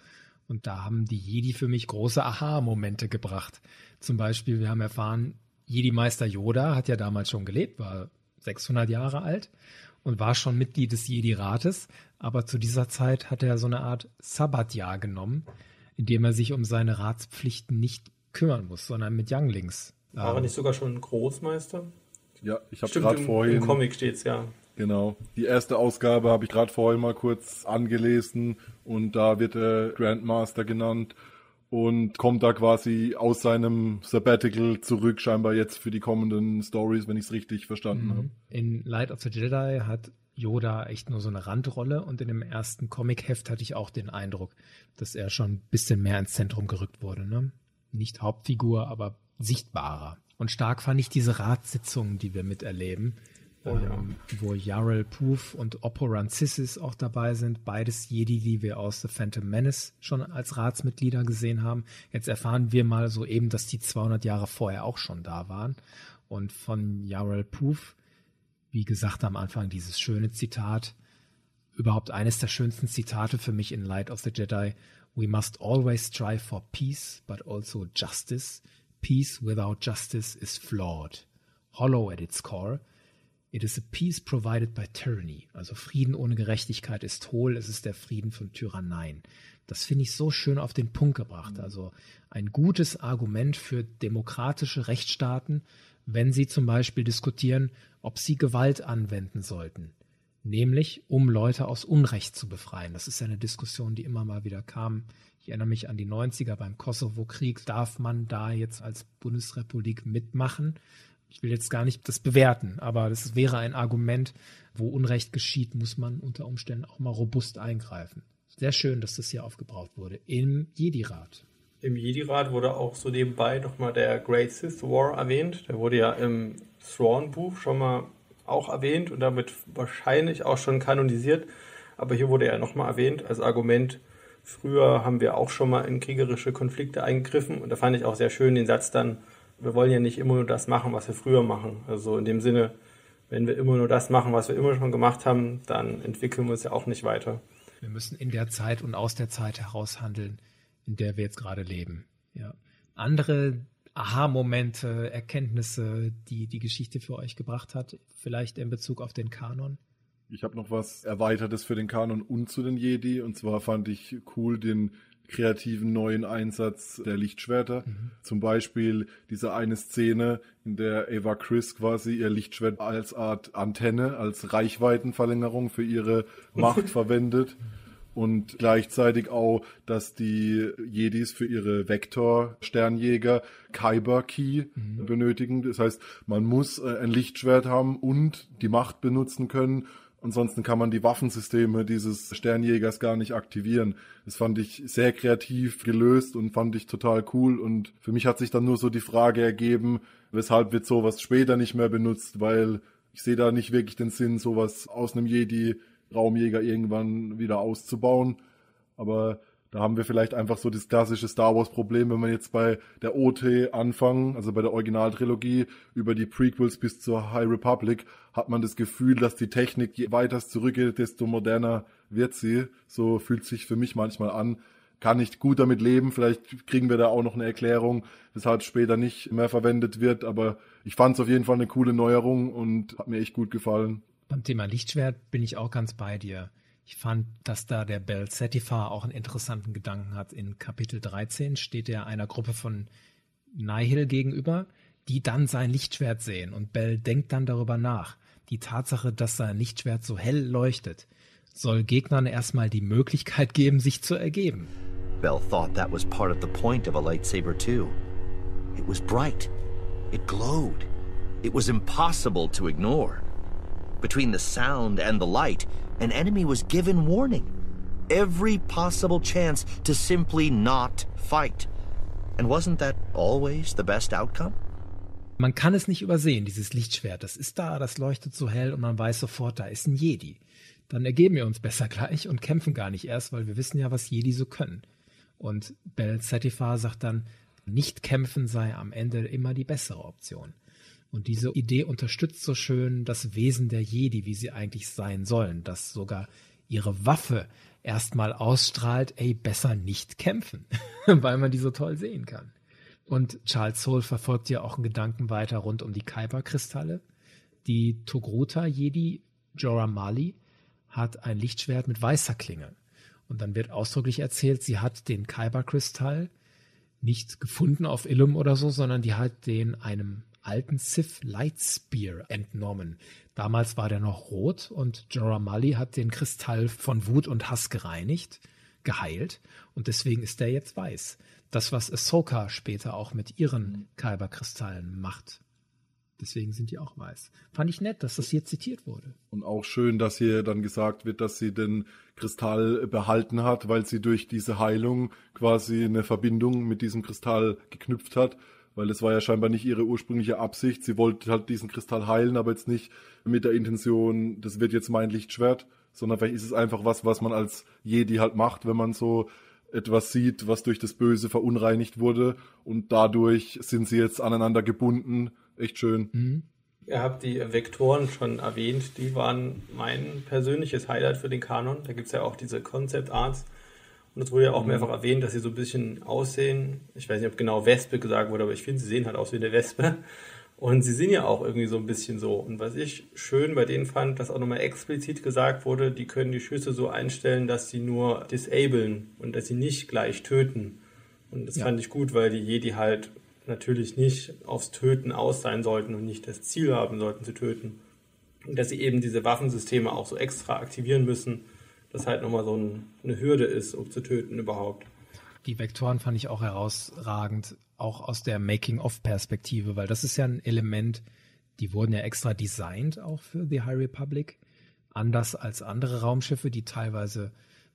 [0.48, 3.60] Und da haben die Jedi für mich große Aha-Momente gebracht.
[4.00, 5.34] Zum Beispiel, wir haben erfahren,
[5.66, 8.10] Jedi-Meister Yoda hat ja damals schon gelebt, war
[8.40, 9.50] 600 Jahre alt
[10.02, 11.88] und war schon Mitglied des Jedi-Rates.
[12.18, 15.44] Aber zu dieser Zeit hat er so eine Art Sabbatjahr genommen,
[15.96, 19.94] in dem er sich um seine Ratspflichten nicht kümmern muss, sondern mit Younglings.
[20.12, 21.92] War er nicht sogar schon ein Großmeister?
[22.42, 23.56] Ja, ich habe gerade vorhin.
[23.56, 24.44] Im Comic steht's ja.
[24.76, 25.16] Genau.
[25.36, 30.64] Die erste Ausgabe habe ich gerade vorhin mal kurz angelesen und da wird er Grandmaster
[30.64, 31.14] genannt
[31.68, 37.16] und kommt da quasi aus seinem Sabbatical zurück, scheinbar jetzt für die kommenden Stories, wenn
[37.16, 38.16] ich es richtig verstanden mhm.
[38.16, 38.30] habe.
[38.48, 42.42] In Light of the Jedi hat Yoda echt nur so eine Randrolle und in dem
[42.42, 44.54] ersten Comic-Heft hatte ich auch den Eindruck,
[44.96, 47.26] dass er schon ein bisschen mehr ins Zentrum gerückt wurde.
[47.26, 47.52] Ne?
[47.92, 50.16] Nicht Hauptfigur, aber sichtbarer.
[50.40, 53.12] Und stark fand ich diese Ratssitzungen, die wir miterleben,
[53.66, 53.92] Oh, ja.
[53.92, 57.62] ähm, wo Yarel Poof und Oppo Rancissis auch dabei sind.
[57.66, 61.84] Beides Jedi, die wir aus The Phantom Menace schon als Ratsmitglieder gesehen haben.
[62.10, 65.76] Jetzt erfahren wir mal so eben, dass die 200 Jahre vorher auch schon da waren.
[66.30, 67.94] Und von Yarel Poof,
[68.70, 70.94] wie gesagt am Anfang, dieses schöne Zitat,
[71.74, 74.72] überhaupt eines der schönsten Zitate für mich in Light of the Jedi.
[75.14, 78.62] We must always strive for peace, but also justice.
[79.00, 81.20] Peace without justice is flawed,
[81.72, 82.80] hollow at its core
[83.52, 85.48] It is a peace provided by tyranny.
[85.52, 89.22] Also Frieden ohne Gerechtigkeit ist hohl, es ist der Frieden von Tyranneien.
[89.66, 91.54] Das finde ich so schön auf den Punkt gebracht.
[91.54, 91.60] Mhm.
[91.60, 91.92] Also
[92.30, 95.62] ein gutes Argument für demokratische Rechtsstaaten,
[96.06, 97.72] wenn sie zum Beispiel diskutieren,
[98.02, 99.90] ob sie Gewalt anwenden sollten.
[100.42, 102.92] Nämlich, um Leute aus Unrecht zu befreien.
[102.92, 105.04] Das ist ja eine Diskussion, die immer mal wieder kam.
[105.42, 107.64] Ich erinnere mich an die 90er beim Kosovo-Krieg.
[107.64, 110.74] Darf man da jetzt als Bundesrepublik mitmachen?
[111.30, 114.34] Ich will jetzt gar nicht das bewerten, aber das wäre ein Argument,
[114.74, 118.22] wo Unrecht geschieht, muss man unter Umständen auch mal robust eingreifen.
[118.48, 121.46] Sehr schön, dass das hier aufgebraucht wurde im Jedi-Rat.
[121.80, 125.66] Im Jedi-Rat wurde auch so nebenbei nochmal der Great Sith War erwähnt.
[125.68, 128.04] Der wurde ja im Thrawn-Buch schon mal
[128.44, 131.46] auch erwähnt und damit wahrscheinlich auch schon kanonisiert.
[131.96, 134.00] Aber hier wurde er nochmal erwähnt als Argument.
[134.42, 138.14] Früher haben wir auch schon mal in kriegerische Konflikte eingegriffen und da fand ich auch
[138.14, 139.18] sehr schön den Satz dann,
[139.58, 141.84] wir wollen ja nicht immer nur das machen, was wir früher machen.
[141.86, 142.72] Also in dem Sinne,
[143.28, 146.52] wenn wir immer nur das machen, was wir immer schon gemacht haben, dann entwickeln wir
[146.52, 147.40] uns ja auch nicht weiter.
[147.80, 150.40] Wir müssen in der Zeit und aus der Zeit heraus handeln,
[150.86, 152.04] in der wir jetzt gerade leben.
[152.34, 152.54] Ja.
[152.94, 153.60] Andere
[153.94, 159.78] Aha-Momente, Erkenntnisse, die die Geschichte für euch gebracht hat, vielleicht in Bezug auf den Kanon?
[160.32, 163.20] Ich habe noch was Erweitertes für den Kanon und zu den Jedi.
[163.20, 164.92] Und zwar fand ich cool den
[165.30, 167.84] kreativen neuen Einsatz der Lichtschwerter.
[167.86, 168.10] Mhm.
[168.22, 174.16] Zum Beispiel diese eine Szene, in der Ava Chris quasi ihr Lichtschwert als Art Antenne,
[174.16, 177.56] als Reichweitenverlängerung für ihre Macht verwendet.
[178.12, 183.42] Und gleichzeitig auch, dass die Jedis für ihre Vektor-Sternjäger
[183.72, 185.06] Kyber Key mhm.
[185.06, 185.62] benötigen.
[185.62, 189.86] Das heißt, man muss äh, ein Lichtschwert haben und die Macht benutzen können,
[190.22, 193.94] Ansonsten kann man die Waffensysteme dieses Sternjägers gar nicht aktivieren.
[194.26, 197.58] Das fand ich sehr kreativ gelöst und fand ich total cool.
[197.58, 201.56] Und für mich hat sich dann nur so die Frage ergeben, weshalb wird sowas später
[201.56, 202.80] nicht mehr benutzt, weil
[203.14, 208.36] ich sehe da nicht wirklich den Sinn, sowas aus einem Jedi-Raumjäger irgendwann wieder auszubauen.
[208.98, 209.40] Aber
[209.70, 212.78] da haben wir vielleicht einfach so das klassische Star Wars Problem, wenn man jetzt bei
[213.02, 218.48] der OT anfangen, also bei der Originaltrilogie, über die Prequels bis zur High Republic, hat
[218.48, 222.66] man das Gefühl, dass die Technik je weiter zurückgeht, desto moderner wird sie.
[222.88, 224.58] So fühlt sich für mich manchmal an.
[224.98, 226.10] Kann ich gut damit leben.
[226.10, 230.24] Vielleicht kriegen wir da auch noch eine Erklärung, weshalb später nicht mehr verwendet wird.
[230.24, 233.52] Aber ich fand es auf jeden Fall eine coole Neuerung und hat mir echt gut
[233.52, 234.02] gefallen.
[234.28, 236.50] Beim Thema Lichtschwert bin ich auch ganz bei dir.
[236.90, 240.32] Ich fand, dass da der Bell Setifar auch einen interessanten Gedanken hat.
[240.32, 242.88] In Kapitel 13 steht er einer Gruppe von
[243.54, 244.66] Nihil gegenüber,
[245.06, 246.52] die dann sein Lichtschwert sehen.
[246.52, 248.16] Und Bell denkt dann darüber nach.
[248.48, 251.06] Die Tatsache, dass sein Lichtschwert so hell leuchtet,
[251.54, 254.66] soll Gegnern erstmal die Möglichkeit geben, sich zu ergeben.
[255.22, 257.88] Bell thought that was part of the point of a lightsaber too.
[258.76, 259.48] It was bright.
[260.10, 260.84] It glowed.
[261.44, 263.22] It was impossible to ignore.
[264.00, 265.68] Between the sound and the light,
[266.00, 267.44] an enemy was given warning.
[268.10, 271.68] Every possible chance to simply not fight.
[272.38, 274.54] And wasn't that always the best outcome?
[275.38, 277.22] Man kann es nicht übersehen, dieses Lichtschwert.
[277.22, 280.36] Das ist da, das leuchtet so hell und man weiß sofort, da ist ein Jedi.
[280.88, 283.90] Dann ergeben wir uns besser gleich und kämpfen gar nicht erst, weil wir wissen ja,
[283.90, 284.82] was Jedi so können.
[285.38, 287.26] Und Bel Zetifar sagt dann,
[287.64, 290.52] nicht kämpfen sei am Ende immer die bessere Option.
[291.10, 295.64] Und diese Idee unterstützt so schön das Wesen der Jedi, wie sie eigentlich sein sollen,
[295.64, 296.28] dass sogar
[296.68, 297.48] ihre Waffe
[297.82, 300.66] erstmal ausstrahlt, ey, besser nicht kämpfen,
[301.06, 302.52] weil man die so toll sehen kann.
[303.04, 307.00] Und Charles Soule verfolgt ja auch einen Gedanken weiter rund um die Kyber-Kristalle.
[307.66, 309.22] Die Togruta Jedi
[309.56, 310.36] Jorah Mali
[310.88, 312.72] hat ein Lichtschwert mit weißer Klinge.
[313.28, 316.30] Und dann wird ausdrücklich erzählt, sie hat den Kyber-Kristall
[317.00, 322.98] nicht gefunden auf Illum oder so, sondern die hat den einem alten Sith Lightspear entnommen.
[323.36, 327.70] Damals war der noch rot und Jorah Mali hat den Kristall von Wut und Hass
[327.70, 328.40] gereinigt,
[328.82, 329.40] geheilt
[329.74, 331.18] und deswegen ist der jetzt weiß.
[331.52, 335.40] Das, was Ahsoka später auch mit ihren Kyber-Kristallen macht.
[336.20, 337.30] Deswegen sind die auch weiß.
[337.52, 339.14] Fand ich nett, dass das hier zitiert wurde.
[339.30, 341.86] Und auch schön, dass hier dann gesagt wird, dass sie den
[342.16, 348.16] Kristall behalten hat, weil sie durch diese Heilung quasi eine Verbindung mit diesem Kristall geknüpft
[348.16, 348.36] hat
[348.74, 350.84] weil es war ja scheinbar nicht ihre ursprüngliche Absicht.
[350.84, 352.90] Sie wollte halt diesen Kristall heilen, aber jetzt nicht
[353.24, 357.20] mit der Intention, das wird jetzt mein Lichtschwert, sondern vielleicht ist es einfach was, was
[357.20, 359.28] man als Jedi halt macht, wenn man so
[359.72, 365.30] etwas sieht, was durch das Böse verunreinigt wurde und dadurch sind sie jetzt aneinander gebunden.
[365.56, 366.08] Echt schön.
[366.12, 366.42] Mhm.
[366.86, 371.78] Ihr habt die Vektoren schon erwähnt, die waren mein persönliches Highlight für den Kanon.
[371.84, 373.44] Da gibt es ja auch diese Concept Arts
[374.14, 374.68] und es wurde ja auch mhm.
[374.68, 376.80] mehrfach erwähnt, dass sie so ein bisschen aussehen.
[376.94, 379.32] Ich weiß nicht, ob genau Wespe gesagt wurde, aber ich finde, sie sehen halt aus
[379.32, 379.96] wie eine Wespe.
[380.56, 382.34] Und sie sind ja auch irgendwie so ein bisschen so.
[382.34, 386.32] Und was ich schön bei denen fand, dass auch nochmal explizit gesagt wurde, die können
[386.32, 390.80] die Schüsse so einstellen, dass sie nur disablen und dass sie nicht gleich töten.
[391.30, 391.64] Und das ja.
[391.64, 393.10] fand ich gut, weil die Jedi halt
[393.46, 397.80] natürlich nicht aufs Töten aus sein sollten und nicht das Ziel haben sollten zu töten.
[398.46, 401.46] Und dass sie eben diese Waffensysteme auch so extra aktivieren müssen,
[401.92, 404.86] dass halt nochmal so ein, eine Hürde ist, um zu töten überhaupt.
[405.46, 410.44] Die Vektoren fand ich auch herausragend, auch aus der Making-of-Perspektive, weil das ist ja ein
[410.44, 411.02] Element,
[411.60, 414.38] die wurden ja extra designt auch für The High Republic.
[414.92, 417.32] Anders als andere Raumschiffe, die teilweise,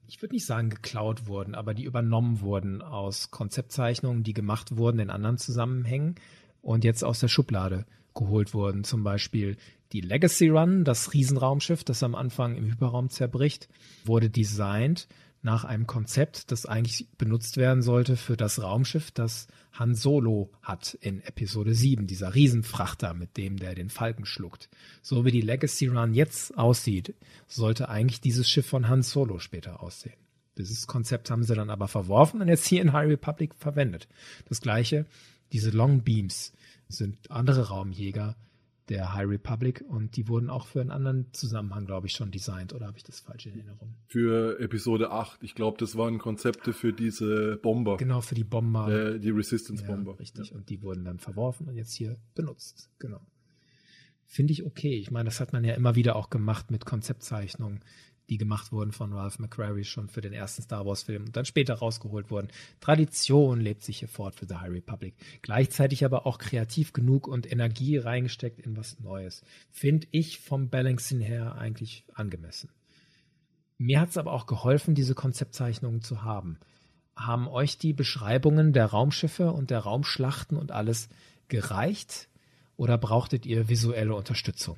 [0.07, 4.99] ich würde nicht sagen geklaut wurden, aber die übernommen wurden aus Konzeptzeichnungen, die gemacht wurden
[4.99, 6.15] in anderen Zusammenhängen
[6.61, 8.83] und jetzt aus der Schublade geholt wurden.
[8.83, 9.57] Zum Beispiel
[9.95, 13.69] die Legacy Run, das Riesenraumschiff, das am Anfang im Hyperraum zerbricht,
[14.03, 15.07] wurde designt
[15.41, 20.95] nach einem Konzept, das eigentlich benutzt werden sollte für das Raumschiff, das Han Solo hat
[20.99, 24.69] in Episode 7, dieser Riesenfrachter, mit dem der den Falken schluckt.
[25.01, 27.13] So wie die Legacy Run jetzt aussieht,
[27.47, 30.17] sollte eigentlich dieses Schiff von Han Solo später aussehen.
[30.57, 34.09] Dieses Konzept haben sie dann aber verworfen und jetzt hier in High Republic verwendet.
[34.49, 35.05] Das gleiche,
[35.53, 36.51] diese Long Beams
[36.89, 38.35] sind andere Raumjäger,
[38.89, 42.73] der High Republic und die wurden auch für einen anderen Zusammenhang, glaube ich, schon designt
[42.73, 43.95] oder habe ich das falsch in Erinnerung?
[44.07, 47.97] Für Episode 8, ich glaube, das waren Konzepte für diese Bomber.
[47.97, 48.87] Genau, für die Bomber.
[48.87, 50.11] Äh, die Resistance-Bomber.
[50.11, 50.55] Ja, richtig, ja.
[50.55, 53.21] und die wurden dann verworfen und jetzt hier benutzt, genau.
[54.27, 54.95] Finde ich okay.
[54.97, 57.81] Ich meine, das hat man ja immer wieder auch gemacht mit Konzeptzeichnungen
[58.29, 61.75] die gemacht wurden von Ralph McQuarrie schon für den ersten Star Wars-Film und dann später
[61.75, 62.49] rausgeholt wurden.
[62.79, 65.15] Tradition lebt sich hier fort für The High Republic.
[65.41, 69.43] Gleichzeitig aber auch kreativ genug und Energie reingesteckt in was Neues.
[69.71, 72.69] Finde ich vom Balancing her eigentlich angemessen.
[73.77, 76.59] Mir hat es aber auch geholfen, diese Konzeptzeichnungen zu haben.
[77.15, 81.09] Haben euch die Beschreibungen der Raumschiffe und der Raumschlachten und alles
[81.47, 82.29] gereicht
[82.77, 84.77] oder brauchtet ihr visuelle Unterstützung?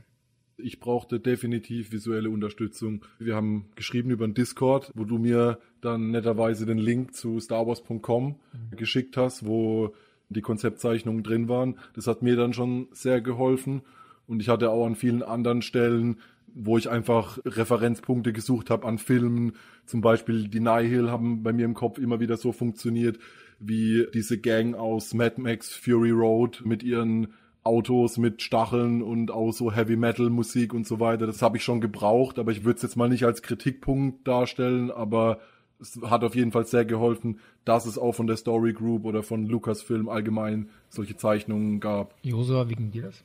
[0.57, 3.05] Ich brauchte definitiv visuelle Unterstützung.
[3.19, 8.27] Wir haben geschrieben über einen Discord, wo du mir dann netterweise den Link zu starwars.com
[8.27, 8.75] mhm.
[8.75, 9.93] geschickt hast, wo
[10.29, 11.77] die Konzeptzeichnungen drin waren.
[11.93, 13.83] Das hat mir dann schon sehr geholfen.
[14.25, 16.17] Und ich hatte auch an vielen anderen Stellen,
[16.53, 19.53] wo ich einfach Referenzpunkte gesucht habe an Filmen.
[19.85, 23.19] Zum Beispiel die Nihil haben bei mir im Kopf immer wieder so funktioniert,
[23.59, 27.27] wie diese Gang aus Mad Max Fury Road mit ihren
[27.67, 31.27] Autos mit Stacheln und auch so Heavy Metal Musik und so weiter.
[31.27, 34.89] Das habe ich schon gebraucht, aber ich würde es jetzt mal nicht als Kritikpunkt darstellen,
[34.89, 35.39] aber
[35.79, 39.21] es hat auf jeden Fall sehr geholfen, dass es auch von der Story Group oder
[39.21, 42.15] von Lucasfilm allgemein solche Zeichnungen gab.
[42.23, 43.23] Josua, wie ging dir das?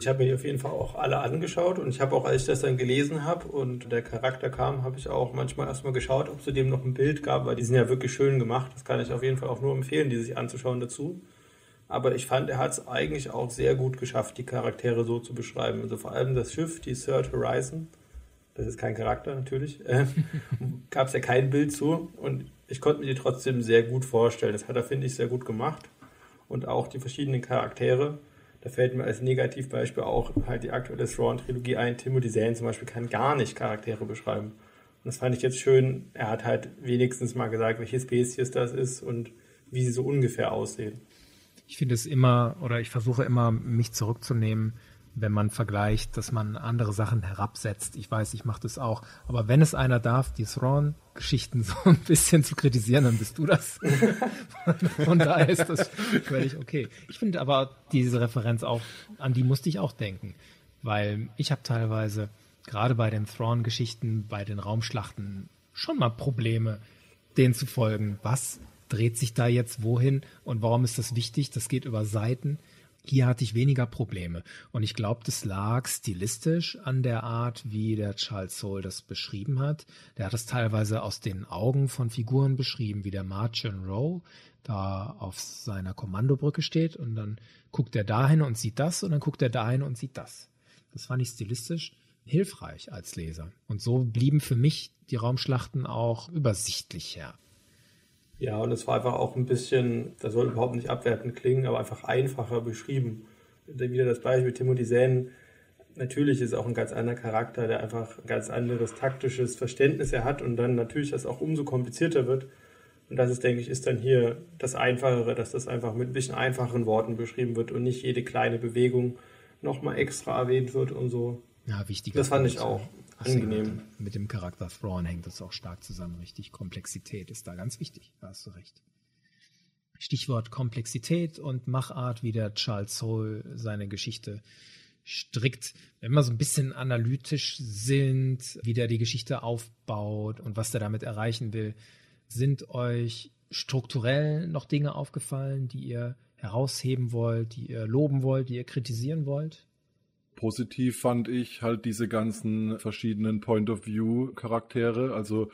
[0.00, 2.42] Ich habe mir die auf jeden Fall auch alle angeschaut und ich habe auch, als
[2.42, 6.30] ich das dann gelesen habe und der Charakter kam, habe ich auch manchmal erstmal geschaut,
[6.30, 8.72] ob es zu dem noch ein Bild gab, weil die sind ja wirklich schön gemacht.
[8.74, 11.20] Das kann ich auf jeden Fall auch nur empfehlen, die sich anzuschauen dazu.
[11.90, 15.34] Aber ich fand, er hat es eigentlich auch sehr gut geschafft, die Charaktere so zu
[15.34, 15.82] beschreiben.
[15.82, 17.88] Also vor allem das Schiff, die Third Horizon,
[18.54, 20.06] das ist kein Charakter natürlich, äh,
[20.90, 22.08] gab es ja kein Bild zu.
[22.16, 24.52] Und ich konnte mir die trotzdem sehr gut vorstellen.
[24.52, 25.88] Das hat er, finde ich, sehr gut gemacht.
[26.46, 28.20] Und auch die verschiedenen Charaktere.
[28.60, 31.96] Da fällt mir als Negativbeispiel auch halt die aktuelle Thrawn-Trilogie ein.
[31.96, 34.52] Timothy Zahn zum Beispiel kann gar nicht Charaktere beschreiben.
[34.52, 36.08] Und das fand ich jetzt schön.
[36.14, 39.32] Er hat halt wenigstens mal gesagt, welche Spezies das ist und
[39.72, 41.00] wie sie so ungefähr aussehen
[41.70, 44.72] ich finde es immer, oder ich versuche immer, mich zurückzunehmen,
[45.14, 47.94] wenn man vergleicht, dass man andere Sachen herabsetzt.
[47.94, 49.02] Ich weiß, ich mache das auch.
[49.28, 53.46] Aber wenn es einer darf, die Thrawn-Geschichten so ein bisschen zu kritisieren, dann bist du
[53.46, 53.78] das.
[55.04, 55.88] Von daher ist das
[56.24, 56.88] völlig okay.
[57.08, 58.80] Ich finde aber diese Referenz auch,
[59.18, 60.34] an die musste ich auch denken.
[60.82, 62.30] Weil ich habe teilweise,
[62.66, 66.80] gerade bei den Thrawn-Geschichten, bei den Raumschlachten, schon mal Probleme,
[67.36, 68.18] denen zu folgen.
[68.24, 68.58] Was
[68.90, 71.50] dreht sich da jetzt wohin und warum ist das wichtig?
[71.50, 72.58] Das geht über Seiten.
[73.02, 74.44] Hier hatte ich weniger Probleme.
[74.72, 79.60] Und ich glaube, das lag stilistisch an der Art, wie der Charles Soule das beschrieben
[79.60, 79.86] hat.
[80.18, 84.20] Der hat es teilweise aus den Augen von Figuren beschrieben, wie der Martian Rowe
[84.62, 87.40] da auf seiner Kommandobrücke steht und dann
[87.72, 90.50] guckt er dahin und sieht das und dann guckt er dahin und sieht das.
[90.92, 91.92] Das fand ich stilistisch
[92.24, 93.50] hilfreich als Leser.
[93.66, 97.34] Und so blieben für mich die Raumschlachten auch übersichtlicher.
[98.40, 101.78] Ja, und es war einfach auch ein bisschen, das soll überhaupt nicht abwertend klingen, aber
[101.78, 103.26] einfach einfacher beschrieben.
[103.66, 105.28] Wieder das Beispiel Timothy Zahn.
[105.96, 110.24] Natürlich ist auch ein ganz anderer Charakter, der einfach ein ganz anderes taktisches Verständnis er
[110.24, 112.46] hat und dann natürlich das auch umso komplizierter wird.
[113.10, 116.12] Und das ist, denke ich, ist dann hier das Einfachere, dass das einfach mit ein
[116.14, 119.18] bisschen einfacheren Worten beschrieben wird und nicht jede kleine Bewegung
[119.60, 121.42] nochmal extra erwähnt wird und so.
[121.66, 122.14] Ja, wichtig.
[122.14, 122.80] Das fand ich auch
[123.20, 123.82] angenehm.
[123.98, 126.52] Mit dem Charakter Thrawn hängt das auch stark zusammen, richtig.
[126.52, 128.82] Komplexität ist da ganz wichtig, da hast du recht.
[129.98, 134.42] Stichwort Komplexität und Machart, wie der Charles Soule seine Geschichte
[135.04, 135.74] strickt.
[136.00, 140.80] Wenn wir so ein bisschen analytisch sind, wie der die Geschichte aufbaut und was der
[140.80, 141.74] damit erreichen will,
[142.28, 148.54] sind euch strukturell noch Dinge aufgefallen, die ihr herausheben wollt, die ihr loben wollt, die
[148.54, 149.66] ihr kritisieren wollt?
[150.40, 155.50] Positiv fand ich halt diese ganzen verschiedenen Point-of-View-Charaktere, also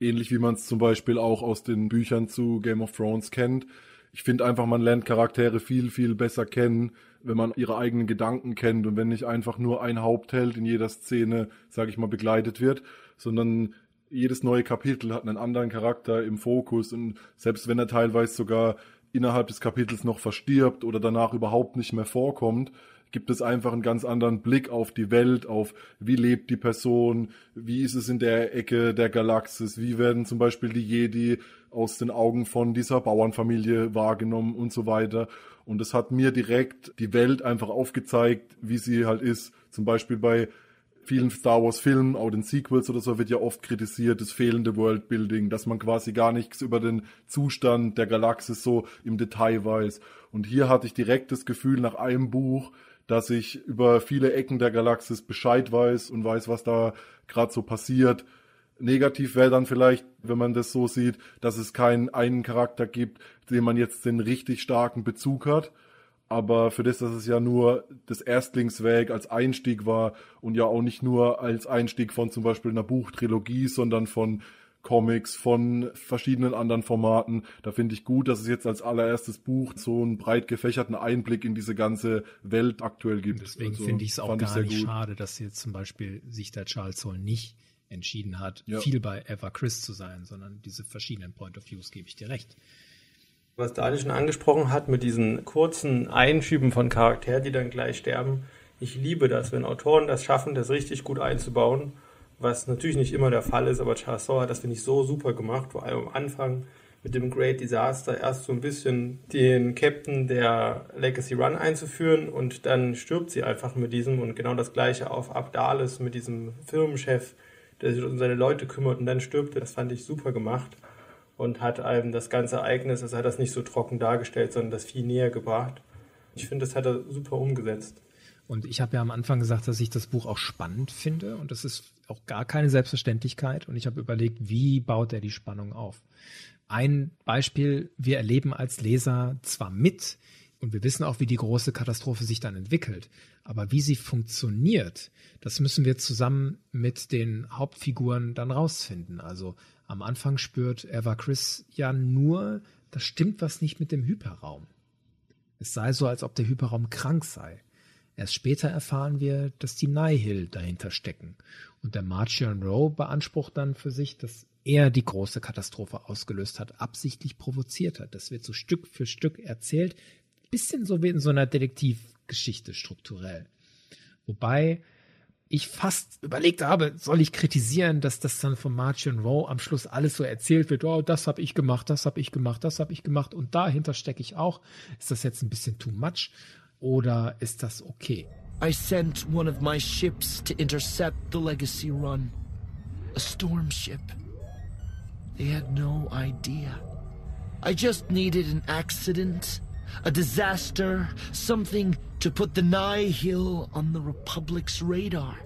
[0.00, 3.66] ähnlich wie man es zum Beispiel auch aus den Büchern zu Game of Thrones kennt.
[4.14, 6.92] Ich finde einfach, man lernt Charaktere viel, viel besser kennen,
[7.22, 10.88] wenn man ihre eigenen Gedanken kennt und wenn nicht einfach nur ein Hauptheld in jeder
[10.88, 12.82] Szene, sage ich mal, begleitet wird,
[13.18, 13.74] sondern
[14.08, 18.76] jedes neue Kapitel hat einen anderen Charakter im Fokus und selbst wenn er teilweise sogar
[19.12, 22.72] innerhalb des Kapitels noch verstirbt oder danach überhaupt nicht mehr vorkommt,
[23.12, 27.30] gibt es einfach einen ganz anderen Blick auf die Welt, auf wie lebt die Person,
[27.54, 31.38] wie ist es in der Ecke der Galaxis, wie werden zum Beispiel die Jedi
[31.70, 35.28] aus den Augen von dieser Bauernfamilie wahrgenommen und so weiter.
[35.64, 39.52] Und es hat mir direkt die Welt einfach aufgezeigt, wie sie halt ist.
[39.70, 40.48] Zum Beispiel bei
[41.04, 44.76] vielen Star Wars Filmen, auch den Sequels oder so, wird ja oft kritisiert, das fehlende
[44.76, 50.00] Worldbuilding, dass man quasi gar nichts über den Zustand der Galaxis so im Detail weiß.
[50.32, 52.72] Und hier hatte ich direkt das Gefühl nach einem Buch,
[53.10, 56.94] dass ich über viele Ecken der Galaxis Bescheid weiß und weiß, was da
[57.26, 58.24] gerade so passiert.
[58.78, 63.20] Negativ wäre dann vielleicht, wenn man das so sieht, dass es keinen einen Charakter gibt,
[63.50, 65.72] dem man jetzt den richtig starken Bezug hat.
[66.28, 70.80] Aber für das, dass es ja nur das Erstlingsweg als Einstieg war und ja auch
[70.80, 74.42] nicht nur als Einstieg von zum Beispiel einer Buchtrilogie, sondern von
[74.82, 77.44] Comics, von verschiedenen anderen Formaten.
[77.62, 81.44] Da finde ich gut, dass es jetzt als allererstes Buch so einen breit gefächerten Einblick
[81.44, 83.42] in diese ganze Welt aktuell gibt.
[83.42, 84.86] Deswegen also, finde ich es auch gar nicht gut.
[84.86, 87.56] schade, dass jetzt zum Beispiel sich der Charles Soule nicht
[87.88, 88.80] entschieden hat, ja.
[88.80, 92.28] viel bei Eva Chris zu sein, sondern diese verschiedenen Point of Views gebe ich dir
[92.28, 92.56] recht.
[93.56, 98.44] Was Dani schon angesprochen hat mit diesen kurzen Einschüben von Charakteren, die dann gleich sterben.
[98.78, 101.92] Ich liebe das, wenn Autoren das schaffen, das richtig gut einzubauen
[102.40, 105.04] was natürlich nicht immer der Fall ist, aber Charles Saw hat das, finde ich, so
[105.04, 106.66] super gemacht, vor allem am Anfang
[107.02, 112.66] mit dem Great Disaster erst so ein bisschen den Captain der Legacy Run einzuführen und
[112.66, 117.34] dann stirbt sie einfach mit diesem und genau das gleiche auf Abdalis mit diesem Firmenchef,
[117.80, 119.60] der sich um seine Leute kümmert und dann stirbt er.
[119.60, 120.76] Das fand ich super gemacht
[121.36, 124.84] und hat einem das ganze Ereignis, also hat das nicht so trocken dargestellt, sondern das
[124.84, 125.80] viel näher gebracht.
[126.34, 128.02] Ich finde, das hat er super umgesetzt.
[128.50, 131.52] Und ich habe ja am Anfang gesagt, dass ich das Buch auch spannend finde und
[131.52, 133.68] das ist auch gar keine Selbstverständlichkeit.
[133.68, 136.02] Und ich habe überlegt, wie baut er die Spannung auf?
[136.66, 140.18] Ein Beispiel, wir erleben als Leser zwar mit,
[140.58, 143.08] und wir wissen auch, wie die große Katastrophe sich dann entwickelt.
[143.44, 149.20] Aber wie sie funktioniert, das müssen wir zusammen mit den Hauptfiguren dann rausfinden.
[149.20, 149.54] Also
[149.86, 154.66] am Anfang spürt Eva Chris ja nur, da stimmt was nicht mit dem Hyperraum.
[155.60, 157.62] Es sei so, als ob der Hyperraum krank sei.
[158.20, 161.36] Erst später erfahren wir, dass die Nihil dahinter stecken.
[161.82, 166.82] Und der Marchion Rowe beansprucht dann für sich, dass er die große Katastrophe ausgelöst hat,
[166.82, 168.14] absichtlich provoziert hat.
[168.14, 169.96] Das wird so Stück für Stück erzählt.
[170.50, 173.46] Bisschen so wie in so einer Detektivgeschichte strukturell.
[174.26, 174.82] Wobei
[175.48, 179.86] ich fast überlegt habe, soll ich kritisieren, dass das dann von Marchion Rowe am Schluss
[179.86, 182.92] alles so erzählt wird, oh, das habe ich gemacht, das habe ich gemacht, das habe
[182.92, 184.60] ich gemacht und dahinter stecke ich auch.
[184.98, 186.30] Ist das jetzt ein bisschen too much?
[186.80, 188.26] Oder ist das okay?
[188.62, 192.30] I sent one of my ships to intercept the Legacy Run.
[193.16, 194.00] A storm ship.
[195.36, 196.78] They had no idea.
[197.62, 199.60] I just needed an accident,
[200.04, 205.36] a disaster, something to put the Nihil on the Republic's radar.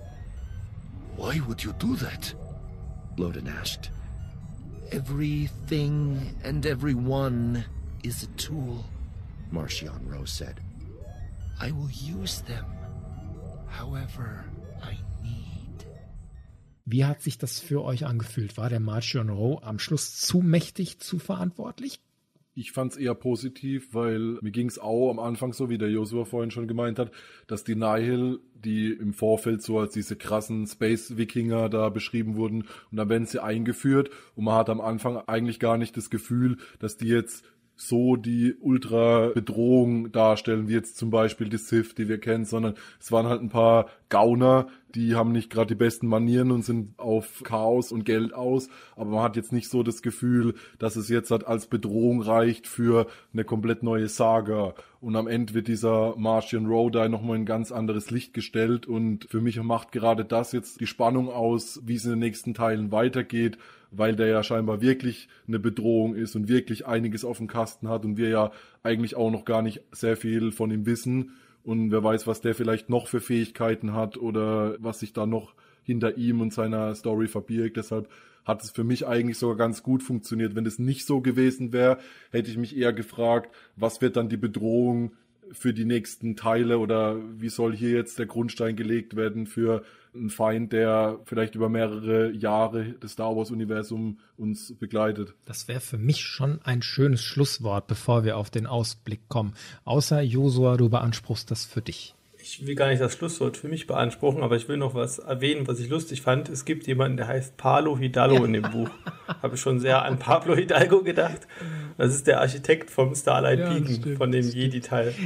[1.17, 2.35] Why would you do that?
[3.17, 3.91] Loden asked.
[4.91, 7.65] Everything and everyone
[8.03, 8.85] is a tool,
[9.51, 10.61] Marcion Rose said.
[11.61, 12.65] I will use them
[13.69, 14.45] however
[14.83, 15.87] I need.
[16.85, 18.57] Wie hat sich das für euch angefühlt?
[18.57, 22.01] War der Marchion Rowe am Schluss zu mächtig, zu verantwortlich?
[22.57, 25.91] Ich fand es eher positiv, weil mir ging es auch am Anfang so, wie der
[25.91, 27.11] Joshua vorhin schon gemeint hat,
[27.49, 32.63] dass die Nihil, die im Vorfeld so als diese krassen Space-Wikinger da beschrieben wurden,
[32.93, 36.59] und dann werden sie eingeführt und man hat am Anfang eigentlich gar nicht das Gefühl,
[36.79, 37.45] dass die jetzt
[37.77, 43.11] so die Ultra-Bedrohung darstellen, wie jetzt zum Beispiel die Sith, die wir kennen, sondern es
[43.11, 47.43] waren halt ein paar Gauner, die haben nicht gerade die besten Manieren und sind auf
[47.43, 51.33] Chaos und Geld aus, aber man hat jetzt nicht so das Gefühl, dass es jetzt
[51.33, 54.75] halt als Bedrohung reicht für eine komplett neue Saga.
[55.01, 58.87] Und am Ende wird dieser Martian Road nochmal in ein ganz anderes Licht gestellt.
[58.87, 62.55] Und für mich macht gerade das jetzt die Spannung aus, wie es in den nächsten
[62.55, 63.59] Teilen weitergeht
[63.97, 68.05] weil der ja scheinbar wirklich eine Bedrohung ist und wirklich einiges auf dem Kasten hat
[68.05, 68.53] und wir ja
[68.83, 71.33] eigentlich auch noch gar nicht sehr viel von ihm wissen
[71.65, 75.55] und wer weiß, was der vielleicht noch für Fähigkeiten hat oder was sich da noch
[75.83, 77.77] hinter ihm und seiner Story verbirgt.
[77.77, 78.09] Deshalb
[78.45, 80.55] hat es für mich eigentlich sogar ganz gut funktioniert.
[80.55, 81.99] Wenn es nicht so gewesen wäre,
[82.31, 85.13] hätte ich mich eher gefragt, was wird dann die Bedrohung
[85.53, 89.85] für die nächsten Teile oder wie soll hier jetzt der Grundstein gelegt werden für
[90.15, 95.35] einen Feind, der vielleicht über mehrere Jahre das Star Wars Universum uns begleitet.
[95.45, 99.55] Das wäre für mich schon ein schönes Schlusswort, bevor wir auf den Ausblick kommen.
[99.85, 102.15] Außer Josua, du beanspruchst das für dich.
[102.47, 105.67] Ich will gar nicht das Schlusswort für mich beanspruchen, aber ich will noch was erwähnen,
[105.67, 106.51] was ich lustig fand.
[106.51, 108.91] Es gibt jemanden, der heißt Palo Hidalgo in dem Buch.
[109.43, 111.49] Habe ich schon sehr an Pablo Hidalgo gedacht.
[111.97, 115.15] Das ist der Architekt vom Starlight ja, Beacon, von dem Jedi-Teil.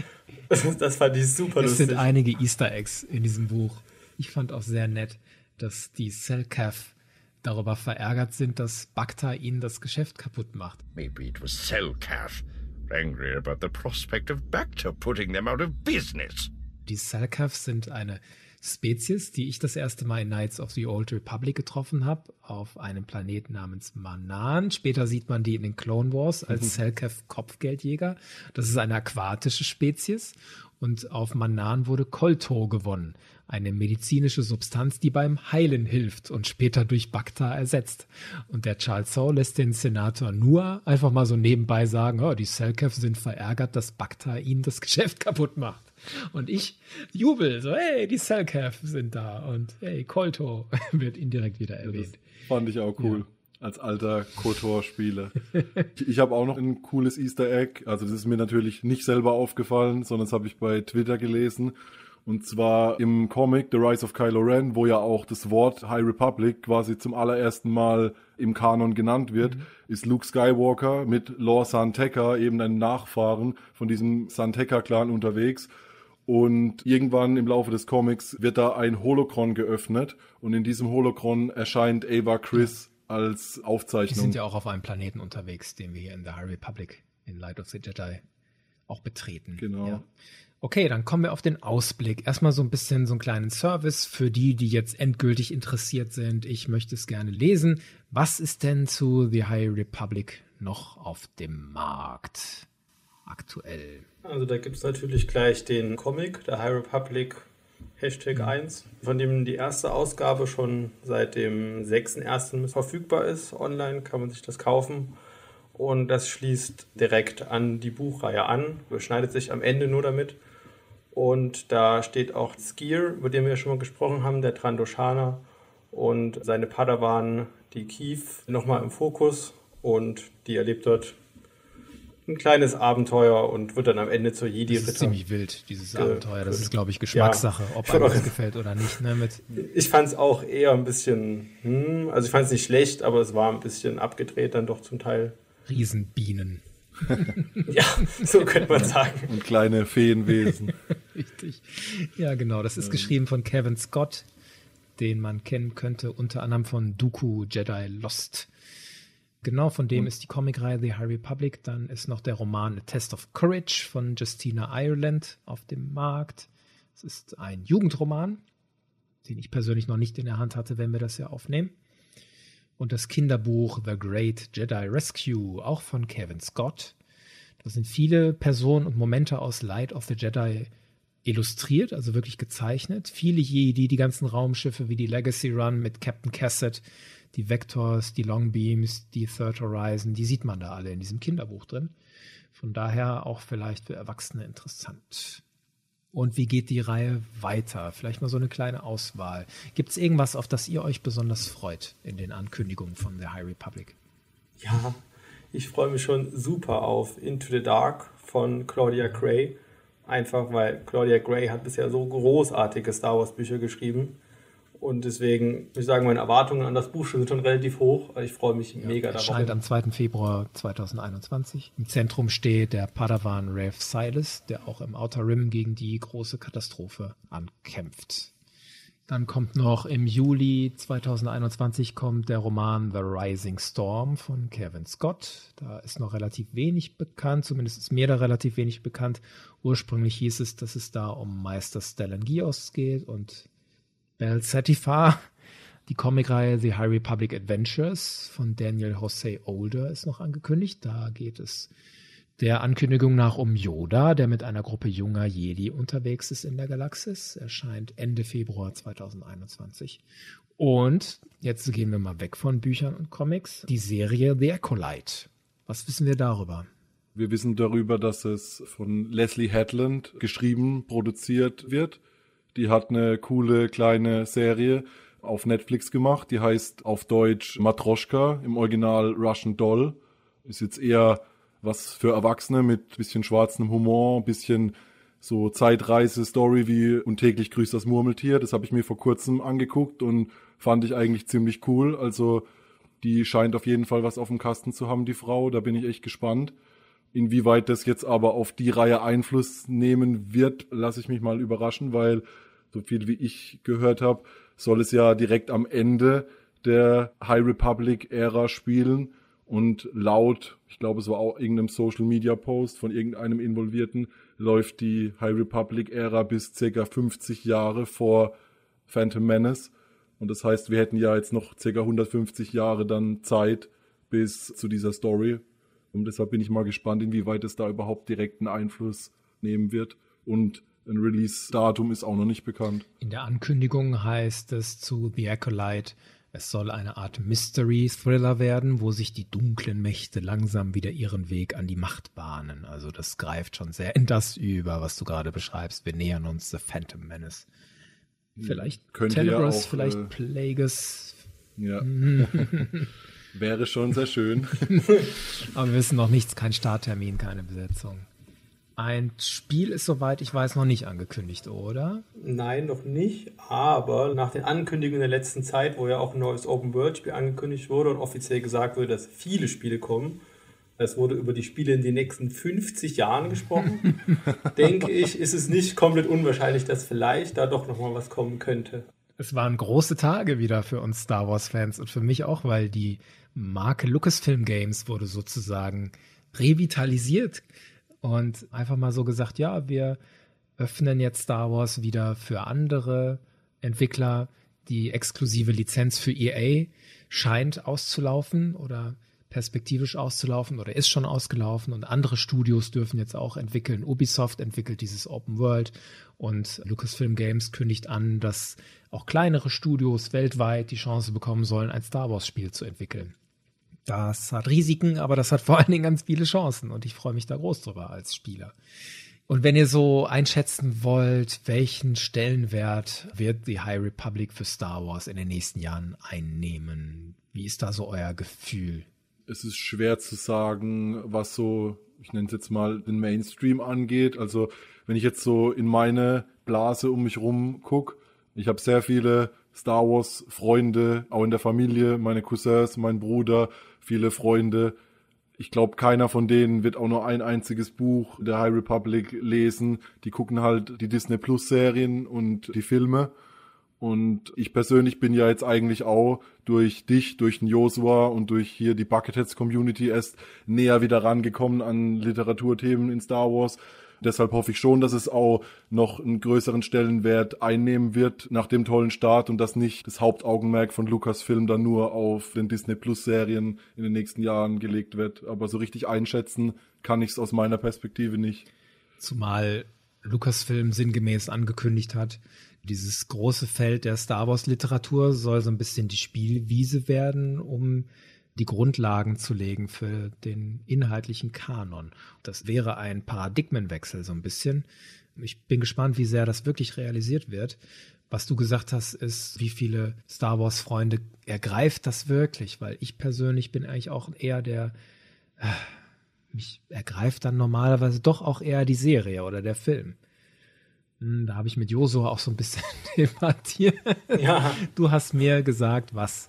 [0.49, 1.81] Das fand ich super lustig.
[1.81, 3.77] Es sind einige Easter Eggs in diesem Buch.
[4.16, 5.19] Ich fand auch sehr nett,
[5.59, 6.95] dass die Cellcav
[7.43, 10.78] darüber verärgert sind, dass Bacta ihnen das Geschäft kaputt macht.
[10.95, 12.43] Maybe it was Cellcav
[12.90, 16.51] angry about the prospect of Bacta putting them out of business.
[16.89, 18.20] Die Cellcavs sind eine
[18.60, 22.78] Spezies, die ich das erste Mal in Knights of the Old Republic getroffen habe, auf
[22.78, 24.70] einem Planeten namens Manan.
[24.70, 26.69] Später sieht man die in den Clone Wars als mhm.
[26.69, 28.16] Cellcav Kopfgeldjäger.
[28.55, 30.32] Das ist eine aquatische Spezies
[30.81, 33.15] und auf Manan wurde Kolto gewonnen,
[33.47, 38.06] eine medizinische Substanz, die beim Heilen hilft und später durch Bacta ersetzt.
[38.48, 42.44] Und der Charles Saw lässt den Senator nur einfach mal so nebenbei sagen, oh, die
[42.44, 45.88] Cellcav sind verärgert, dass Bacta ihnen das Geschäft kaputt macht.
[46.32, 46.76] Und ich
[47.12, 52.18] jubel, so, hey, die Cellcav sind da und hey, Kolto wird indirekt wieder erwähnt.
[52.39, 53.18] Das fand ich auch cool.
[53.20, 53.26] Ja
[53.60, 55.30] als alter KOTOR-Spieler.
[56.06, 57.82] ich habe auch noch ein cooles Easter Egg.
[57.86, 61.72] Also das ist mir natürlich nicht selber aufgefallen, sondern das habe ich bei Twitter gelesen.
[62.24, 66.05] Und zwar im Comic The Rise of Kylo Ren, wo ja auch das Wort High
[66.05, 69.62] Republic quasi zum allerersten Mal im Kanon genannt wird, mhm.
[69.89, 75.68] ist Luke Skywalker mit Lor Santeca, eben ein Nachfahren von diesem Santeca-Clan unterwegs.
[76.29, 81.49] Und irgendwann im Laufe des Comics wird da ein Holocron geöffnet und in diesem Holocron
[81.49, 84.15] erscheint Ava Chris als Aufzeichnung.
[84.15, 87.03] Die sind ja auch auf einem Planeten unterwegs, den wir hier in The High Republic
[87.25, 88.21] in Light of the Jedi
[88.89, 89.57] auch betreten.
[89.59, 89.89] Genau.
[89.89, 90.03] Ja.
[90.61, 92.27] Okay, dann kommen wir auf den Ausblick.
[92.27, 96.45] Erstmal so ein bisschen so einen kleinen Service für die, die jetzt endgültig interessiert sind.
[96.45, 97.81] Ich möchte es gerne lesen.
[98.11, 102.69] Was ist denn zu The High Republic noch auf dem Markt
[103.25, 104.05] aktuell?
[104.29, 107.37] Also da gibt es natürlich gleich den Comic, The High Republic
[107.97, 109.05] Hashtag 1, mhm.
[109.05, 112.69] von dem die erste Ausgabe schon seit dem 6.1.
[112.69, 113.55] verfügbar ist.
[113.55, 115.15] Online kann man sich das kaufen.
[115.73, 120.37] Und das schließt direkt an die Buchreihe an, überschneidet sich am Ende nur damit.
[121.13, 125.41] Und da steht auch Skier, über den wir ja schon mal gesprochen haben, der Trandoshana
[125.91, 129.55] und seine Padawan, die Kief, nochmal im Fokus.
[129.81, 131.15] Und die erlebt dort
[132.29, 134.87] ein kleines Abenteuer und wird dann am Ende zur Jedi-Ritter.
[134.87, 136.45] Das ist ziemlich wild, dieses Abenteuer.
[136.45, 139.01] Das ist, glaube ich, Geschmackssache, ja, ob einem das gefällt oder nicht.
[139.01, 139.43] Ne, mit
[139.75, 143.21] ich fand es auch eher ein bisschen, hm, also ich fand es nicht schlecht, aber
[143.21, 145.33] es war ein bisschen abgedreht dann doch zum Teil.
[145.69, 146.61] Riesenbienen.
[147.69, 147.85] ja,
[148.25, 149.29] so könnte man sagen.
[149.29, 150.73] Und kleine Feenwesen.
[151.15, 151.63] Richtig.
[152.17, 152.63] Ja, genau.
[152.63, 154.25] Das ist geschrieben von Kevin Scott,
[155.01, 158.49] den man kennen könnte, unter anderem von Dooku Jedi Lost.
[159.43, 161.62] Genau, von dem und ist die Comicreihe The High Republic.
[161.62, 166.48] Dann ist noch der Roman A Test of Courage von Justina Ireland auf dem Markt.
[166.94, 168.39] Es ist ein Jugendroman,
[169.28, 171.70] den ich persönlich noch nicht in der Hand hatte, wenn wir das ja aufnehmen.
[172.77, 176.97] Und das Kinderbuch The Great Jedi Rescue, auch von Kevin Scott.
[177.62, 180.66] Da sind viele Personen und Momente aus Light of the Jedi
[181.24, 183.09] illustriert, also wirklich gezeichnet.
[183.09, 186.82] Viele Jedi, die ganzen Raumschiffe wie die Legacy Run mit Captain Cassett,
[187.35, 191.65] die Vectors, die Longbeams, die Third Horizon, die sieht man da alle in diesem Kinderbuch
[191.65, 191.91] drin.
[192.53, 195.43] Von daher auch vielleicht für Erwachsene interessant.
[196.13, 197.93] Und wie geht die Reihe weiter?
[197.93, 199.47] Vielleicht mal so eine kleine Auswahl.
[199.75, 203.47] Gibt es irgendwas, auf das ihr euch besonders freut in den Ankündigungen von The High
[203.47, 203.95] Republic?
[204.57, 204.95] Ja,
[205.53, 209.59] ich freue mich schon super auf Into the Dark von Claudia Gray.
[210.07, 214.17] Einfach weil Claudia Gray hat bisher so großartige Star Wars Bücher geschrieben.
[214.81, 218.17] Und deswegen würde ich sagen, meine Erwartungen an das Buch sind schon relativ hoch.
[218.17, 219.29] Ich freue mich ja, mega darauf.
[219.29, 219.91] Erscheint am 2.
[219.91, 221.73] Februar 2021.
[221.77, 226.39] Im Zentrum steht der Padawan Rafe Silas, der auch im Outer Rim gegen die große
[226.39, 228.33] Katastrophe ankämpft.
[229.09, 235.55] Dann kommt noch im Juli 2021 kommt der Roman The Rising Storm von Kevin Scott.
[235.57, 239.23] Da ist noch relativ wenig bekannt, zumindest ist mir da relativ wenig bekannt.
[239.63, 243.49] Ursprünglich hieß es, dass es da um Meister Stellan Gios geht und
[244.19, 245.20] Bel Satifar.
[245.89, 250.85] Die Comicreihe The High Republic Adventures von Daniel Jose Older ist noch angekündigt.
[250.85, 251.70] Da geht es
[252.40, 256.66] der Ankündigung nach um Yoda, der mit einer Gruppe junger Jedi unterwegs ist in der
[256.66, 257.36] Galaxis.
[257.36, 260.01] Erscheint Ende Februar 2021.
[260.57, 263.65] Und jetzt gehen wir mal weg von Büchern und Comics.
[263.69, 265.28] Die Serie The Acolyte.
[265.66, 266.66] Was wissen wir darüber?
[267.15, 272.01] Wir wissen darüber, dass es von Leslie Headland geschrieben, produziert wird.
[272.57, 274.85] Die hat eine coole kleine Serie
[275.23, 276.31] auf Netflix gemacht.
[276.31, 279.95] Die heißt auf Deutsch Matroschka, im Original Russian Doll.
[280.45, 281.20] Ist jetzt eher
[281.62, 284.75] was für Erwachsene mit bisschen schwarzem Humor, bisschen
[285.20, 288.39] so Zeitreise-Story wie Und täglich grüßt das Murmeltier.
[288.39, 291.97] Das habe ich mir vor kurzem angeguckt und fand ich eigentlich ziemlich cool.
[291.97, 292.47] Also
[293.03, 295.51] die scheint auf jeden Fall was auf dem Kasten zu haben, die Frau.
[295.51, 296.53] Da bin ich echt gespannt.
[297.12, 301.93] Inwieweit das jetzt aber auf die Reihe Einfluss nehmen wird, lasse ich mich mal überraschen,
[301.93, 302.22] weil
[302.70, 304.22] so viel wie ich gehört habe,
[304.56, 306.28] soll es ja direkt am Ende
[306.64, 309.14] der High Republic Ära spielen
[309.47, 314.80] und laut, ich glaube, es war auch irgendeinem Social Media Post von irgendeinem Involvierten, läuft
[314.80, 318.35] die High Republic Ära bis circa 50 Jahre vor
[318.86, 319.70] Phantom Menace.
[320.18, 323.70] Und das heißt, wir hätten ja jetzt noch circa 150 Jahre dann Zeit
[324.10, 325.39] bis zu dieser Story.
[325.99, 329.97] Und deshalb bin ich mal gespannt, inwieweit es da überhaupt direkten Einfluss nehmen wird.
[330.25, 332.87] Und ein Release-Datum ist auch noch nicht bekannt.
[333.01, 335.95] In der Ankündigung heißt es zu The Acolyte,
[336.33, 341.57] es soll eine Art Mystery-Thriller werden, wo sich die dunklen Mächte langsam wieder ihren Weg
[341.57, 342.65] an die Macht bahnen.
[342.65, 345.87] Also das greift schon sehr in das über, was du gerade beschreibst.
[345.87, 347.47] Wir nähern uns The Phantom Menace.
[348.41, 351.15] Vielleicht Könnte Tenebris, ja auch, vielleicht äh, Plagueis.
[351.57, 351.83] Ja.
[353.35, 354.47] Wäre schon sehr schön.
[355.55, 357.99] Aber wir wissen noch nichts, kein Starttermin, keine Besetzung.
[358.77, 362.05] Ein Spiel ist, soweit ich weiß, noch nicht angekündigt, oder?
[362.23, 363.33] Nein, noch nicht.
[363.49, 367.91] Aber nach den Ankündigungen der letzten Zeit, wo ja auch ein neues Open-World-Spiel angekündigt wurde
[367.91, 370.21] und offiziell gesagt wurde, dass viele Spiele kommen,
[370.81, 374.01] es wurde über die Spiele in den nächsten 50 Jahren gesprochen,
[374.57, 378.85] denke ich, ist es nicht komplett unwahrscheinlich, dass vielleicht da doch nochmal was kommen könnte.
[379.20, 383.01] Es waren große Tage wieder für uns Star Wars-Fans und für mich auch, weil die
[383.35, 385.90] Marke Lucasfilm Games wurde sozusagen
[386.35, 387.43] revitalisiert
[388.01, 389.99] und einfach mal so gesagt, ja, wir
[390.57, 393.19] öffnen jetzt Star Wars wieder für andere
[393.61, 394.28] Entwickler.
[394.69, 396.66] Die exklusive Lizenz für EA
[397.09, 398.95] scheint auszulaufen oder
[399.31, 403.85] perspektivisch auszulaufen oder ist schon ausgelaufen und andere Studios dürfen jetzt auch entwickeln.
[403.85, 405.73] Ubisoft entwickelt dieses Open World
[406.17, 408.57] und Lucasfilm Games kündigt an, dass
[408.91, 413.15] auch kleinere Studios weltweit die Chance bekommen sollen, ein Star Wars Spiel zu entwickeln.
[413.85, 417.15] Das hat Risiken, aber das hat vor allen Dingen ganz viele Chancen und ich freue
[417.15, 418.53] mich da groß drüber als Spieler.
[419.27, 425.07] Und wenn ihr so einschätzen wollt, welchen Stellenwert wird die High Republic für Star Wars
[425.07, 427.15] in den nächsten Jahren einnehmen?
[427.35, 428.87] Wie ist da so euer Gefühl?
[429.29, 434.19] Es ist schwer zu sagen, was so, ich nenne es jetzt mal, den Mainstream angeht.
[434.19, 434.49] Also
[434.87, 437.97] wenn ich jetzt so in meine Blase um mich rum gucke,
[438.35, 443.49] ich habe sehr viele Star Wars Freunde, auch in der Familie, meine Cousins, mein Bruder,
[443.81, 444.77] viele Freunde.
[445.37, 449.79] Ich glaube, keiner von denen wird auch nur ein einziges Buch der High Republic lesen.
[450.05, 453.11] Die gucken halt die Disney Plus Serien und die Filme.
[453.81, 458.51] Und ich persönlich bin ja jetzt eigentlich auch durch dich, durch den Josua und durch
[458.51, 463.57] hier die Bucketheads Community erst näher wieder rangekommen an Literaturthemen in Star Wars.
[464.01, 468.65] Deshalb hoffe ich schon, dass es auch noch einen größeren Stellenwert einnehmen wird nach dem
[468.65, 473.05] tollen Start und dass nicht das Hauptaugenmerk von Lucasfilm dann nur auf den Disney Plus
[473.05, 475.25] Serien in den nächsten Jahren gelegt wird.
[475.27, 478.47] Aber so richtig einschätzen kann ich es aus meiner Perspektive nicht.
[478.99, 479.65] Zumal
[480.03, 482.21] Lucasfilm sinngemäß angekündigt hat,
[482.69, 487.86] dieses große Feld der Star Wars Literatur soll so ein bisschen die Spielwiese werden, um
[488.39, 491.90] die Grundlagen zu legen für den inhaltlichen Kanon.
[492.23, 494.65] Das wäre ein Paradigmenwechsel so ein bisschen.
[495.16, 497.59] Ich bin gespannt, wie sehr das wirklich realisiert wird.
[498.11, 502.97] Was du gesagt hast, ist, wie viele Star Wars Freunde ergreift das wirklich, weil ich
[502.97, 504.73] persönlich bin eigentlich auch eher der,
[505.36, 505.49] äh,
[506.32, 509.97] mich ergreift dann normalerweise doch auch eher die Serie oder der Film.
[511.01, 512.62] Hm, Da habe ich mit Josua auch so ein bisschen
[512.97, 513.77] debattiert.
[514.19, 514.55] Ja.
[514.75, 516.29] Du hast mir gesagt, was.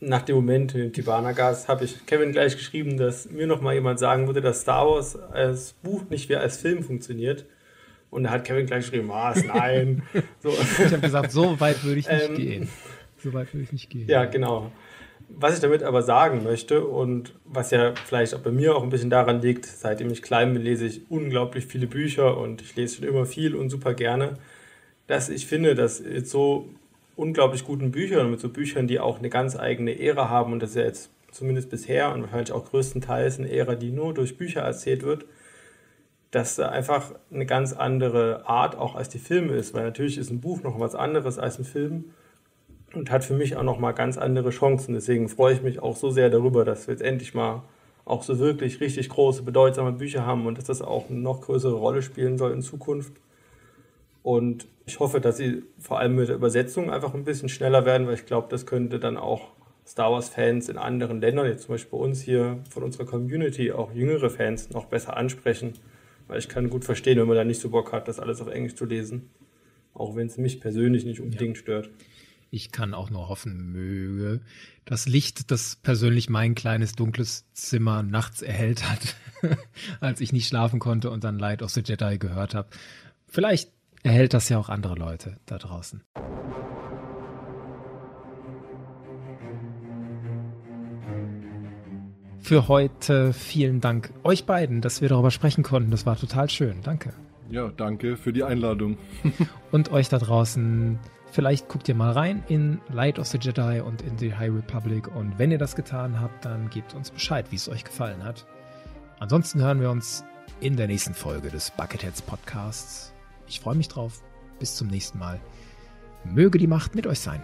[0.00, 3.98] Nach dem Moment in Tibana-Gas habe ich Kevin gleich geschrieben, dass mir noch mal jemand
[3.98, 7.46] sagen würde, dass Star Wars als Buch nicht wie als Film funktioniert.
[8.10, 10.02] Und da hat Kevin gleich geschrieben, was, nein.
[10.42, 10.50] so.
[10.50, 12.68] Ich habe gesagt, so weit würde ich nicht Ähm, gehen.
[13.22, 14.08] So weit würde ich nicht gehen.
[14.08, 14.70] Ja, genau.
[15.30, 18.88] Was ich damit aber sagen möchte und was ja vielleicht auch bei mir auch ein
[18.88, 22.96] bisschen daran liegt, seitdem ich klein bin, lese ich unglaublich viele Bücher und ich lese
[22.96, 24.34] schon immer viel und super gerne,
[25.06, 26.68] dass ich finde, dass jetzt so
[27.14, 30.70] unglaublich guten Büchern mit so Büchern, die auch eine ganz eigene Ära haben und das
[30.70, 34.62] ist ja jetzt zumindest bisher und wahrscheinlich auch größtenteils eine Ära, die nur durch Bücher
[34.62, 35.26] erzählt wird,
[36.30, 40.30] dass da einfach eine ganz andere Art auch als die Filme ist, weil natürlich ist
[40.30, 42.04] ein Buch noch was anderes als ein Film
[42.94, 44.94] und hat für mich auch noch mal ganz andere Chancen.
[44.94, 47.62] Deswegen freue ich mich auch so sehr darüber, dass wir jetzt endlich mal
[48.04, 51.74] auch so wirklich richtig große, bedeutsame Bücher haben und dass das auch eine noch größere
[51.74, 53.12] Rolle spielen soll in Zukunft.
[54.22, 58.06] Und ich hoffe, dass sie vor allem mit der Übersetzung einfach ein bisschen schneller werden,
[58.06, 59.48] weil ich glaube, das könnte dann auch
[59.86, 63.92] Star Wars-Fans in anderen Ländern, jetzt zum Beispiel bei uns hier von unserer Community, auch
[63.92, 65.74] jüngere Fans noch besser ansprechen.
[66.26, 68.48] Weil ich kann gut verstehen, wenn man da nicht so Bock hat, das alles auf
[68.48, 69.30] Englisch zu lesen.
[69.94, 71.62] Auch wenn es mich persönlich nicht unbedingt ja.
[71.62, 71.90] stört.
[72.50, 74.40] Ich kann auch nur hoffen möge,
[74.86, 79.16] das Licht, das persönlich mein kleines dunkles Zimmer nachts erhellt hat,
[80.00, 82.68] als ich nicht schlafen konnte und dann Light of the Jedi gehört habe.
[83.26, 83.70] Vielleicht
[84.02, 86.02] erhält das ja auch andere Leute da draußen.
[92.38, 95.90] Für heute vielen Dank euch beiden, dass wir darüber sprechen konnten.
[95.90, 96.80] Das war total schön.
[96.82, 97.12] Danke.
[97.50, 98.96] Ja, danke für die Einladung.
[99.70, 100.98] und euch da draußen,
[101.30, 105.14] vielleicht guckt ihr mal rein in Light of the Jedi und in the High Republic.
[105.14, 108.46] Und wenn ihr das getan habt, dann gebt uns Bescheid, wie es euch gefallen hat.
[109.18, 110.24] Ansonsten hören wir uns
[110.60, 113.12] in der nächsten Folge des Bucketheads Podcasts.
[113.46, 114.22] Ich freue mich drauf.
[114.58, 115.40] Bis zum nächsten Mal.
[116.24, 117.40] Möge die Macht mit euch sein.